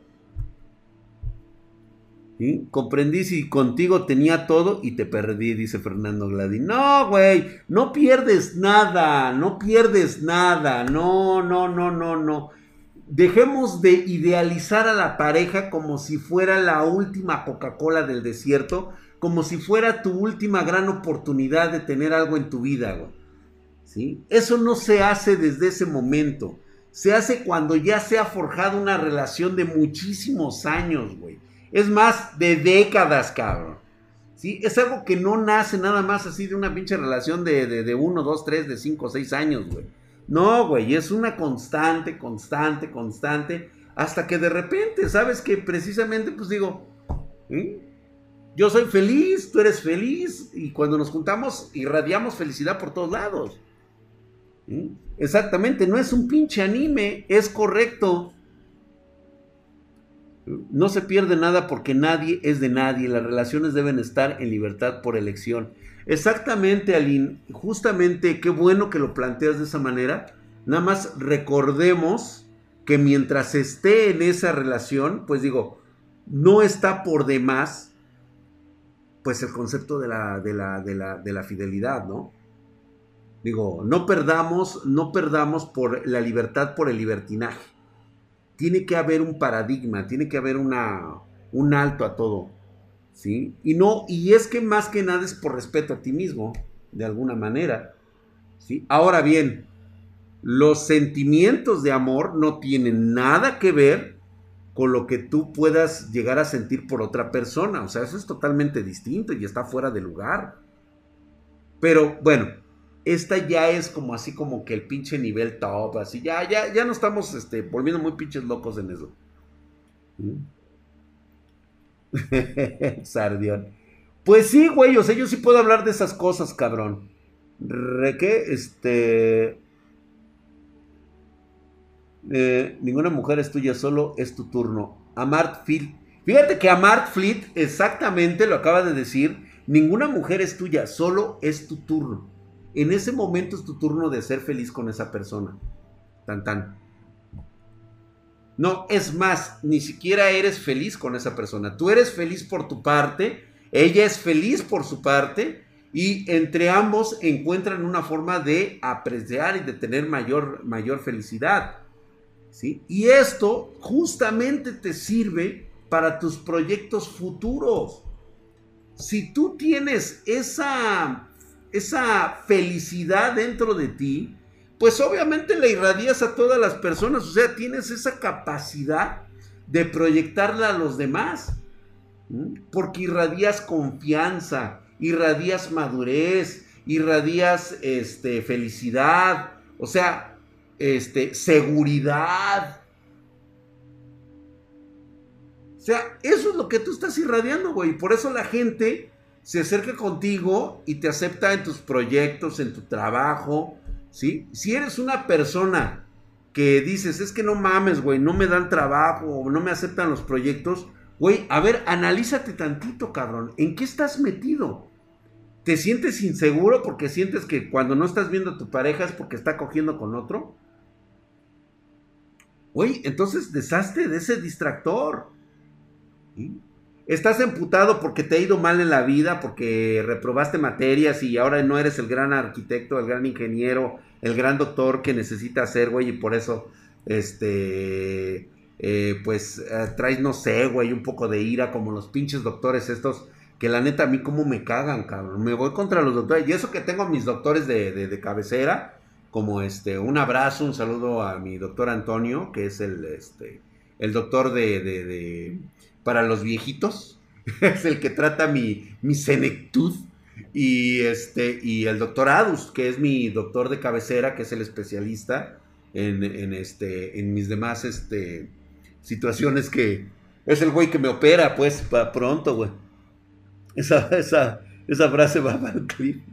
Comprendí 2.69 3.23
si 3.23 3.49
contigo 3.49 4.05
tenía 4.05 4.45
todo 4.45 4.79
y 4.83 4.91
te 4.91 5.07
perdí, 5.07 5.55
dice 5.55 5.79
Fernando 5.79 6.27
Gladys. 6.27 6.61
No, 6.61 7.09
güey, 7.09 7.47
no 7.67 7.91
pierdes 7.91 8.55
nada, 8.55 9.33
no 9.33 9.57
pierdes 9.57 10.21
nada, 10.21 10.83
no, 10.83 11.41
no, 11.41 11.67
no, 11.67 11.89
no, 11.89 12.15
no. 12.15 12.51
Dejemos 13.07 13.81
de 13.81 13.91
idealizar 13.91 14.87
a 14.87 14.93
la 14.93 15.17
pareja 15.17 15.71
como 15.71 15.97
si 15.97 16.17
fuera 16.17 16.59
la 16.59 16.83
última 16.83 17.43
Coca-Cola 17.43 18.03
del 18.03 18.21
desierto, 18.21 18.93
como 19.17 19.41
si 19.41 19.57
fuera 19.57 20.03
tu 20.03 20.11
última 20.11 20.63
gran 20.63 20.89
oportunidad 20.89 21.71
de 21.71 21.79
tener 21.79 22.13
algo 22.13 22.37
en 22.37 22.51
tu 22.51 22.61
vida, 22.61 22.93
güey. 22.93 23.11
¿Sí? 23.83 24.23
Eso 24.29 24.57
no 24.57 24.75
se 24.75 25.01
hace 25.01 25.37
desde 25.37 25.69
ese 25.69 25.87
momento. 25.87 26.59
Se 26.91 27.13
hace 27.13 27.43
cuando 27.43 27.75
ya 27.75 27.99
se 27.99 28.19
ha 28.19 28.25
forjado 28.25 28.79
una 28.79 28.97
relación 28.97 29.55
de 29.55 29.65
muchísimos 29.65 30.65
años, 30.67 31.17
güey. 31.17 31.39
Es 31.71 31.89
más, 31.89 32.37
de 32.39 32.55
décadas, 32.55 33.31
cabrón. 33.31 33.77
¿Sí? 34.35 34.59
Es 34.63 34.77
algo 34.77 35.03
que 35.03 35.15
no 35.15 35.37
nace 35.37 35.77
nada 35.77 36.01
más 36.03 36.27
así 36.27 36.45
de 36.45 36.55
una 36.55 36.73
pinche 36.73 36.95
relación 36.95 37.43
de, 37.43 37.65
de, 37.65 37.83
de 37.83 37.95
uno, 37.95 38.21
dos, 38.21 38.45
tres, 38.45 38.67
de 38.67 38.77
cinco, 38.77 39.09
seis 39.09 39.33
años, 39.33 39.65
güey. 39.67 39.85
No, 40.27 40.67
güey, 40.67 40.93
es 40.93 41.09
una 41.09 41.35
constante, 41.37 42.17
constante, 42.17 42.91
constante, 42.91 43.71
hasta 43.95 44.27
que 44.27 44.37
de 44.37 44.49
repente, 44.49 45.07
¿sabes? 45.09 45.41
Que 45.41 45.57
precisamente, 45.57 46.31
pues 46.31 46.49
digo, 46.49 46.85
yo 48.55 48.69
soy 48.69 48.85
feliz, 48.85 49.51
tú 49.51 49.59
eres 49.59 49.81
feliz, 49.81 50.51
y 50.53 50.71
cuando 50.71 50.97
nos 50.97 51.09
juntamos, 51.09 51.71
irradiamos 51.73 52.35
felicidad 52.35 52.77
por 52.77 52.93
todos 52.93 53.11
lados. 53.11 53.59
Exactamente, 55.17 55.87
no 55.87 55.97
es 55.97 56.11
un 56.11 56.27
pinche 56.27 56.61
anime, 56.61 57.25
es 57.29 57.49
correcto. 57.49 58.33
No 60.71 60.87
se 60.89 61.01
pierde 61.01 61.35
nada 61.35 61.67
porque 61.67 61.93
nadie 61.93 62.39
es 62.43 62.59
de 62.59 62.69
nadie, 62.69 63.09
las 63.09 63.23
relaciones 63.23 63.73
deben 63.73 63.99
estar 63.99 64.41
en 64.41 64.49
libertad 64.49 65.01
por 65.01 65.17
elección. 65.17 65.73
Exactamente, 66.05 66.95
Aline. 66.95 67.41
Justamente, 67.51 68.39
qué 68.39 68.49
bueno 68.49 68.89
que 68.89 68.99
lo 68.99 69.13
planteas 69.13 69.57
de 69.57 69.65
esa 69.65 69.77
manera. 69.77 70.27
Nada 70.65 70.81
más 70.81 71.13
recordemos 71.19 72.47
que 72.85 72.97
mientras 72.97 73.55
esté 73.55 74.09
en 74.11 74.21
esa 74.21 74.53
relación, 74.53 75.25
pues 75.25 75.41
digo, 75.41 75.81
no 76.25 76.61
está 76.61 77.03
por 77.03 77.25
demás, 77.25 77.91
pues 79.23 79.43
el 79.43 79.51
concepto 79.51 79.99
de 79.99 80.07
la, 80.07 80.39
de 80.39 80.53
la, 80.53 80.79
de 80.79 80.95
la, 80.95 81.17
de 81.17 81.33
la 81.33 81.43
fidelidad, 81.43 82.07
¿no? 82.07 82.31
Digo, 83.43 83.83
no 83.85 84.05
perdamos, 84.05 84.85
no 84.85 85.11
perdamos 85.11 85.65
por 85.65 86.07
la 86.07 86.21
libertad 86.21 86.75
por 86.75 86.89
el 86.89 86.97
libertinaje. 86.97 87.59
Tiene 88.57 88.85
que 88.85 88.97
haber 88.97 89.21
un 89.21 89.39
paradigma, 89.39 90.07
tiene 90.07 90.27
que 90.27 90.37
haber 90.37 90.57
una, 90.57 91.21
un 91.51 91.73
alto 91.73 92.03
a 92.03 92.15
todo. 92.15 92.49
¿sí? 93.17 93.55
Y 93.63 93.73
no, 93.73 94.05
y 94.07 94.33
es 94.33 94.47
que 94.47 94.61
más 94.61 94.89
que 94.89 95.01
nada 95.01 95.25
es 95.25 95.33
por 95.33 95.55
respeto 95.55 95.95
a 95.95 96.01
ti 96.01 96.11
mismo, 96.11 96.53
de 96.91 97.03
alguna 97.03 97.35
manera, 97.35 97.95
¿sí? 98.59 98.85
Ahora 98.89 99.21
bien, 99.21 99.65
los 100.43 100.85
sentimientos 100.85 101.81
de 101.81 101.91
amor 101.91 102.35
no 102.35 102.59
tienen 102.59 103.15
nada 103.15 103.57
que 103.57 103.71
ver 103.71 104.17
con 104.75 104.91
lo 104.91 105.07
que 105.07 105.17
tú 105.17 105.51
puedas 105.51 106.11
llegar 106.11 106.37
a 106.37 106.45
sentir 106.45 106.85
por 106.85 107.01
otra 107.01 107.31
persona, 107.31 107.81
o 107.81 107.89
sea, 107.89 108.03
eso 108.03 108.17
es 108.17 108.27
totalmente 108.27 108.83
distinto 108.83 109.33
y 109.33 109.43
está 109.43 109.65
fuera 109.65 109.89
de 109.89 110.01
lugar. 110.01 110.59
Pero 111.79 112.19
bueno, 112.21 112.49
esta 113.13 113.47
ya 113.47 113.69
es 113.69 113.89
como 113.89 114.13
así 114.13 114.33
como 114.33 114.65
que 114.65 114.73
el 114.73 114.83
pinche 114.83 115.17
nivel 115.17 115.59
top, 115.59 115.97
así 115.97 116.21
ya 116.21 116.47
ya 116.47 116.73
ya 116.73 116.85
no 116.85 116.91
estamos 116.91 117.33
este 117.33 117.61
volviendo 117.61 118.01
muy 118.01 118.13
pinches 118.13 118.43
locos 118.43 118.77
en 118.77 118.91
eso. 118.91 119.11
¿Mm? 120.17 120.57
Sardión. 123.03 123.67
Pues 124.23 124.47
sí, 124.47 124.67
güey, 124.67 124.97
o 124.97 125.03
sea, 125.03 125.15
yo 125.15 125.25
sí 125.27 125.37
puedo 125.37 125.57
hablar 125.57 125.85
de 125.85 125.91
esas 125.91 126.13
cosas, 126.13 126.53
cabrón. 126.53 127.09
¿Re 127.59 128.17
qué? 128.17 128.43
Este. 128.49 129.59
Eh, 132.29 132.77
ninguna 132.81 133.09
mujer 133.09 133.39
es 133.39 133.51
tuya, 133.51 133.73
solo 133.73 134.13
es 134.17 134.35
tu 134.35 134.49
turno. 134.49 134.97
Amart 135.15 135.65
Fleet. 135.65 135.95
Fíjate 136.25 136.59
que 136.59 136.69
Amart 136.69 137.09
Fleet 137.13 137.45
exactamente 137.55 138.47
lo 138.47 138.55
acaba 138.55 138.83
de 138.83 138.93
decir. 138.93 139.47
Ninguna 139.65 140.07
mujer 140.07 140.41
es 140.41 140.57
tuya, 140.57 140.87
solo 140.87 141.39
es 141.41 141.67
tu 141.67 141.77
turno. 141.77 142.27
En 142.73 142.91
ese 142.91 143.11
momento 143.11 143.55
es 143.55 143.63
tu 143.63 143.79
turno 143.79 144.09
de 144.09 144.21
ser 144.21 144.39
feliz 144.39 144.71
con 144.71 144.89
esa 144.89 145.11
persona. 145.11 145.57
Tan 146.25 146.43
tan. 146.43 146.77
No, 148.57 148.87
es 148.89 149.13
más, 149.13 149.59
ni 149.63 149.79
siquiera 149.79 150.31
eres 150.31 150.59
feliz 150.59 150.97
con 150.97 151.15
esa 151.15 151.35
persona. 151.35 151.77
Tú 151.77 151.89
eres 151.89 152.11
feliz 152.11 152.43
por 152.43 152.67
tu 152.67 152.81
parte, 152.81 153.45
ella 153.71 154.05
es 154.05 154.17
feliz 154.17 154.63
por 154.63 154.83
su 154.83 155.01
parte 155.01 155.63
y 155.93 156.29
entre 156.31 156.69
ambos 156.69 157.17
encuentran 157.21 157.85
una 157.85 158.01
forma 158.01 158.39
de 158.39 158.79
apreciar 158.81 159.57
y 159.57 159.59
de 159.59 159.73
tener 159.73 160.07
mayor, 160.07 160.63
mayor 160.63 160.99
felicidad. 160.99 161.79
¿sí? 162.49 162.83
Y 162.87 163.05
esto 163.09 163.73
justamente 163.79 164.71
te 164.71 164.93
sirve 164.93 165.69
para 165.89 166.19
tus 166.19 166.37
proyectos 166.37 167.07
futuros. 167.07 168.03
Si 168.95 169.31
tú 169.33 169.55
tienes 169.57 170.23
esa, 170.25 171.29
esa 171.71 172.43
felicidad 172.47 173.33
dentro 173.33 173.73
de 173.73 173.87
ti, 173.87 174.37
pues 174.79 174.99
obviamente 175.01 175.57
la 175.59 175.67
irradias 175.67 176.21
a 176.21 176.35
todas 176.35 176.59
las 176.59 176.75
personas, 176.75 177.23
o 177.23 177.31
sea, 177.31 177.55
tienes 177.55 177.89
esa 177.91 178.19
capacidad 178.19 179.23
de 179.65 179.85
proyectarla 179.85 180.69
a 180.69 180.77
los 180.77 180.97
demás, 180.97 181.53
porque 182.71 183.01
irradias 183.01 183.61
confianza, 183.61 184.81
irradias 184.99 185.71
madurez, 185.71 186.65
irradias 186.85 187.77
este, 187.81 188.41
felicidad, 188.41 189.51
o 189.77 189.87
sea, 189.87 190.37
este, 190.79 191.33
seguridad. 191.33 192.81
O 195.77 195.81
sea, 195.81 196.17
eso 196.21 196.49
es 196.49 196.55
lo 196.55 196.67
que 196.67 196.79
tú 196.79 196.91
estás 196.91 197.17
irradiando, 197.17 197.73
güey. 197.73 197.97
Por 197.97 198.13
eso 198.13 198.31
la 198.31 198.43
gente 198.43 199.09
se 199.47 199.61
acerca 199.61 199.95
contigo 199.95 200.83
y 200.85 200.95
te 200.95 201.07
acepta 201.07 201.53
en 201.53 201.63
tus 201.63 201.77
proyectos, 201.77 202.59
en 202.59 202.73
tu 202.73 202.81
trabajo, 202.81 203.77
si 204.11 204.75
eres 204.75 204.99
una 204.99 205.25
persona 205.25 206.05
que 206.51 206.81
dices, 206.81 207.21
es 207.21 207.31
que 207.31 207.43
no 207.43 207.55
mames, 207.55 208.01
güey, 208.01 208.19
no 208.19 208.33
me 208.33 208.47
dan 208.47 208.67
trabajo 208.67 209.25
o 209.27 209.49
no 209.49 209.61
me 209.61 209.71
aceptan 209.71 210.09
los 210.09 210.19
proyectos, 210.19 210.89
güey, 211.17 211.45
a 211.47 211.61
ver, 211.61 211.81
analízate 211.85 212.51
tantito, 212.51 213.13
cabrón. 213.13 213.53
¿En 213.55 213.77
qué 213.77 213.85
estás 213.85 214.19
metido? 214.19 214.89
¿Te 215.63 215.77
sientes 215.77 216.21
inseguro 216.23 216.83
porque 216.83 217.07
sientes 217.07 217.45
que 217.45 217.69
cuando 217.69 217.95
no 217.95 218.03
estás 218.03 218.29
viendo 218.29 218.51
a 218.51 218.57
tu 218.57 218.69
pareja 218.69 219.05
es 219.05 219.13
porque 219.13 219.37
está 219.37 219.55
cogiendo 219.55 219.97
con 219.97 220.13
otro? 220.13 220.57
Güey, 222.73 222.99
entonces 223.05 223.53
deshazte 223.53 224.09
de 224.09 224.17
ese 224.17 224.41
distractor. 224.41 225.31
Estás 227.07 227.39
emputado 227.39 228.01
porque 228.01 228.23
te 228.23 228.35
ha 228.35 228.39
ido 228.39 228.57
mal 228.57 228.81
en 228.81 228.89
la 228.89 229.03
vida, 229.03 229.39
porque 229.39 230.03
reprobaste 230.05 230.57
materias 230.57 231.23
y 231.23 231.37
ahora 231.37 231.63
no 231.63 231.79
eres 231.79 231.97
el 231.99 232.07
gran 232.07 232.33
arquitecto, 232.33 232.99
el 232.99 233.07
gran 233.07 233.25
ingeniero, 233.25 233.97
el 234.21 234.35
gran 234.35 234.57
doctor 234.57 235.01
que 235.01 235.13
necesitas 235.13 235.71
ser, 235.71 235.89
güey, 235.89 236.09
y 236.09 236.11
por 236.11 236.35
eso, 236.35 236.69
este, 237.05 238.49
eh, 238.79 239.21
pues 239.23 239.59
eh, 239.59 239.93
traes, 239.95 240.19
no 240.19 240.33
sé, 240.33 240.67
güey, 240.67 240.91
un 240.91 241.01
poco 241.01 241.29
de 241.29 241.41
ira, 241.41 241.71
como 241.71 241.91
los 241.91 242.07
pinches 242.07 242.43
doctores 242.43 242.89
estos, 242.89 243.25
que 243.57 243.69
la 243.69 243.81
neta 243.81 244.03
a 244.03 244.07
mí 244.07 244.21
como 244.21 244.45
me 244.45 244.63
cagan, 244.63 245.03
cabrón. 245.03 245.43
Me 245.43 245.53
voy 245.53 245.71
contra 245.71 246.01
los 246.01 246.13
doctores. 246.13 246.47
Y 246.47 246.51
eso 246.51 246.71
que 246.71 246.81
tengo 246.81 247.03
a 247.03 247.09
mis 247.09 247.25
doctores 247.25 247.67
de, 247.67 247.91
de, 247.91 248.19
cabecera, 248.19 248.99
como 249.31 249.61
este, 249.61 249.97
un 249.97 250.17
abrazo, 250.17 250.65
un 250.65 250.73
saludo 250.73 251.23
a 251.23 251.39
mi 251.39 251.57
doctor 251.57 251.89
Antonio, 251.89 252.51
que 252.51 252.65
es 252.65 252.81
el, 252.81 253.03
este, 253.05 253.61
el 253.99 254.13
doctor 254.13 254.53
de, 254.53 254.79
de, 254.81 255.57
para 256.07 256.23
los 256.23 256.41
viejitos, 256.41 257.19
es 257.59 257.83
el 257.83 257.99
que 257.99 258.09
trata 258.09 258.47
mi, 258.47 258.95
mi 259.01 259.13
senectud. 259.13 259.93
Y, 260.53 261.01
este, 261.01 261.59
y 261.61 261.85
el 261.87 261.99
doctor 261.99 262.29
Adus, 262.29 262.71
que 262.71 262.87
es 262.87 262.97
mi 262.97 263.27
doctor 263.27 263.67
de 263.67 263.81
cabecera, 263.81 264.33
que 264.33 264.43
es 264.43 264.53
el 264.53 264.61
especialista 264.61 265.57
en, 265.93 266.23
en, 266.23 266.53
este, 266.53 267.19
en 267.19 267.33
mis 267.33 267.49
demás 267.49 267.83
este, 267.83 268.47
situaciones 269.01 269.69
que 269.69 270.05
es 270.45 270.61
el 270.61 270.71
güey 270.71 270.89
que 270.89 270.97
me 270.97 271.09
opera, 271.09 271.57
pues, 271.57 271.81
para 271.81 272.13
pronto, 272.13 272.55
güey. 272.55 272.69
Esa, 273.75 274.07
esa, 274.17 274.61
esa 274.87 275.11
frase 275.11 275.41
va 275.41 275.59
para 275.59 275.73
el. 275.73 276.23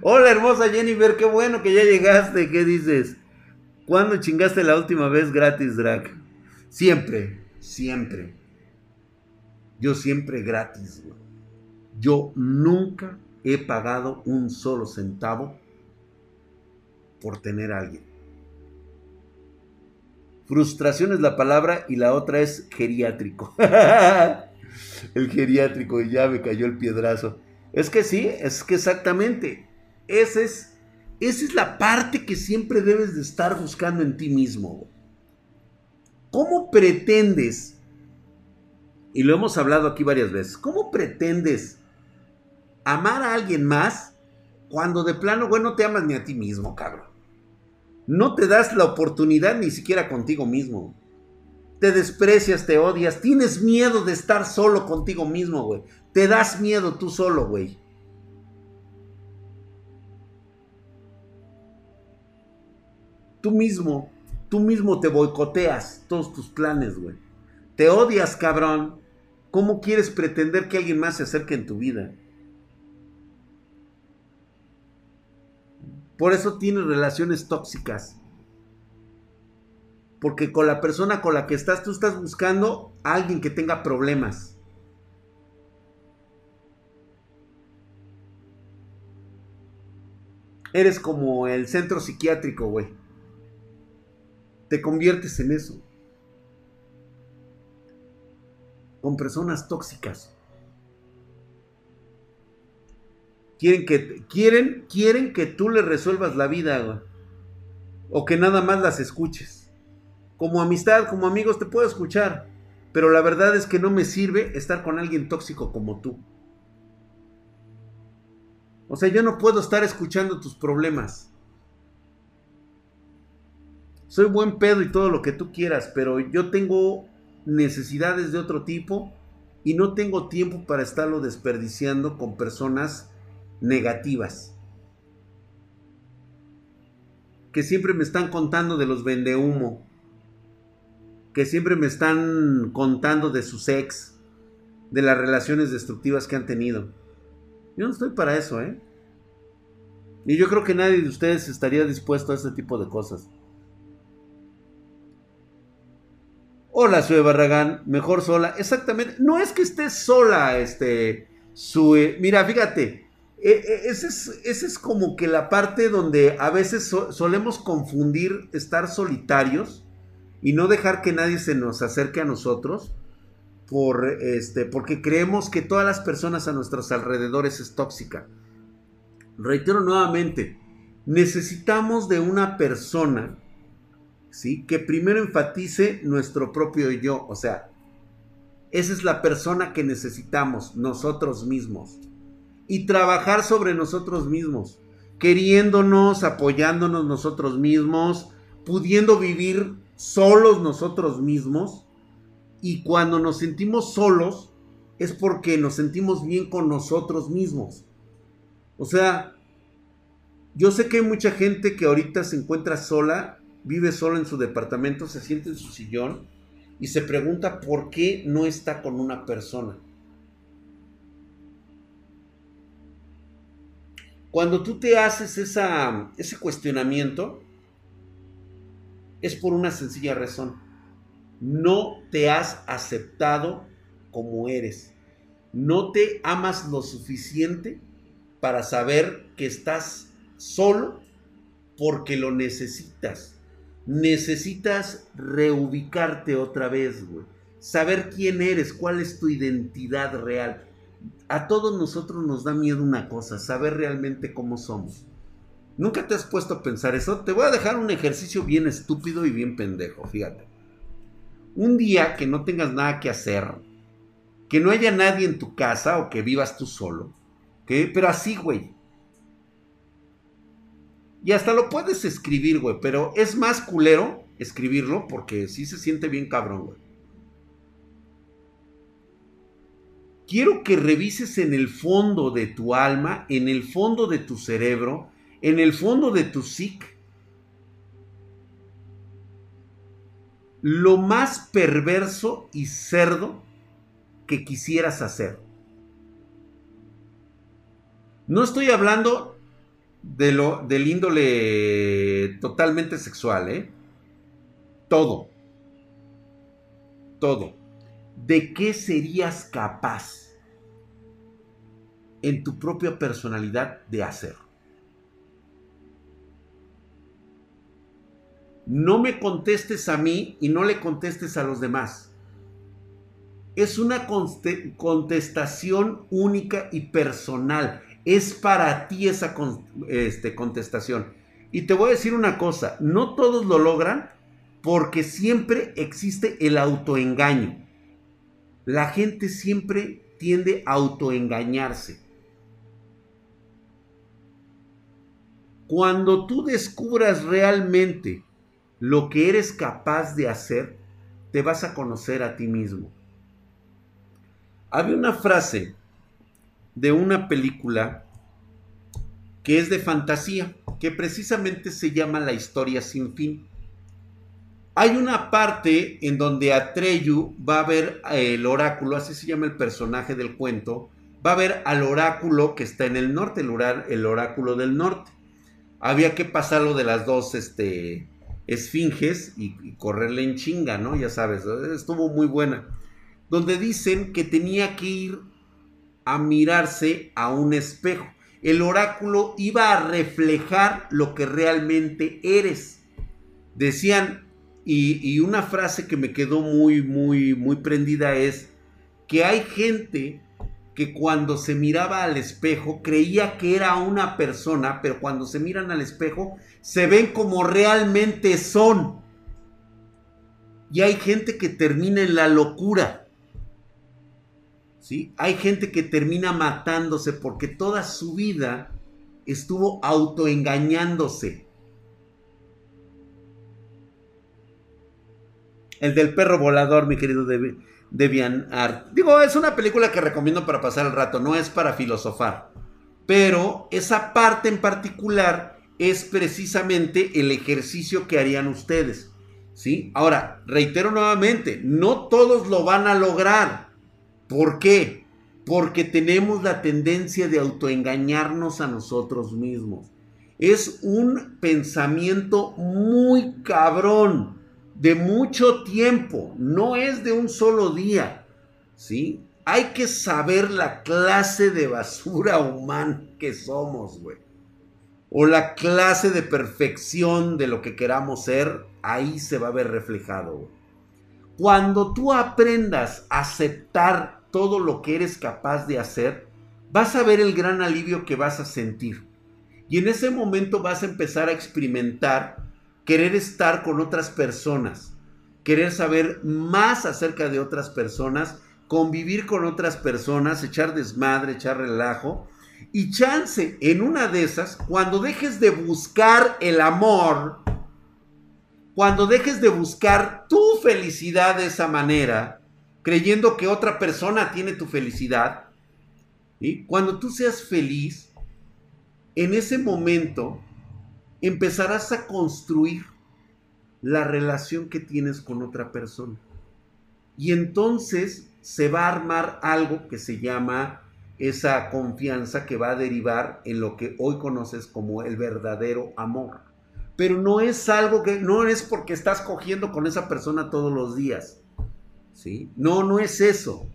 Hola, 0.00 0.28
hermosa 0.28 0.70
Jennifer, 0.70 1.16
qué 1.16 1.26
bueno 1.26 1.62
que 1.62 1.72
ya 1.72 1.84
llegaste. 1.84 2.50
¿Qué 2.50 2.64
dices? 2.64 3.14
¿Cuándo 3.86 4.16
chingaste 4.16 4.64
la 4.64 4.76
última 4.76 5.08
vez 5.08 5.32
gratis, 5.32 5.76
Drag? 5.76 6.10
Siempre, 6.68 7.38
siempre. 7.60 8.39
Yo 9.80 9.94
siempre 9.94 10.42
gratis. 10.42 11.02
Yo 11.98 12.32
nunca 12.34 13.18
he 13.44 13.58
pagado 13.58 14.22
un 14.26 14.50
solo 14.50 14.86
centavo 14.86 15.58
por 17.20 17.40
tener 17.40 17.72
a 17.72 17.80
alguien. 17.80 18.02
Frustración 20.46 21.12
es 21.12 21.20
la 21.20 21.36
palabra 21.36 21.86
y 21.88 21.96
la 21.96 22.12
otra 22.12 22.40
es 22.40 22.66
geriátrico. 22.70 23.54
el 25.14 25.30
geriátrico 25.30 26.00
y 26.00 26.10
ya 26.10 26.28
me 26.28 26.40
cayó 26.42 26.66
el 26.66 26.76
piedrazo. 26.76 27.38
Es 27.72 27.88
que 27.88 28.02
sí, 28.02 28.26
es 28.26 28.64
que 28.64 28.74
exactamente. 28.74 29.68
Es, 30.08 30.36
esa 30.36 30.74
es 31.20 31.54
la 31.54 31.78
parte 31.78 32.26
que 32.26 32.34
siempre 32.34 32.82
debes 32.82 33.14
de 33.14 33.22
estar 33.22 33.60
buscando 33.60 34.02
en 34.02 34.16
ti 34.16 34.28
mismo. 34.28 34.88
¿Cómo 36.30 36.70
pretendes? 36.70 37.76
Y 39.12 39.22
lo 39.22 39.34
hemos 39.34 39.58
hablado 39.58 39.88
aquí 39.88 40.04
varias 40.04 40.30
veces. 40.30 40.56
¿Cómo 40.56 40.90
pretendes 40.90 41.78
amar 42.84 43.22
a 43.22 43.34
alguien 43.34 43.64
más 43.64 44.14
cuando 44.68 45.02
de 45.02 45.14
plano, 45.14 45.48
bueno, 45.48 45.70
no 45.70 45.76
te 45.76 45.84
amas 45.84 46.04
ni 46.04 46.14
a 46.14 46.24
ti 46.24 46.34
mismo, 46.34 46.74
cabrón? 46.76 47.10
No 48.06 48.34
te 48.34 48.46
das 48.46 48.76
la 48.76 48.84
oportunidad 48.84 49.58
ni 49.58 49.70
siquiera 49.70 50.08
contigo 50.08 50.46
mismo. 50.46 50.94
Te 51.80 51.92
desprecias, 51.92 52.66
te 52.66 52.78
odias, 52.78 53.20
tienes 53.20 53.62
miedo 53.62 54.04
de 54.04 54.12
estar 54.12 54.44
solo 54.44 54.86
contigo 54.86 55.24
mismo, 55.24 55.64
güey. 55.64 55.82
Te 56.12 56.28
das 56.28 56.60
miedo 56.60 56.94
tú 56.94 57.08
solo, 57.08 57.48
güey. 57.48 57.78
Tú 63.40 63.50
mismo, 63.50 64.10
tú 64.48 64.60
mismo 64.60 65.00
te 65.00 65.08
boicoteas 65.08 66.04
todos 66.06 66.32
tus 66.32 66.48
planes, 66.48 66.98
güey. 66.98 67.16
Te 67.76 67.88
odias, 67.88 68.36
cabrón. 68.36 68.99
¿Cómo 69.50 69.80
quieres 69.80 70.10
pretender 70.10 70.68
que 70.68 70.78
alguien 70.78 70.98
más 70.98 71.16
se 71.16 71.24
acerque 71.24 71.54
en 71.54 71.66
tu 71.66 71.78
vida? 71.78 72.14
Por 76.16 76.32
eso 76.32 76.58
tienes 76.58 76.84
relaciones 76.84 77.48
tóxicas. 77.48 78.20
Porque 80.20 80.52
con 80.52 80.66
la 80.66 80.80
persona 80.80 81.22
con 81.22 81.34
la 81.34 81.46
que 81.46 81.54
estás, 81.54 81.82
tú 81.82 81.90
estás 81.90 82.20
buscando 82.20 82.92
a 83.02 83.14
alguien 83.14 83.40
que 83.40 83.50
tenga 83.50 83.82
problemas. 83.82 84.58
Eres 90.72 91.00
como 91.00 91.48
el 91.48 91.66
centro 91.66 92.00
psiquiátrico, 92.00 92.66
güey. 92.66 92.88
Te 94.68 94.80
conviertes 94.80 95.40
en 95.40 95.52
eso. 95.52 95.82
Con 99.00 99.16
personas 99.16 99.68
tóxicas. 99.68 100.36
Quieren 103.58 103.84
que, 103.84 104.24
quieren, 104.26 104.86
quieren 104.88 105.32
que 105.32 105.46
tú 105.46 105.68
le 105.68 105.82
resuelvas 105.82 106.36
la 106.36 106.46
vida. 106.46 107.02
O 108.10 108.24
que 108.24 108.36
nada 108.36 108.62
más 108.62 108.80
las 108.80 109.00
escuches. 109.00 109.70
Como 110.36 110.62
amistad, 110.62 111.08
como 111.08 111.26
amigos, 111.26 111.58
te 111.58 111.66
puedo 111.66 111.86
escuchar. 111.86 112.48
Pero 112.92 113.10
la 113.10 113.20
verdad 113.20 113.54
es 113.54 113.66
que 113.66 113.78
no 113.78 113.90
me 113.90 114.04
sirve 114.04 114.56
estar 114.56 114.82
con 114.82 114.98
alguien 114.98 115.28
tóxico 115.28 115.72
como 115.72 116.00
tú. 116.00 116.18
O 118.88 118.96
sea, 118.96 119.08
yo 119.08 119.22
no 119.22 119.38
puedo 119.38 119.60
estar 119.60 119.84
escuchando 119.84 120.40
tus 120.40 120.56
problemas. 120.56 121.30
Soy 124.08 124.24
buen 124.24 124.58
pedo 124.58 124.82
y 124.82 124.90
todo 124.90 125.08
lo 125.08 125.22
que 125.22 125.30
tú 125.30 125.52
quieras, 125.52 125.92
pero 125.94 126.18
yo 126.18 126.50
tengo 126.50 127.04
necesidades 127.50 128.32
de 128.32 128.38
otro 128.38 128.64
tipo 128.64 129.12
y 129.64 129.74
no 129.74 129.94
tengo 129.94 130.28
tiempo 130.28 130.64
para 130.66 130.82
estarlo 130.82 131.20
desperdiciando 131.20 132.16
con 132.16 132.36
personas 132.36 133.10
negativas. 133.60 134.56
Que 137.52 137.62
siempre 137.62 137.92
me 137.92 138.04
están 138.04 138.30
contando 138.30 138.76
de 138.76 138.86
los 138.86 139.04
vendehumo. 139.04 139.86
Que 141.34 141.44
siempre 141.44 141.76
me 141.76 141.86
están 141.86 142.70
contando 142.72 143.30
de 143.30 143.42
sus 143.42 143.68
ex. 143.68 144.18
De 144.90 145.02
las 145.02 145.18
relaciones 145.18 145.70
destructivas 145.70 146.26
que 146.26 146.36
han 146.36 146.46
tenido. 146.46 146.92
Yo 147.76 147.86
no 147.86 147.92
estoy 147.92 148.10
para 148.10 148.36
eso, 148.36 148.60
¿eh? 148.60 148.80
Y 150.26 150.36
yo 150.36 150.48
creo 150.48 150.64
que 150.64 150.74
nadie 150.74 151.00
de 151.02 151.08
ustedes 151.08 151.48
estaría 151.48 151.84
dispuesto 151.84 152.32
a 152.32 152.36
ese 152.36 152.52
tipo 152.52 152.78
de 152.78 152.88
cosas. 152.88 153.28
Hola, 156.82 157.02
Sue 157.02 157.20
Barragán, 157.20 157.82
mejor 157.84 158.22
sola. 158.22 158.54
Exactamente, 158.56 159.16
no 159.18 159.38
es 159.38 159.52
que 159.52 159.60
estés 159.60 159.92
sola, 159.92 160.56
este, 160.56 161.28
Sue. 161.52 162.16
Mira, 162.22 162.42
fíjate, 162.46 163.06
e, 163.36 163.50
e, 163.50 163.90
esa 163.90 164.06
es, 164.06 164.28
es, 164.46 164.78
como 164.78 165.14
que 165.14 165.26
la 165.26 165.50
parte 165.50 165.90
donde 165.90 166.38
a 166.40 166.48
veces 166.48 166.88
solemos 167.10 167.58
confundir 167.58 168.48
estar 168.54 168.88
solitarios 168.88 169.84
y 170.40 170.54
no 170.54 170.68
dejar 170.68 171.02
que 171.02 171.12
nadie 171.12 171.38
se 171.38 171.54
nos 171.54 171.82
acerque 171.82 172.22
a 172.22 172.24
nosotros 172.24 172.94
por, 173.68 174.06
este, 174.08 174.64
porque 174.64 175.02
creemos 175.02 175.50
que 175.50 175.60
todas 175.60 175.84
las 175.84 176.00
personas 176.00 176.48
a 176.48 176.52
nuestros 176.52 176.92
alrededores 176.92 177.60
es 177.60 177.74
tóxica. 177.74 178.26
Reitero 179.36 179.82
nuevamente, 179.82 180.58
necesitamos 181.04 182.08
de 182.08 182.20
una 182.20 182.56
persona, 182.56 183.36
¿sí? 184.30 184.64
Que 184.64 184.78
primero 184.78 185.20
enfatice 185.20 186.00
nuestro 186.02 186.52
propio 186.52 186.90
yo, 186.90 187.26
o 187.28 187.34
sea, 187.34 187.70
esa 188.70 188.92
es 188.92 189.04
la 189.04 189.20
persona 189.22 189.72
que 189.72 189.84
necesitamos, 189.84 190.76
nosotros 190.76 191.46
mismos. 191.46 191.98
Y 192.68 192.86
trabajar 192.86 193.42
sobre 193.42 193.74
nosotros 193.74 194.28
mismos, 194.28 194.80
queriéndonos, 195.18 196.22
apoyándonos 196.22 197.04
nosotros 197.04 197.58
mismos, 197.58 198.28
pudiendo 198.64 199.18
vivir 199.18 199.74
solos 199.96 200.62
nosotros 200.62 201.20
mismos 201.20 201.84
y 202.62 202.82
cuando 202.82 203.18
nos 203.18 203.38
sentimos 203.38 203.94
solos 203.94 204.52
es 204.98 205.12
porque 205.12 205.58
nos 205.58 205.74
sentimos 205.74 206.24
bien 206.24 206.48
con 206.48 206.68
nosotros 206.68 207.30
mismos. 207.30 207.84
O 208.78 208.84
sea, 208.84 209.34
yo 210.54 210.70
sé 210.70 210.88
que 210.88 210.98
hay 210.98 211.02
mucha 211.02 211.30
gente 211.32 211.76
que 211.76 211.86
ahorita 211.86 212.22
se 212.24 212.36
encuentra 212.36 212.76
sola, 212.76 213.39
vive 213.64 213.92
sola 213.92 214.18
en 214.18 214.26
su 214.26 214.36
departamento, 214.36 215.06
se 215.06 215.20
siente 215.20 215.50
en 215.50 215.56
su 215.56 215.72
sillón 215.72 216.26
y 216.78 216.88
se 216.88 217.02
pregunta 217.02 217.60
por 217.60 217.90
qué 217.90 218.24
no 218.26 218.46
está 218.46 218.82
con 218.82 219.00
una 219.00 219.26
persona. 219.26 219.76
Cuando 224.30 224.62
tú 224.62 224.78
te 224.78 224.96
haces 224.96 225.38
esa, 225.38 226.12
ese 226.16 226.38
cuestionamiento, 226.38 227.42
es 229.20 229.34
por 229.34 229.52
una 229.52 229.70
sencilla 229.70 230.14
razón 230.14 230.70
no 231.40 232.02
te 232.10 232.28
has 232.30 232.62
aceptado 232.66 233.64
como 234.10 234.48
eres. 234.48 234.92
No 235.52 235.90
te 235.90 236.20
amas 236.22 236.68
lo 236.68 236.82
suficiente 236.82 237.80
para 238.40 238.62
saber 238.62 239.26
que 239.36 239.46
estás 239.46 240.08
solo 240.36 241.00
porque 241.76 242.16
lo 242.16 242.30
necesitas. 242.30 243.39
Necesitas 243.86 245.08
reubicarte 245.14 246.36
otra 246.36 246.68
vez, 246.68 247.08
güey. 247.08 247.26
Saber 247.58 248.10
quién 248.10 248.40
eres, 248.40 248.72
cuál 248.72 249.00
es 249.00 249.18
tu 249.18 249.28
identidad 249.28 250.18
real. 250.20 250.64
A 251.28 251.46
todos 251.46 251.78
nosotros 251.78 252.24
nos 252.24 252.44
da 252.44 252.54
miedo 252.54 252.82
una 252.82 253.08
cosa, 253.08 253.38
saber 253.38 253.76
realmente 253.76 254.34
cómo 254.34 254.56
somos. 254.56 255.06
¿Nunca 255.76 256.06
te 256.06 256.14
has 256.14 256.24
puesto 256.24 256.54
a 256.54 256.62
pensar 256.62 256.94
eso? 256.94 257.20
Te 257.20 257.32
voy 257.32 257.44
a 257.44 257.50
dejar 257.50 257.76
un 257.76 257.90
ejercicio 257.90 258.44
bien 258.44 258.66
estúpido 258.66 259.24
y 259.24 259.30
bien 259.30 259.56
pendejo, 259.56 260.06
fíjate 260.06 260.50
un 261.54 261.76
día 261.76 262.16
que 262.16 262.26
no 262.26 262.44
tengas 262.44 262.72
nada 262.72 263.00
que 263.00 263.10
hacer, 263.10 263.54
que 264.48 264.60
no 264.60 264.70
haya 264.70 264.90
nadie 264.90 265.26
en 265.26 265.38
tu 265.38 265.54
casa 265.54 265.98
o 265.98 266.10
que 266.10 266.22
vivas 266.22 266.56
tú 266.56 266.66
solo, 266.66 267.12
pero 267.66 268.08
así, 268.08 268.36
güey. 268.36 268.74
Y 271.24 271.32
hasta 271.32 271.52
lo 271.52 271.68
puedes 271.68 272.04
escribir, 272.04 272.60
güey, 272.60 272.76
pero 272.80 273.12
es 273.14 273.36
más 273.36 273.60
culero 273.60 274.24
escribirlo 274.38 275.06
porque 275.06 275.48
sí 275.48 275.66
se 275.66 275.78
siente 275.78 276.08
bien 276.08 276.28
cabrón, 276.28 276.66
güey. 276.66 276.78
Quiero 280.26 280.62
que 280.62 280.76
revises 280.76 281.38
en 281.38 281.52
el 281.52 281.68
fondo 281.68 282.30
de 282.30 282.46
tu 282.46 282.74
alma, 282.74 283.26
en 283.28 283.48
el 283.48 283.64
fondo 283.64 284.06
de 284.06 284.18
tu 284.18 284.38
cerebro, 284.38 285.10
en 285.42 285.58
el 285.58 285.72
fondo 285.72 286.12
de 286.12 286.22
tu 286.22 286.42
psique, 286.42 286.86
lo 290.62 290.98
más 290.98 291.50
perverso 291.52 292.48
y 292.52 292.66
cerdo 292.66 293.42
que 294.26 294.44
quisieras 294.44 295.02
hacer. 295.02 295.40
No 298.28 298.44
estoy 298.44 298.70
hablando 298.70 299.29
de 300.02 300.32
lo, 300.32 300.64
del 300.66 300.86
índole 300.86 302.38
totalmente 302.40 302.98
sexual, 302.98 303.48
¿eh? 303.48 303.70
Todo. 304.88 305.28
Todo. 307.18 307.54
¿De 308.26 308.52
qué 308.54 308.74
serías 308.74 309.44
capaz 309.44 310.30
en 312.22 312.44
tu 312.44 312.58
propia 312.58 312.98
personalidad 312.98 313.86
de 313.86 314.02
hacer? 314.02 314.36
No 318.66 318.98
me 319.00 319.18
contestes 319.18 319.88
a 319.88 319.96
mí 319.96 320.36
y 320.40 320.48
no 320.48 320.64
le 320.64 320.80
contestes 320.80 321.36
a 321.36 321.44
los 321.44 321.60
demás. 321.60 322.12
Es 323.56 323.78
una 323.78 324.06
contestación 324.76 326.06
única 326.10 326.68
y 326.70 326.82
personal. 326.82 327.82
Es 328.04 328.34
para 328.34 328.88
ti 328.88 329.08
esa 329.08 329.34
este, 329.88 330.34
contestación. 330.34 331.12
Y 331.52 331.62
te 331.62 331.74
voy 331.74 331.88
a 331.88 331.92
decir 331.92 332.14
una 332.14 332.38
cosa, 332.38 332.76
no 332.80 333.14
todos 333.14 333.44
lo 333.46 333.58
logran 333.58 334.10
porque 334.62 335.02
siempre 335.02 335.72
existe 335.76 336.46
el 336.46 336.58
autoengaño. 336.58 337.66
La 338.64 338.90
gente 338.90 339.28
siempre 339.28 340.02
tiende 340.18 340.62
a 340.66 340.72
autoengañarse. 340.72 342.00
Cuando 345.66 346.26
tú 346.26 346.44
descubras 346.44 347.24
realmente 347.24 348.24
lo 348.80 349.08
que 349.08 349.28
eres 349.28 349.52
capaz 349.52 350.14
de 350.14 350.28
hacer, 350.28 350.76
te 351.32 351.42
vas 351.42 351.64
a 351.64 351.74
conocer 351.74 352.22
a 352.22 352.36
ti 352.36 352.46
mismo. 352.46 352.90
Había 354.70 354.96
una 354.96 355.12
frase 355.12 355.74
de 356.80 356.92
una 356.92 357.28
película 357.28 358.06
que 359.42 359.58
es 359.58 359.68
de 359.68 359.78
fantasía, 359.78 360.56
que 360.80 360.90
precisamente 360.90 361.70
se 361.70 361.90
llama 361.90 362.20
La 362.20 362.32
historia 362.32 362.80
sin 362.80 363.14
fin. 363.14 363.46
Hay 364.74 364.96
una 364.96 365.30
parte 365.30 365.98
en 366.06 366.16
donde 366.16 366.54
Atreyu 366.54 367.36
va 367.46 367.60
a 367.60 367.66
ver 367.66 368.00
el 368.10 368.46
oráculo, 368.46 368.96
así 368.96 369.12
se 369.12 369.26
llama 369.26 369.44
el 369.44 369.56
personaje 369.56 370.14
del 370.14 370.36
cuento, 370.36 370.88
va 371.24 371.32
a 371.32 371.36
ver 371.36 371.62
al 371.66 371.82
oráculo 371.82 372.54
que 372.54 372.64
está 372.64 372.86
en 372.86 372.96
el 372.96 373.12
norte, 373.12 373.42
el, 373.42 374.06
oráculo 374.06 374.54
del 374.54 374.76
norte. 374.76 375.10
Había 375.80 376.14
que 376.14 376.24
pasarlo 376.24 376.72
de 376.72 376.84
las 376.84 377.04
dos 377.04 377.34
este, 377.34 378.08
esfinges 378.46 379.34
y, 379.36 379.56
y, 379.62 379.74
correrle 379.76 380.22
en 380.22 380.36
chinga, 380.36 380.78
¿no? 380.78 380.96
Ya 380.96 381.10
sabes, 381.10 381.44
estuvo 381.44 382.08
muy 382.08 382.26
buena. 382.26 382.66
Donde 383.28 383.58
dicen 383.58 384.14
que 384.14 384.24
tenía 384.24 384.76
que 384.76 384.86
ir 384.86 385.29
a 386.04 386.18
mirarse 386.18 387.12
a 387.14 387.32
un 387.32 387.52
espejo. 387.52 388.06
El 388.42 388.62
oráculo 388.62 389.34
iba 389.36 389.72
a 389.72 389.88
reflejar 389.88 390.88
lo 390.90 391.14
que 391.14 391.26
realmente 391.26 392.20
eres. 392.22 392.82
Decían, 393.54 394.30
y, 394.64 395.20
una 395.20 395.42
frase 395.42 395.86
que 395.86 395.96
me 395.96 396.12
quedó 396.12 396.40
muy, 396.40 396.82
muy, 396.82 397.34
muy 397.34 397.56
prendida 397.56 398.14
es 398.14 398.50
que 399.08 399.24
hay 399.24 399.40
gente 399.40 400.22
que 400.74 400.92
cuando 400.92 401.36
se 401.36 401.54
miraba 401.54 402.04
al 402.04 402.16
espejo 402.16 402.80
creía 402.82 403.36
que 403.36 403.56
era 403.56 403.74
una 403.76 404.16
persona, 404.16 404.80
pero 404.80 405.00
cuando 405.00 405.26
se 405.26 405.40
miran 405.40 405.70
al 405.70 405.80
espejo 405.80 406.36
se 406.60 406.86
ven 406.86 407.08
como 407.08 407.42
realmente 407.42 408.38
son. 408.38 409.00
Y 410.72 410.82
hay 410.82 410.94
gente 410.94 411.36
que 411.36 411.48
termina 411.48 412.02
en 412.02 412.14
la 412.14 412.28
locura. 412.28 412.99
Hay 415.16 415.34
gente 415.34 415.70
que 415.70 415.82
termina 415.82 416.32
matándose 416.32 417.12
porque 417.12 417.48
toda 417.48 417.84
su 417.84 418.14
vida 418.14 418.72
estuvo 419.24 419.78
autoengañándose. 419.84 421.46
El 425.78 425.94
del 425.94 426.14
perro 426.14 426.38
volador, 426.38 426.86
mi 426.86 426.96
querido 426.96 427.24
Debian 427.90 428.48
Art. 428.50 428.88
Digo, 428.92 429.20
es 429.20 429.36
una 429.36 429.56
película 429.56 429.92
que 429.92 430.00
recomiendo 430.00 430.44
para 430.44 430.60
pasar 430.60 430.86
el 430.86 430.92
rato, 430.92 431.20
no 431.20 431.36
es 431.36 431.48
para 431.48 431.72
filosofar. 431.74 432.50
Pero 433.06 433.68
esa 433.70 434.12
parte 434.12 434.48
en 434.48 434.58
particular 434.58 435.58
es 435.78 436.04
precisamente 436.04 437.18
el 437.20 437.30
ejercicio 437.30 438.06
que 438.06 438.18
harían 438.18 438.46
ustedes. 438.48 439.10
¿Sí? 439.54 439.90
Ahora, 439.94 440.42
reitero 440.46 440.90
nuevamente, 440.90 441.60
no 441.62 442.08
todos 442.08 442.48
lo 442.48 442.64
van 442.64 442.86
a 442.86 442.94
lograr. 442.94 443.69
¿Por 444.30 444.60
qué? 444.60 445.04
Porque 445.44 445.82
tenemos 445.82 446.44
la 446.44 446.62
tendencia 446.62 447.26
de 447.26 447.40
autoengañarnos 447.40 448.60
a 448.60 448.68
nosotros 448.68 449.32
mismos. 449.32 449.90
Es 450.38 450.78
un 450.82 451.38
pensamiento 451.40 452.52
muy 452.52 453.42
cabrón 453.42 454.38
de 454.76 454.94
mucho 454.94 455.64
tiempo, 455.64 456.32
no 456.38 456.76
es 456.76 457.02
de 457.02 457.10
un 457.10 457.28
solo 457.28 457.70
día, 457.70 458.24
¿sí? 458.76 459.20
Hay 459.44 459.72
que 459.74 459.88
saber 459.88 460.52
la 460.52 460.84
clase 460.84 461.50
de 461.50 461.66
basura 461.66 462.38
humana 462.38 463.02
que 463.18 463.34
somos, 463.34 464.00
güey. 464.00 464.18
O 465.10 465.26
la 465.26 465.56
clase 465.56 466.12
de 466.12 466.22
perfección 466.22 467.36
de 467.36 467.48
lo 467.48 467.62
que 467.62 467.74
queramos 467.74 468.26
ser, 468.26 468.64
ahí 468.80 469.18
se 469.18 469.38
va 469.38 469.48
a 469.48 469.52
ver 469.52 469.72
reflejado. 469.72 470.48
Cuando 471.36 471.92
tú 471.92 472.12
aprendas 472.12 473.06
a 473.10 473.20
aceptar 473.20 474.19
todo 474.30 474.58
lo 474.58 474.82
que 474.82 474.96
eres 474.96 475.18
capaz 475.18 475.66
de 475.66 475.78
hacer, 475.78 476.28
vas 476.72 476.94
a 476.96 477.02
ver 477.02 477.20
el 477.20 477.34
gran 477.34 477.62
alivio 477.62 478.04
que 478.04 478.16
vas 478.16 478.40
a 478.40 478.44
sentir. 478.44 479.06
Y 479.68 479.78
en 479.78 479.88
ese 479.88 480.10
momento 480.10 480.60
vas 480.60 480.82
a 480.82 480.86
empezar 480.86 481.28
a 481.28 481.32
experimentar 481.32 482.44
querer 482.84 483.14
estar 483.14 483.62
con 483.62 483.80
otras 483.80 484.10
personas, 484.10 484.94
querer 485.44 485.70
saber 485.70 486.20
más 486.24 486.86
acerca 486.86 487.28
de 487.28 487.38
otras 487.38 487.70
personas, 487.70 488.38
convivir 488.66 489.26
con 489.26 489.44
otras 489.44 489.76
personas, 489.76 490.42
echar 490.42 490.74
desmadre, 490.74 491.32
echar 491.32 491.58
relajo. 491.58 492.28
Y 492.72 492.90
chance, 492.90 493.58
en 493.60 493.80
una 493.80 494.08
de 494.08 494.24
esas, 494.24 494.56
cuando 494.56 494.98
dejes 494.98 495.40
de 495.40 495.50
buscar 495.50 496.36
el 496.40 496.60
amor, 496.60 497.38
cuando 498.74 499.06
dejes 499.06 499.40
de 499.40 499.48
buscar 499.48 500.26
tu 500.28 500.40
felicidad 500.62 501.36
de 501.36 501.46
esa 501.46 501.68
manera, 501.68 502.39
creyendo 502.82 503.36
que 503.36 503.48
otra 503.48 503.78
persona 503.78 504.32
tiene 504.32 504.52
tu 504.52 504.66
felicidad, 504.66 505.44
y 506.38 506.64
cuando 506.64 506.98
tú 506.98 507.10
seas 507.10 507.42
feliz, 507.42 508.10
en 509.14 509.34
ese 509.34 509.58
momento 509.58 510.40
empezarás 511.20 511.92
a 511.92 512.06
construir 512.06 512.84
la 513.82 514.04
relación 514.04 514.68
que 514.68 514.80
tienes 514.80 515.20
con 515.20 515.42
otra 515.42 515.72
persona. 515.72 516.18
Y 517.16 517.32
entonces 517.32 518.30
se 518.40 518.68
va 518.68 518.86
a 518.86 518.92
armar 518.92 519.38
algo 519.42 519.88
que 519.88 519.98
se 519.98 520.20
llama 520.20 520.82
esa 521.18 521.68
confianza 521.68 522.46
que 522.46 522.56
va 522.56 522.70
a 522.70 522.76
derivar 522.76 523.42
en 523.44 523.60
lo 523.60 523.76
que 523.76 523.94
hoy 523.98 524.18
conoces 524.18 524.66
como 524.66 525.02
el 525.02 525.16
verdadero 525.16 525.92
amor. 525.98 526.40
Pero 526.96 527.20
no 527.20 527.40
es 527.40 527.68
algo 527.68 528.02
que, 528.02 528.18
no 528.18 528.46
es 528.46 528.62
porque 528.62 528.94
estás 528.94 529.20
cogiendo 529.20 529.72
con 529.72 529.86
esa 529.86 530.08
persona 530.08 530.48
todos 530.48 530.72
los 530.72 530.96
días. 530.96 531.39
¿Sí? 532.20 532.50
No, 532.54 532.82
no 532.82 532.98
es 532.98 533.18
eso. 533.22 533.66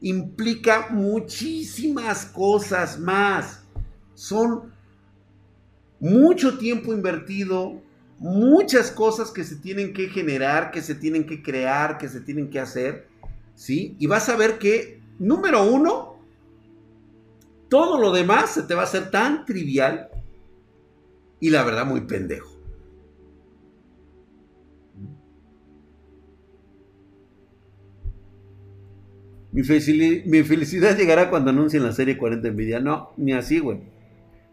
Implica 0.00 0.88
muchísimas 0.90 2.26
cosas 2.26 2.98
más. 2.98 3.62
Son 4.14 4.72
mucho 6.00 6.58
tiempo 6.58 6.92
invertido, 6.92 7.80
muchas 8.18 8.90
cosas 8.90 9.30
que 9.30 9.44
se 9.44 9.54
tienen 9.54 9.92
que 9.92 10.08
generar, 10.08 10.72
que 10.72 10.82
se 10.82 10.96
tienen 10.96 11.24
que 11.24 11.44
crear, 11.44 11.96
que 11.96 12.08
se 12.08 12.20
tienen 12.20 12.50
que 12.50 12.58
hacer, 12.58 13.06
¿sí? 13.54 13.94
Y 14.00 14.08
vas 14.08 14.28
a 14.28 14.36
ver 14.36 14.58
que, 14.58 15.00
número 15.20 15.62
uno, 15.62 16.18
todo 17.68 18.00
lo 18.00 18.10
demás 18.10 18.50
se 18.50 18.64
te 18.64 18.74
va 18.74 18.80
a 18.80 18.86
hacer 18.86 19.12
tan 19.12 19.46
trivial 19.46 20.08
y 21.38 21.50
la 21.50 21.62
verdad 21.62 21.86
muy 21.86 22.00
pendejo. 22.00 22.51
Mi, 29.52 29.62
felicidad 29.64 30.96
llegará 30.96 31.28
cuando 31.28 31.50
anuncien 31.50 31.82
la 31.82 31.92
serie 31.92 32.16
40 32.16 32.50
Nvidia. 32.50 32.80
No, 32.80 33.12
ni 33.18 33.32
así, 33.32 33.58
güey. 33.58 33.80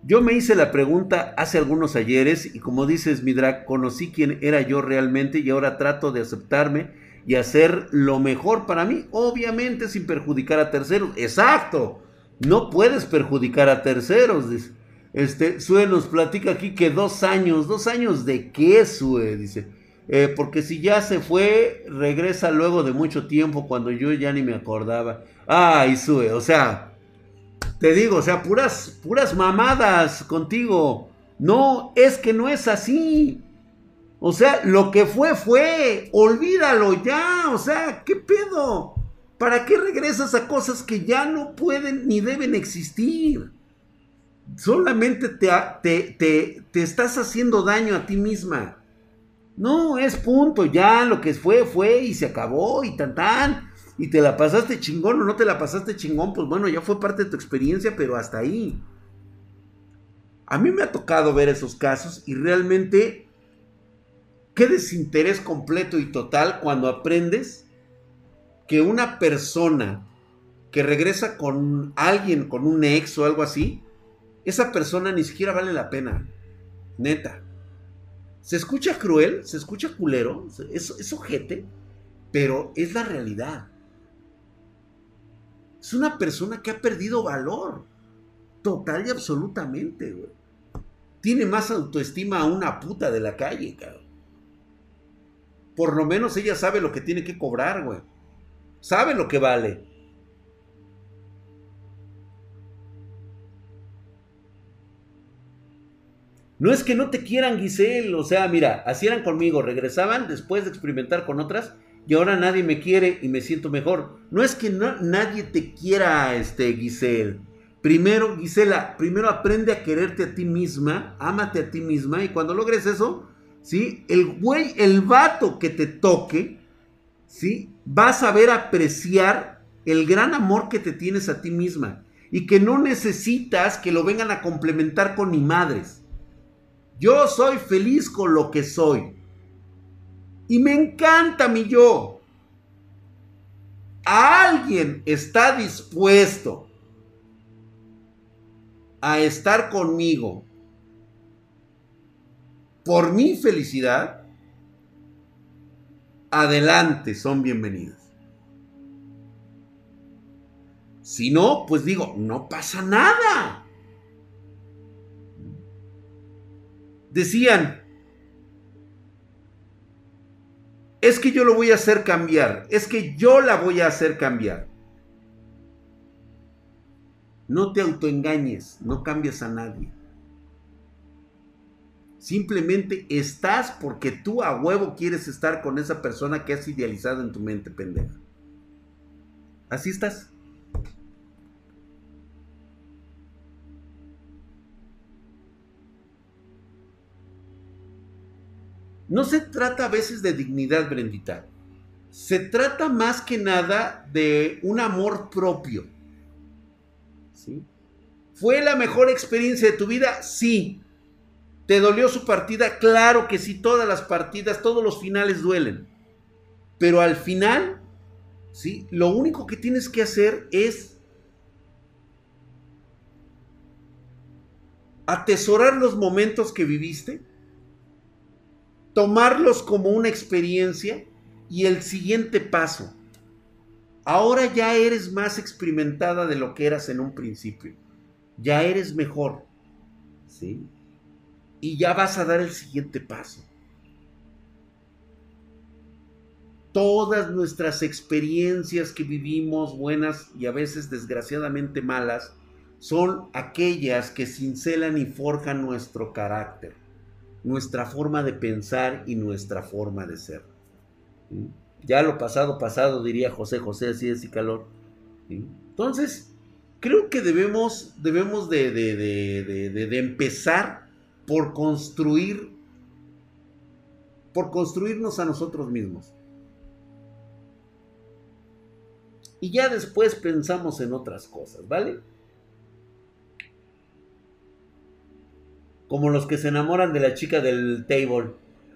Yo 0.04 0.22
me 0.22 0.34
hice 0.34 0.56
la 0.56 0.72
pregunta 0.72 1.34
hace 1.38 1.58
algunos 1.58 1.95
ayeres 1.95 2.54
y 2.54 2.60
como 2.60 2.86
dices, 2.86 3.24
Midrak, 3.24 3.66
conocí 3.66 4.12
quién 4.12 4.38
era 4.41 4.62
yo 4.62 4.82
realmente 4.82 5.39
y 5.39 5.50
ahora 5.50 5.78
trato 5.78 6.12
de 6.12 6.22
aceptarme 6.22 6.91
y 7.26 7.36
hacer 7.36 7.88
lo 7.91 8.20
mejor 8.20 8.66
para 8.66 8.86
mí, 8.86 9.06
obviamente 9.12 9.88
sin 9.89 10.06
perjudicar 10.06 10.60
a 10.60 10.72
terceros. 10.72 11.12
Exacto, 11.16 12.02
no 12.39 12.70
puedes 12.70 13.06
perjudicar 13.06 13.68
a 13.70 13.82
terceros. 13.84 14.45
Este, 15.14 15.60
Sue 15.60 15.88
nos 15.88 16.08
platica 16.08 16.52
aquí 16.52 16.76
que 16.76 16.89
dos 16.89 17.24
años, 17.24 17.68
dos 17.68 17.88
años 17.88 18.26
de 18.26 18.52
qué, 18.52 18.86
Sue, 18.86 19.36
dice. 19.38 19.78
Eh, 20.12 20.34
porque 20.36 20.64
si 20.64 20.82
ya 20.82 21.01
se 21.01 21.20
fue, 21.20 21.86
regresa 21.88 22.49
luego 22.49 22.82
de 22.84 22.93
mucho 22.93 23.28
tiempo 23.28 23.68
cuando 23.68 23.91
yo 23.91 24.12
ya 24.12 24.34
ni 24.34 24.41
me 24.41 24.55
acordaba. 24.55 25.22
Ay, 25.45 25.95
Sue, 25.95 26.34
o 26.34 26.41
sea, 26.41 26.93
te 27.80 27.93
digo, 27.93 28.18
o 28.18 28.22
sea, 28.22 28.43
puras, 28.43 28.99
puras 29.03 29.36
mamadas 29.36 30.24
contigo. 30.24 31.10
No, 31.38 31.93
es 31.95 32.18
que 32.18 32.34
no 32.34 32.49
es 32.49 32.68
así. 32.68 33.41
O 34.20 34.34
sea, 34.34 34.62
lo 34.66 34.91
que 34.91 35.05
fue, 35.05 35.36
fue. 35.36 36.10
Olvídalo 36.12 37.01
ya. 37.03 37.45
O 37.53 37.57
sea, 37.57 38.03
¿qué 38.03 38.18
pedo? 38.18 38.95
¿Para 39.38 39.66
qué 39.66 39.78
regresas 39.78 40.36
a 40.36 40.47
cosas 40.47 40.84
que 40.84 41.05
ya 41.05 41.26
no 41.26 41.55
pueden 41.55 42.07
ni 42.07 42.20
deben 42.20 42.55
existir? 42.55 43.51
Solamente 44.57 45.30
te, 45.30 45.49
te, 45.82 46.64
te, 46.72 46.82
estás 46.82 47.18
haciendo 47.18 47.64
daño 47.64 47.95
a 47.95 48.05
ti 48.05 48.18
misma. 48.18 48.78
No, 49.60 49.97
es 49.97 50.16
punto. 50.16 50.66
Ya 50.66 51.03
lo 51.03 51.20
que 51.20 51.34
fue, 51.34 51.66
fue 51.66 52.01
y 52.01 52.14
se 52.14 52.28
acabó 52.28 52.86
y 52.86 52.95
tan 52.95 53.14
tan. 53.14 53.72
Y 53.97 54.10
te 54.10 54.22
la 54.22 54.38
pasaste 54.38 54.80
chingón 54.80 55.22
o 55.22 55.26
no 55.26 55.36
te 55.36 55.43
la 55.43 55.60
pasaste 55.60 55.97
chingón, 55.97 56.34
pues 56.34 56.47
bueno, 56.47 56.70
ya 56.70 56.80
fue 56.80 57.01
parte 57.01 57.26
de 57.26 57.30
tu 57.30 57.36
experiencia, 57.36 57.93
pero 57.97 58.16
hasta 58.16 58.38
ahí. 58.38 58.82
A 60.47 60.57
mí 60.57 60.72
me 60.72 60.82
ha 60.82 60.93
tocado 60.93 61.34
ver 61.34 61.49
esos 61.49 61.76
casos 61.76 62.24
y 62.26 62.36
realmente 62.36 63.28
qué 64.55 64.68
desinterés 64.68 65.41
completo 65.41 65.99
y 65.99 66.05
total 66.05 66.62
cuando 66.62 66.88
aprendes 66.88 67.68
que 68.66 68.82
una 68.82 69.20
persona 69.20 70.07
que 70.72 70.84
regresa 70.84 71.38
con 71.38 71.91
alguien, 71.97 72.47
con 72.47 72.66
un 72.66 72.86
ex 72.86 73.18
o 73.18 73.26
algo 73.26 73.43
así, 73.43 73.84
esa 74.45 74.72
persona 74.72 75.12
ni 75.12 75.26
siquiera 75.26 75.51
vale 75.51 75.74
la 75.74 75.89
pena. 75.89 76.26
Neta. 76.97 77.43
Se 78.41 78.55
escucha 78.55 78.97
cruel, 78.97 79.45
se 79.45 79.57
escucha 79.57 79.95
culero, 79.95 80.47
es, 80.71 80.89
es 80.91 81.13
ojete, 81.13 81.65
pero 82.31 82.71
es 82.75 82.93
la 82.93 83.03
realidad. 83.03 83.67
Es 85.79 85.93
una 85.93 86.17
persona 86.17 86.61
que 86.61 86.71
ha 86.71 86.81
perdido 86.81 87.23
valor. 87.23 87.85
Total 88.61 89.07
y 89.07 89.09
absolutamente. 89.09 90.29
Tiene 91.21 91.45
más 91.45 91.71
autoestima 91.71 92.39
a 92.39 92.45
una 92.45 92.79
puta 92.79 93.11
de 93.11 93.19
la 93.19 93.35
calle, 93.35 93.75
cabrón. 93.75 94.07
Por 95.75 95.95
lo 95.95 96.05
menos 96.05 96.35
ella 96.35 96.55
sabe 96.55 96.81
lo 96.81 96.91
que 96.91 97.01
tiene 97.01 97.23
que 97.23 97.37
cobrar. 97.37 98.03
Sabe 98.81 99.15
lo 99.15 99.27
que 99.27 99.39
vale. 99.39 99.88
No 106.60 106.74
es 106.74 106.84
que 106.84 106.93
no 106.93 107.10
te 107.10 107.24
quieran, 107.24 107.60
Giselle. 107.60 108.14
O 108.14 108.24
sea, 108.24 108.47
mira, 108.47 108.84
así 108.86 109.07
eran 109.07 109.24
conmigo. 109.24 109.62
Regresaban 109.62 110.28
después 110.28 110.66
de 110.66 110.70
experimentar 110.70 111.26
con 111.26 111.39
otras 111.39 111.74
y 112.05 112.16
ahora 112.16 112.36
nadie 112.36 112.64
me 112.64 112.80
quiere 112.80 113.20
y 113.22 113.30
me 113.30 113.41
siento 113.41 113.70
mejor. 113.70 114.18
No 114.30 114.43
es 114.43 114.55
que 114.55 114.70
nadie 114.70 115.43
te 115.43 115.74
quiera, 115.74 116.36
este, 116.36 116.74
Giselle. 116.74 117.39
Primero, 117.82 118.38
Gisela, 118.38 118.97
primero 118.97 119.30
aprende 119.30 119.72
a 119.72 119.84
quererte 119.84 120.24
a 120.24 120.36
ti 120.36 120.43
misma, 120.43 121.16
ámate 121.18 121.60
a 121.60 121.72
ti 121.72 121.80
misma 121.80 122.24
y 122.24 122.30
cuando 122.30 122.53
logres 122.53 122.86
eso, 122.86 123.30
¿sí? 123.62 124.03
El 124.10 124.26
güey, 124.39 124.74
el 124.78 125.01
vato 125.01 125.60
que 125.60 125.70
te 125.70 125.88
toque, 125.88 126.60
¿sí? 127.26 127.70
Va 127.88 128.10
a 128.10 128.14
saber 128.14 128.49
apreciar 128.49 129.64
el 129.86 130.05
gran 130.05 130.34
amor 130.34 130.68
que 130.68 130.80
te 130.80 130.91
tienes 130.91 131.30
a 131.30 131.41
ti 131.41 131.51
misma 131.51 132.03
y 132.32 132.47
que 132.47 132.60
no 132.60 132.80
necesitas 132.80 133.78
que 133.78 133.93
lo 133.93 134.03
vengan 134.03 134.30
a 134.30 134.41
complementar 134.41 135.16
con 135.16 135.32
ni 135.32 135.39
madres. 135.39 136.03
Yo 137.00 137.28
soy 137.28 137.58
feliz 137.58 138.10
con 138.10 138.34
lo 138.34 138.52
que 138.52 138.64
soy. 138.64 139.16
Y 140.47 140.60
me 140.60 140.74
encanta 140.74 141.47
mi 141.47 141.66
yo. 141.68 142.18
alguien 144.06 145.04
está 145.06 145.56
dispuesto 145.56 146.68
a 149.02 149.20
estar 149.20 149.70
conmigo 149.70 150.43
por 152.84 153.14
mi 153.14 153.36
felicidad, 153.36 154.24
adelante, 156.32 157.14
son 157.14 157.43
bienvenidos. 157.43 158.00
Si 161.02 161.30
no, 161.30 161.66
pues 161.68 161.86
digo, 161.86 162.16
no 162.18 162.50
pasa 162.50 162.82
nada. 162.82 163.59
Decían, 167.12 167.82
es 171.01 171.20
que 171.20 171.32
yo 171.32 171.43
lo 171.43 171.55
voy 171.55 171.72
a 171.72 171.76
hacer 171.76 172.03
cambiar, 172.03 172.68
es 172.70 172.88
que 172.88 173.16
yo 173.16 173.41
la 173.41 173.55
voy 173.55 173.82
a 173.82 173.88
hacer 173.88 174.18
cambiar. 174.18 174.68
No 177.47 177.74
te 177.74 177.82
autoengañes, 177.82 178.80
no 178.82 179.03
cambias 179.03 179.41
a 179.41 179.49
nadie. 179.49 179.91
Simplemente 182.20 183.07
estás 183.10 183.72
porque 183.72 184.12
tú 184.12 184.43
a 184.43 184.62
huevo 184.62 184.95
quieres 184.95 185.28
estar 185.28 185.62
con 185.62 185.80
esa 185.80 186.01
persona 186.01 186.43
que 186.43 186.53
has 186.53 186.68
idealizado 186.68 187.22
en 187.22 187.32
tu 187.32 187.39
mente, 187.39 187.72
pendeja. 187.72 188.14
Así 189.70 189.89
estás. 189.89 190.32
No 199.10 199.24
se 199.24 199.41
trata 199.41 199.86
a 199.86 199.89
veces 199.89 200.22
de 200.22 200.34
dignidad, 200.34 200.88
Brendita. 200.88 201.47
Se 202.12 202.39
trata 202.39 202.89
más 202.89 203.22
que 203.22 203.39
nada 203.39 204.07
de 204.14 204.60
un 204.62 204.80
amor 204.80 205.30
propio. 205.32 205.88
¿Sí? 207.34 207.64
¿Fue 208.36 208.62
la 208.62 208.76
mejor 208.76 209.10
experiencia 209.10 209.72
de 209.72 209.78
tu 209.78 209.88
vida? 209.88 210.22
Sí. 210.22 210.82
¿Te 211.66 211.80
dolió 211.80 212.07
su 212.07 212.24
partida? 212.26 212.78
Claro 212.78 213.28
que 213.28 213.39
sí, 213.39 213.62
todas 213.62 213.88
las 213.88 214.01
partidas, 214.01 214.62
todos 214.62 214.84
los 214.84 215.01
finales 215.01 215.41
duelen. 215.41 215.88
Pero 216.78 217.01
al 217.01 217.16
final, 217.16 217.82
¿sí? 218.51 218.88
Lo 218.91 219.10
único 219.10 219.47
que 219.47 219.57
tienes 219.57 219.89
que 219.89 220.03
hacer 220.03 220.47
es 220.51 220.97
atesorar 225.07 225.78
los 225.78 225.95
momentos 225.95 226.53
que 226.53 226.66
viviste 226.66 227.28
tomarlos 229.00 229.64
como 229.64 229.91
una 229.91 230.10
experiencia 230.10 231.06
y 231.50 231.68
el 231.68 231.84
siguiente 231.84 232.41
paso. 232.41 232.93
Ahora 234.04 234.54
ya 234.54 234.76
eres 234.76 235.14
más 235.14 235.39
experimentada 235.39 236.28
de 236.28 236.36
lo 236.36 236.54
que 236.54 236.66
eras 236.66 236.89
en 236.89 237.00
un 237.00 237.16
principio. 237.16 237.78
Ya 238.36 238.62
eres 238.62 238.93
mejor. 238.93 239.45
¿Sí? 240.28 240.68
Y 241.62 241.78
ya 241.78 241.93
vas 241.93 242.18
a 242.18 242.26
dar 242.26 242.41
el 242.41 242.50
siguiente 242.50 243.00
paso. 243.00 243.41
Todas 246.74 247.32
nuestras 247.32 247.82
experiencias 247.82 248.91
que 248.91 249.06
vivimos, 249.06 249.78
buenas 249.78 250.30
y 250.38 250.45
a 250.45 250.52
veces 250.52 250.89
desgraciadamente 250.89 251.82
malas, 251.82 252.34
son 252.80 253.30
aquellas 253.32 254.12
que 254.12 254.26
cincelan 254.26 254.97
y 254.97 255.06
forjan 255.06 255.62
nuestro 255.62 256.12
carácter 256.12 256.88
nuestra 257.43 257.85
forma 257.85 258.23
de 258.23 258.33
pensar 258.33 259.03
y 259.07 259.15
nuestra 259.15 259.63
forma 259.63 260.05
de 260.05 260.17
ser. 260.17 260.43
Ya 261.83 262.01
lo 262.01 262.17
pasado, 262.17 262.57
pasado, 262.57 263.03
diría 263.03 263.31
José 263.31 263.59
José, 263.59 263.89
así 263.89 264.09
es 264.09 264.23
y 264.23 264.29
calor. 264.29 264.65
Entonces, 265.29 266.31
creo 266.79 267.09
que 267.09 267.21
debemos, 267.21 267.93
debemos 268.01 268.49
de, 268.49 268.71
de, 268.71 269.99
empezar 269.99 270.87
por 271.25 271.53
construir, 271.53 272.51
por 274.33 274.51
construirnos 274.51 275.19
a 275.19 275.25
nosotros 275.25 275.69
mismos. 275.69 276.13
Y 279.41 279.51
ya 279.51 279.69
después 279.69 280.15
pensamos 280.15 280.81
en 280.81 280.91
otras 280.91 281.27
cosas, 281.27 281.65
¿vale? 281.67 282.01
Como 285.89 286.09
los 286.09 286.25
que 286.25 286.37
se 286.37 286.47
enamoran 286.47 286.93
de 286.93 287.01
la 287.01 287.13
chica 287.15 287.41
del 287.41 287.85
table. 287.85 288.31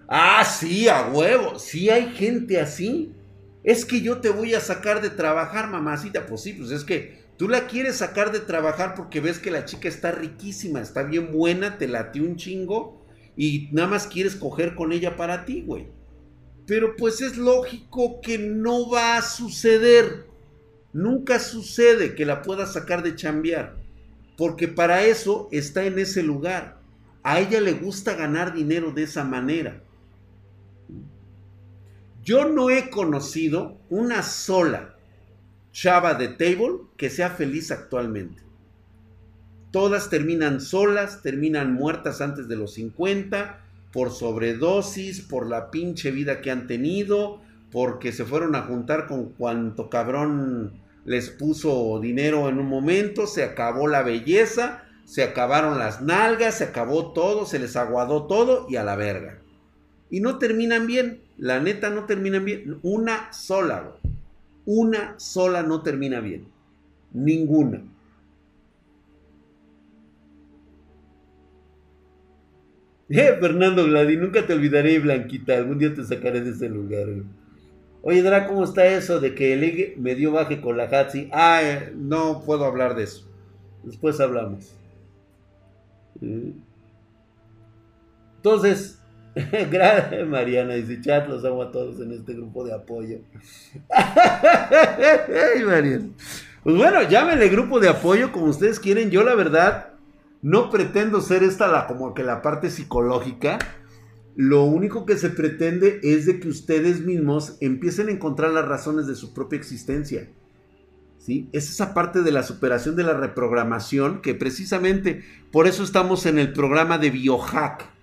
Ah, 0.08 0.44
sí, 0.44 0.88
a 0.88 1.08
huevo. 1.08 1.58
Sí 1.58 1.88
hay 1.88 2.12
gente 2.12 2.60
así. 2.60 3.14
Es 3.62 3.86
que 3.86 4.02
yo 4.02 4.18
te 4.18 4.28
voy 4.28 4.52
a 4.52 4.60
sacar 4.60 5.00
de 5.00 5.08
trabajar, 5.08 5.70
mamacita. 5.70 6.26
Pues 6.26 6.42
sí, 6.42 6.52
pues 6.52 6.70
es 6.70 6.84
que 6.84 7.24
Tú 7.36 7.48
la 7.48 7.66
quieres 7.66 7.96
sacar 7.96 8.30
de 8.30 8.38
trabajar 8.40 8.94
porque 8.94 9.20
ves 9.20 9.38
que 9.38 9.50
la 9.50 9.64
chica 9.64 9.88
está 9.88 10.12
riquísima, 10.12 10.80
está 10.80 11.02
bien 11.02 11.32
buena, 11.32 11.78
te 11.78 11.88
late 11.88 12.20
un 12.20 12.36
chingo 12.36 13.04
y 13.36 13.68
nada 13.72 13.88
más 13.88 14.06
quieres 14.06 14.36
coger 14.36 14.76
con 14.76 14.92
ella 14.92 15.16
para 15.16 15.44
ti, 15.44 15.62
güey. 15.66 15.88
Pero 16.66 16.94
pues 16.96 17.20
es 17.20 17.36
lógico 17.36 18.20
que 18.20 18.38
no 18.38 18.88
va 18.88 19.16
a 19.16 19.22
suceder. 19.22 20.26
Nunca 20.92 21.40
sucede 21.40 22.14
que 22.14 22.24
la 22.24 22.40
puedas 22.42 22.72
sacar 22.72 23.02
de 23.02 23.16
chambear. 23.16 23.76
Porque 24.36 24.68
para 24.68 25.04
eso 25.04 25.48
está 25.50 25.84
en 25.84 25.98
ese 25.98 26.22
lugar. 26.22 26.80
A 27.24 27.40
ella 27.40 27.60
le 27.60 27.72
gusta 27.72 28.14
ganar 28.14 28.54
dinero 28.54 28.92
de 28.92 29.02
esa 29.02 29.24
manera. 29.24 29.82
Yo 32.22 32.48
no 32.48 32.70
he 32.70 32.90
conocido 32.90 33.78
una 33.88 34.22
sola 34.22 34.94
chava 35.72 36.14
de 36.14 36.28
table 36.28 36.82
que 36.96 37.10
sea 37.10 37.30
feliz 37.30 37.70
actualmente. 37.70 38.42
Todas 39.70 40.08
terminan 40.08 40.60
solas, 40.60 41.22
terminan 41.22 41.74
muertas 41.74 42.20
antes 42.20 42.46
de 42.46 42.56
los 42.56 42.74
50, 42.74 43.60
por 43.92 44.10
sobredosis, 44.10 45.20
por 45.20 45.48
la 45.48 45.70
pinche 45.70 46.10
vida 46.10 46.40
que 46.40 46.50
han 46.50 46.66
tenido, 46.66 47.40
porque 47.72 48.12
se 48.12 48.24
fueron 48.24 48.54
a 48.54 48.62
juntar 48.62 49.06
con 49.06 49.30
cuanto 49.30 49.90
cabrón 49.90 50.80
les 51.04 51.30
puso 51.30 51.98
dinero 52.00 52.48
en 52.48 52.58
un 52.58 52.66
momento, 52.66 53.26
se 53.26 53.42
acabó 53.42 53.88
la 53.88 54.02
belleza, 54.02 54.83
se 55.04 55.22
acabaron 55.22 55.78
las 55.78 56.00
nalgas, 56.00 56.58
se 56.58 56.64
acabó 56.64 57.12
todo, 57.12 57.46
se 57.46 57.58
les 57.58 57.76
aguadó 57.76 58.26
todo 58.26 58.66
y 58.68 58.76
a 58.76 58.84
la 58.84 58.96
verga. 58.96 59.38
Y 60.10 60.20
no 60.20 60.38
terminan 60.38 60.86
bien. 60.86 61.20
La 61.36 61.60
neta 61.60 61.90
no 61.90 62.04
terminan 62.04 62.44
bien. 62.44 62.78
Una 62.82 63.32
sola, 63.32 63.96
Una 64.64 65.18
sola 65.18 65.62
no 65.62 65.82
termina 65.82 66.20
bien. 66.20 66.46
Ninguna. 67.12 67.82
Eh, 73.06 73.36
Fernando 73.38 73.84
Gladi, 73.84 74.16
nunca 74.16 74.46
te 74.46 74.54
olvidaré, 74.54 74.98
Blanquita. 74.98 75.58
Algún 75.58 75.78
día 75.78 75.92
te 75.92 76.02
sacaré 76.02 76.40
de 76.40 76.50
ese 76.50 76.70
lugar. 76.70 77.06
Oye, 78.00 78.22
Dra, 78.22 78.46
¿cómo 78.46 78.64
está 78.64 78.86
eso 78.86 79.20
de 79.20 79.34
que 79.34 79.52
el 79.52 79.94
me 79.98 80.14
dio 80.14 80.32
baje 80.32 80.62
con 80.62 80.78
la 80.78 80.84
Hatsi? 80.84 81.28
Ah, 81.30 81.60
eh, 81.62 81.92
no 81.94 82.42
puedo 82.44 82.64
hablar 82.64 82.96
de 82.96 83.04
eso. 83.04 83.28
Después 83.82 84.18
hablamos. 84.20 84.74
Entonces, 88.36 89.00
Gracias, 89.70 90.26
Mariana. 90.26 90.74
Dice, 90.74 91.00
chat, 91.00 91.28
los 91.28 91.44
amo 91.44 91.62
a 91.62 91.72
todos 91.72 92.00
en 92.00 92.12
este 92.12 92.34
grupo 92.34 92.64
de 92.64 92.74
apoyo. 92.74 93.18
Ay, 93.90 95.64
Mariana. 95.64 96.08
Pues 96.62 96.76
bueno, 96.76 97.02
llámenle 97.02 97.48
grupo 97.48 97.80
de 97.80 97.88
apoyo 97.88 98.32
como 98.32 98.46
ustedes 98.46 98.78
quieren. 98.78 99.10
Yo 99.10 99.24
la 99.24 99.34
verdad 99.34 99.94
no 100.40 100.70
pretendo 100.70 101.20
ser 101.20 101.42
esta 101.42 101.66
la, 101.68 101.86
como 101.86 102.14
que 102.14 102.22
la 102.22 102.42
parte 102.42 102.70
psicológica. 102.70 103.58
Lo 104.36 104.64
único 104.64 105.04
que 105.06 105.16
se 105.16 105.30
pretende 105.30 106.00
es 106.02 106.26
de 106.26 106.40
que 106.40 106.48
ustedes 106.48 107.00
mismos 107.00 107.56
empiecen 107.60 108.08
a 108.08 108.12
encontrar 108.12 108.50
las 108.50 108.66
razones 108.66 109.06
de 109.06 109.14
su 109.14 109.34
propia 109.34 109.58
existencia. 109.58 110.28
Es 111.52 111.70
esa 111.70 111.94
parte 111.94 112.22
de 112.22 112.32
la 112.32 112.42
superación 112.42 112.96
de 112.96 113.04
la 113.04 113.14
reprogramación 113.14 114.20
que 114.20 114.34
precisamente 114.34 115.22
por 115.50 115.66
eso 115.66 115.82
estamos 115.82 116.26
en 116.26 116.38
el 116.38 116.52
programa 116.52 116.98
de 116.98 117.10
biohack 117.10 117.94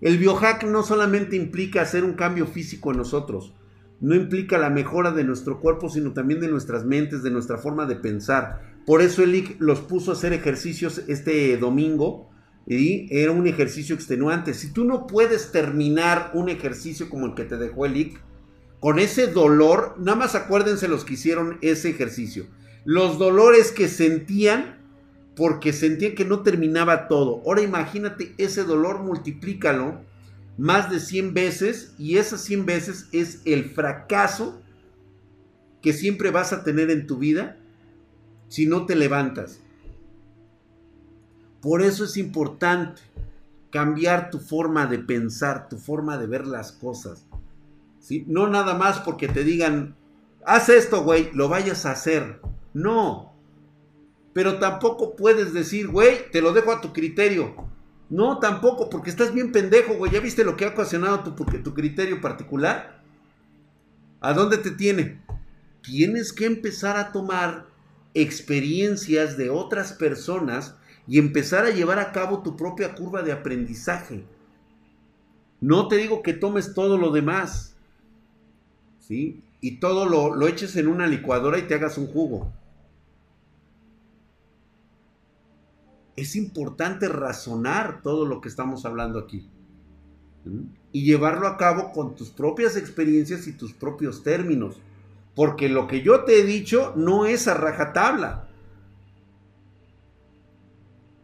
el 0.00 0.16
biohack 0.16 0.64
no 0.64 0.82
solamente 0.82 1.36
implica 1.36 1.82
hacer 1.82 2.04
un 2.04 2.14
cambio 2.14 2.46
físico 2.46 2.90
en 2.90 2.96
nosotros, 2.96 3.52
no 4.00 4.14
implica 4.14 4.56
la 4.56 4.70
mejora 4.70 5.10
de 5.12 5.24
nuestro 5.24 5.60
cuerpo, 5.60 5.90
sino 5.90 6.12
también 6.12 6.40
de 6.40 6.48
nuestras 6.48 6.86
mentes, 6.86 7.22
de 7.22 7.30
nuestra 7.30 7.58
forma 7.58 7.84
de 7.84 7.96
pensar. 7.96 8.62
Por 8.86 9.02
eso 9.02 9.22
el 9.22 9.56
los 9.58 9.80
puso 9.80 10.10
a 10.10 10.14
hacer 10.14 10.32
ejercicios 10.32 11.02
este 11.06 11.54
domingo 11.58 12.30
y 12.66 13.14
era 13.14 13.30
un 13.30 13.46
ejercicio 13.46 13.94
extenuante. 13.94 14.54
Si 14.54 14.72
tú 14.72 14.86
no 14.86 15.06
puedes 15.06 15.52
terminar 15.52 16.30
un 16.32 16.48
ejercicio 16.48 17.10
como 17.10 17.26
el 17.26 17.34
que 17.34 17.44
te 17.44 17.58
dejó 17.58 17.84
el 17.84 17.96
IC, 17.98 18.20
con 18.80 18.98
ese 18.98 19.26
dolor, 19.26 19.96
nada 19.98 20.16
más 20.16 20.34
acuérdense 20.34 20.88
los 20.88 21.04
que 21.04 21.14
hicieron 21.14 21.58
ese 21.60 21.90
ejercicio. 21.90 22.46
Los 22.84 23.18
dolores 23.18 23.72
que 23.72 23.88
sentían 23.88 24.78
porque 25.36 25.72
sentía 25.72 26.14
que 26.14 26.24
no 26.24 26.42
terminaba 26.42 27.08
todo. 27.08 27.42
Ahora 27.46 27.62
imagínate 27.62 28.34
ese 28.36 28.64
dolor, 28.64 29.00
multiplícalo 29.00 30.00
más 30.58 30.90
de 30.90 31.00
100 31.00 31.32
veces 31.32 31.94
y 31.98 32.18
esas 32.18 32.42
100 32.42 32.66
veces 32.66 33.08
es 33.12 33.40
el 33.46 33.64
fracaso 33.70 34.60
que 35.80 35.92
siempre 35.92 36.30
vas 36.30 36.52
a 36.52 36.62
tener 36.64 36.90
en 36.90 37.06
tu 37.06 37.16
vida 37.16 37.56
si 38.48 38.66
no 38.66 38.84
te 38.84 38.94
levantas. 38.96 39.60
Por 41.62 41.82
eso 41.82 42.04
es 42.04 42.16
importante 42.16 43.00
cambiar 43.70 44.30
tu 44.30 44.38
forma 44.38 44.86
de 44.86 44.98
pensar, 44.98 45.68
tu 45.68 45.78
forma 45.78 46.18
de 46.18 46.26
ver 46.26 46.46
las 46.46 46.72
cosas. 46.72 47.24
No 48.26 48.48
nada 48.48 48.74
más 48.74 48.98
porque 48.98 49.28
te 49.28 49.44
digan, 49.44 49.94
haz 50.44 50.68
esto, 50.68 51.02
güey, 51.02 51.30
lo 51.32 51.48
vayas 51.48 51.86
a 51.86 51.92
hacer. 51.92 52.40
No, 52.72 53.30
pero 54.32 54.58
tampoco 54.58 55.16
puedes 55.16 55.52
decir, 55.52 55.88
güey, 55.88 56.30
te 56.30 56.40
lo 56.40 56.52
dejo 56.52 56.72
a 56.72 56.80
tu 56.80 56.92
criterio. 56.92 57.54
No, 58.08 58.38
tampoco, 58.38 58.90
porque 58.90 59.10
estás 59.10 59.32
bien 59.34 59.52
pendejo, 59.52 59.94
güey. 59.94 60.12
¿Ya 60.12 60.20
viste 60.20 60.44
lo 60.44 60.56
que 60.56 60.64
ha 60.64 60.68
ocasionado 60.68 61.20
tu, 61.20 61.32
tu 61.34 61.74
criterio 61.74 62.20
particular? 62.20 63.02
¿A 64.20 64.32
dónde 64.32 64.58
te 64.58 64.70
tiene? 64.70 65.20
Tienes 65.82 66.32
que 66.32 66.46
empezar 66.46 66.96
a 66.96 67.12
tomar 67.12 67.66
experiencias 68.14 69.36
de 69.36 69.50
otras 69.50 69.92
personas 69.92 70.74
y 71.06 71.18
empezar 71.18 71.64
a 71.64 71.70
llevar 71.70 71.98
a 71.98 72.12
cabo 72.12 72.42
tu 72.42 72.56
propia 72.56 72.94
curva 72.94 73.22
de 73.22 73.32
aprendizaje. 73.32 74.24
No 75.60 75.88
te 75.88 75.96
digo 75.96 76.22
que 76.22 76.32
tomes 76.32 76.74
todo 76.74 76.98
lo 76.98 77.10
demás, 77.10 77.76
¿sí? 79.00 79.42
Y 79.60 79.78
todo 79.78 80.06
lo, 80.06 80.34
lo 80.34 80.48
eches 80.48 80.76
en 80.76 80.88
una 80.88 81.06
licuadora 81.06 81.58
y 81.58 81.62
te 81.62 81.74
hagas 81.74 81.98
un 81.98 82.06
jugo. 82.06 82.52
Es 86.16 86.36
importante 86.36 87.08
razonar 87.08 88.02
todo 88.02 88.26
lo 88.26 88.40
que 88.40 88.48
estamos 88.48 88.84
hablando 88.84 89.18
aquí. 89.18 89.48
Y 90.92 91.04
llevarlo 91.04 91.46
a 91.46 91.56
cabo 91.56 91.92
con 91.92 92.14
tus 92.14 92.30
propias 92.30 92.76
experiencias 92.76 93.46
y 93.46 93.52
tus 93.52 93.72
propios 93.72 94.22
términos. 94.22 94.80
Porque 95.34 95.68
lo 95.68 95.86
que 95.86 96.02
yo 96.02 96.24
te 96.24 96.40
he 96.40 96.44
dicho 96.44 96.92
no 96.96 97.26
es 97.26 97.46
a 97.48 97.54
rajatabla. 97.54 98.48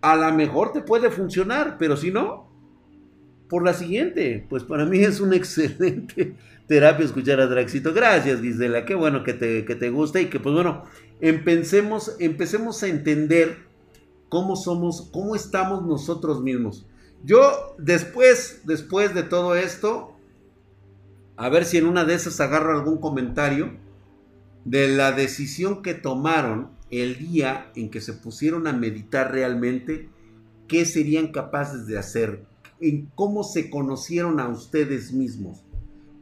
A 0.01 0.17
lo 0.17 0.33
mejor 0.35 0.73
te 0.73 0.83
puede 0.83 1.11
funcionar, 1.11 1.77
pero 1.79 1.97
si 1.97 2.11
no, 2.11 2.49
por 3.49 3.65
la 3.65 3.75
siguiente. 3.75 4.47
Pues 4.49 4.63
para 4.63 4.85
mí 4.85 4.99
es 4.99 5.21
una 5.21 5.37
excelente 5.37 6.37
terapia 6.67 7.05
escuchar 7.05 7.41
a 7.41 7.47
Draxito. 7.47 7.93
Gracias, 7.93 8.41
Gisela. 8.41 8.85
Qué 8.85 8.95
bueno 8.95 9.25
que 9.25 9.35
te, 9.35 9.65
que 9.65 9.75
te 9.75 9.91
guste 9.91 10.23
y 10.23 10.27
que, 10.27 10.41
pues 10.41 10.55
bueno, 10.55 10.85
empecemos, 11.21 12.17
empecemos 12.19 12.83
a 12.83 12.89
entender 12.89 13.66
cómo 14.37 14.55
somos, 14.55 15.09
cómo 15.13 15.35
estamos 15.35 15.87
nosotros 15.87 16.43
mismos. 16.43 16.85
Yo 17.25 17.75
después, 17.79 18.61
después 18.65 19.15
de 19.15 19.23
todo 19.23 19.57
esto, 19.57 20.15
a 21.39 21.49
ver 21.49 21.65
si 21.65 21.79
en 21.79 21.87
una 21.87 22.05
de 22.05 22.13
esas 22.13 22.39
agarro 22.41 22.77
algún 22.77 22.99
comentario 22.99 23.79
de 24.67 24.89
la 24.89 25.13
decisión 25.13 25.81
que 25.81 25.95
tomaron 25.95 26.69
el 26.91 27.17
día 27.17 27.73
en 27.77 27.89
que 27.89 28.03
se 28.03 28.13
pusieron 28.13 28.67
a 28.67 28.75
meditar 28.75 29.33
realmente 29.33 30.11
qué 30.69 30.85
serían 30.85 31.29
capaces 31.29 31.87
de 31.87 31.97
hacer, 31.97 32.45
en 32.79 33.11
cómo 33.15 33.43
se 33.43 33.71
conocieron 33.71 34.39
a 34.39 34.51
ustedes 34.51 35.15
mismos. 35.15 35.65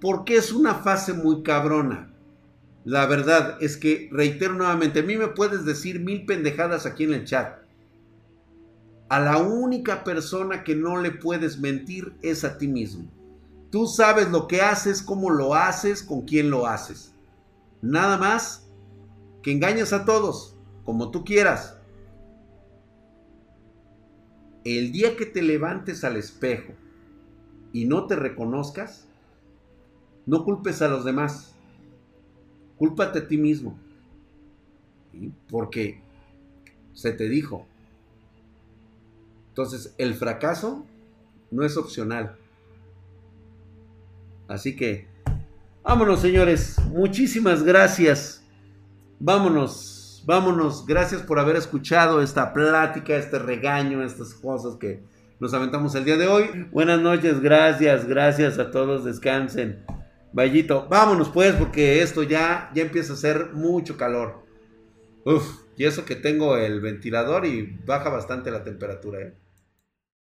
Porque 0.01 0.37
es 0.37 0.53
una 0.53 0.77
fase 0.77 1.15
muy 1.15 1.43
cabrona. 1.43 2.15
La 2.85 3.07
verdad 3.07 3.59
es 3.61 3.77
que, 3.77 4.09
reitero 4.13 4.55
nuevamente, 4.55 5.01
a 5.01 5.03
mí 5.03 5.17
me 5.17 5.27
puedes 5.27 5.65
decir 5.65 5.99
mil 5.99 6.27
pendejadas 6.27 6.87
aquí 6.87 7.03
en 7.03 7.15
el 7.15 7.25
chat 7.25 7.64
a 9.15 9.21
la 9.21 9.39
única 9.39 10.03
persona 10.03 10.65
que 10.65 10.75
no 10.75 11.01
le 11.01 11.13
puedes 11.13 11.61
mentir 11.61 12.17
es 12.21 12.43
a 12.43 12.59
ti 12.59 12.67
mismo. 12.67 13.05
Tú 13.71 13.87
sabes 13.87 14.29
lo 14.33 14.49
que 14.49 14.61
haces, 14.61 15.05
cómo 15.05 15.31
lo 15.31 15.55
haces, 15.55 16.03
con 16.03 16.23
quién 16.23 16.51
lo 16.51 16.67
haces. 16.67 17.15
Nada 17.81 18.19
más 18.19 18.69
que 19.41 19.53
engañas 19.53 19.93
a 19.93 20.05
todos, 20.05 20.57
como 20.85 21.13
tú 21.13 21.25
quieras. 21.25 21.77
El 24.65 24.91
día 24.91 25.17
que 25.17 25.27
te 25.27 25.43
levantes 25.43 26.03
al 26.03 26.17
espejo 26.17 26.73
y 27.73 27.85
no 27.85 28.09
te 28.09 28.17
reconozcas, 28.17 29.07
no 30.27 30.45
culpes 30.45 30.83
a 30.83 30.89
los 30.89 31.05
demás. 31.05 31.55
Cúlpate 32.79 33.21
a 33.21 33.29
ti 33.29 33.39
mismo. 33.39 33.79
Porque 35.49 36.01
se 36.95 37.13
te 37.13 37.29
dijo, 37.29 37.69
entonces, 39.55 39.95
el 39.99 40.17
fracaso 40.17 40.85
no 41.53 41.65
es 41.65 41.77
opcional. 41.77 42.37
Así 44.49 44.75
que, 44.75 45.07
vámonos 45.85 46.23
señores, 46.23 46.77
muchísimas 46.89 47.63
gracias. 47.63 48.43
Vámonos, 49.21 50.25
vámonos. 50.27 50.85
Gracias 50.85 51.23
por 51.23 51.39
haber 51.39 51.55
escuchado 51.55 52.21
esta 52.21 52.53
plática, 52.53 53.15
este 53.15 53.39
regaño, 53.39 54.03
estas 54.03 54.35
cosas 54.35 54.75
que 54.75 55.05
nos 55.39 55.55
aventamos 55.55 55.95
el 55.95 56.05
día 56.05 56.17
de 56.17 56.27
hoy. 56.27 56.67
Buenas 56.73 57.01
noches, 57.01 57.41
gracias, 57.41 58.09
gracias 58.09 58.59
a 58.59 58.73
todos, 58.73 59.05
descansen. 59.05 59.85
Vallito, 60.33 60.89
vámonos 60.91 61.29
pues 61.29 61.55
porque 61.55 62.03
esto 62.03 62.25
ya, 62.25 62.73
ya 62.75 62.83
empieza 62.83 63.13
a 63.13 63.15
hacer 63.15 63.51
mucho 63.53 63.97
calor. 63.97 64.43
Uf, 65.25 65.61
y 65.77 65.85
eso 65.85 66.05
que 66.05 66.17
tengo 66.17 66.57
el 66.57 66.81
ventilador 66.81 67.47
y 67.47 67.79
baja 67.87 68.11
bastante 68.11 68.51
la 68.51 68.65
temperatura. 68.65 69.21
¿eh? 69.21 69.44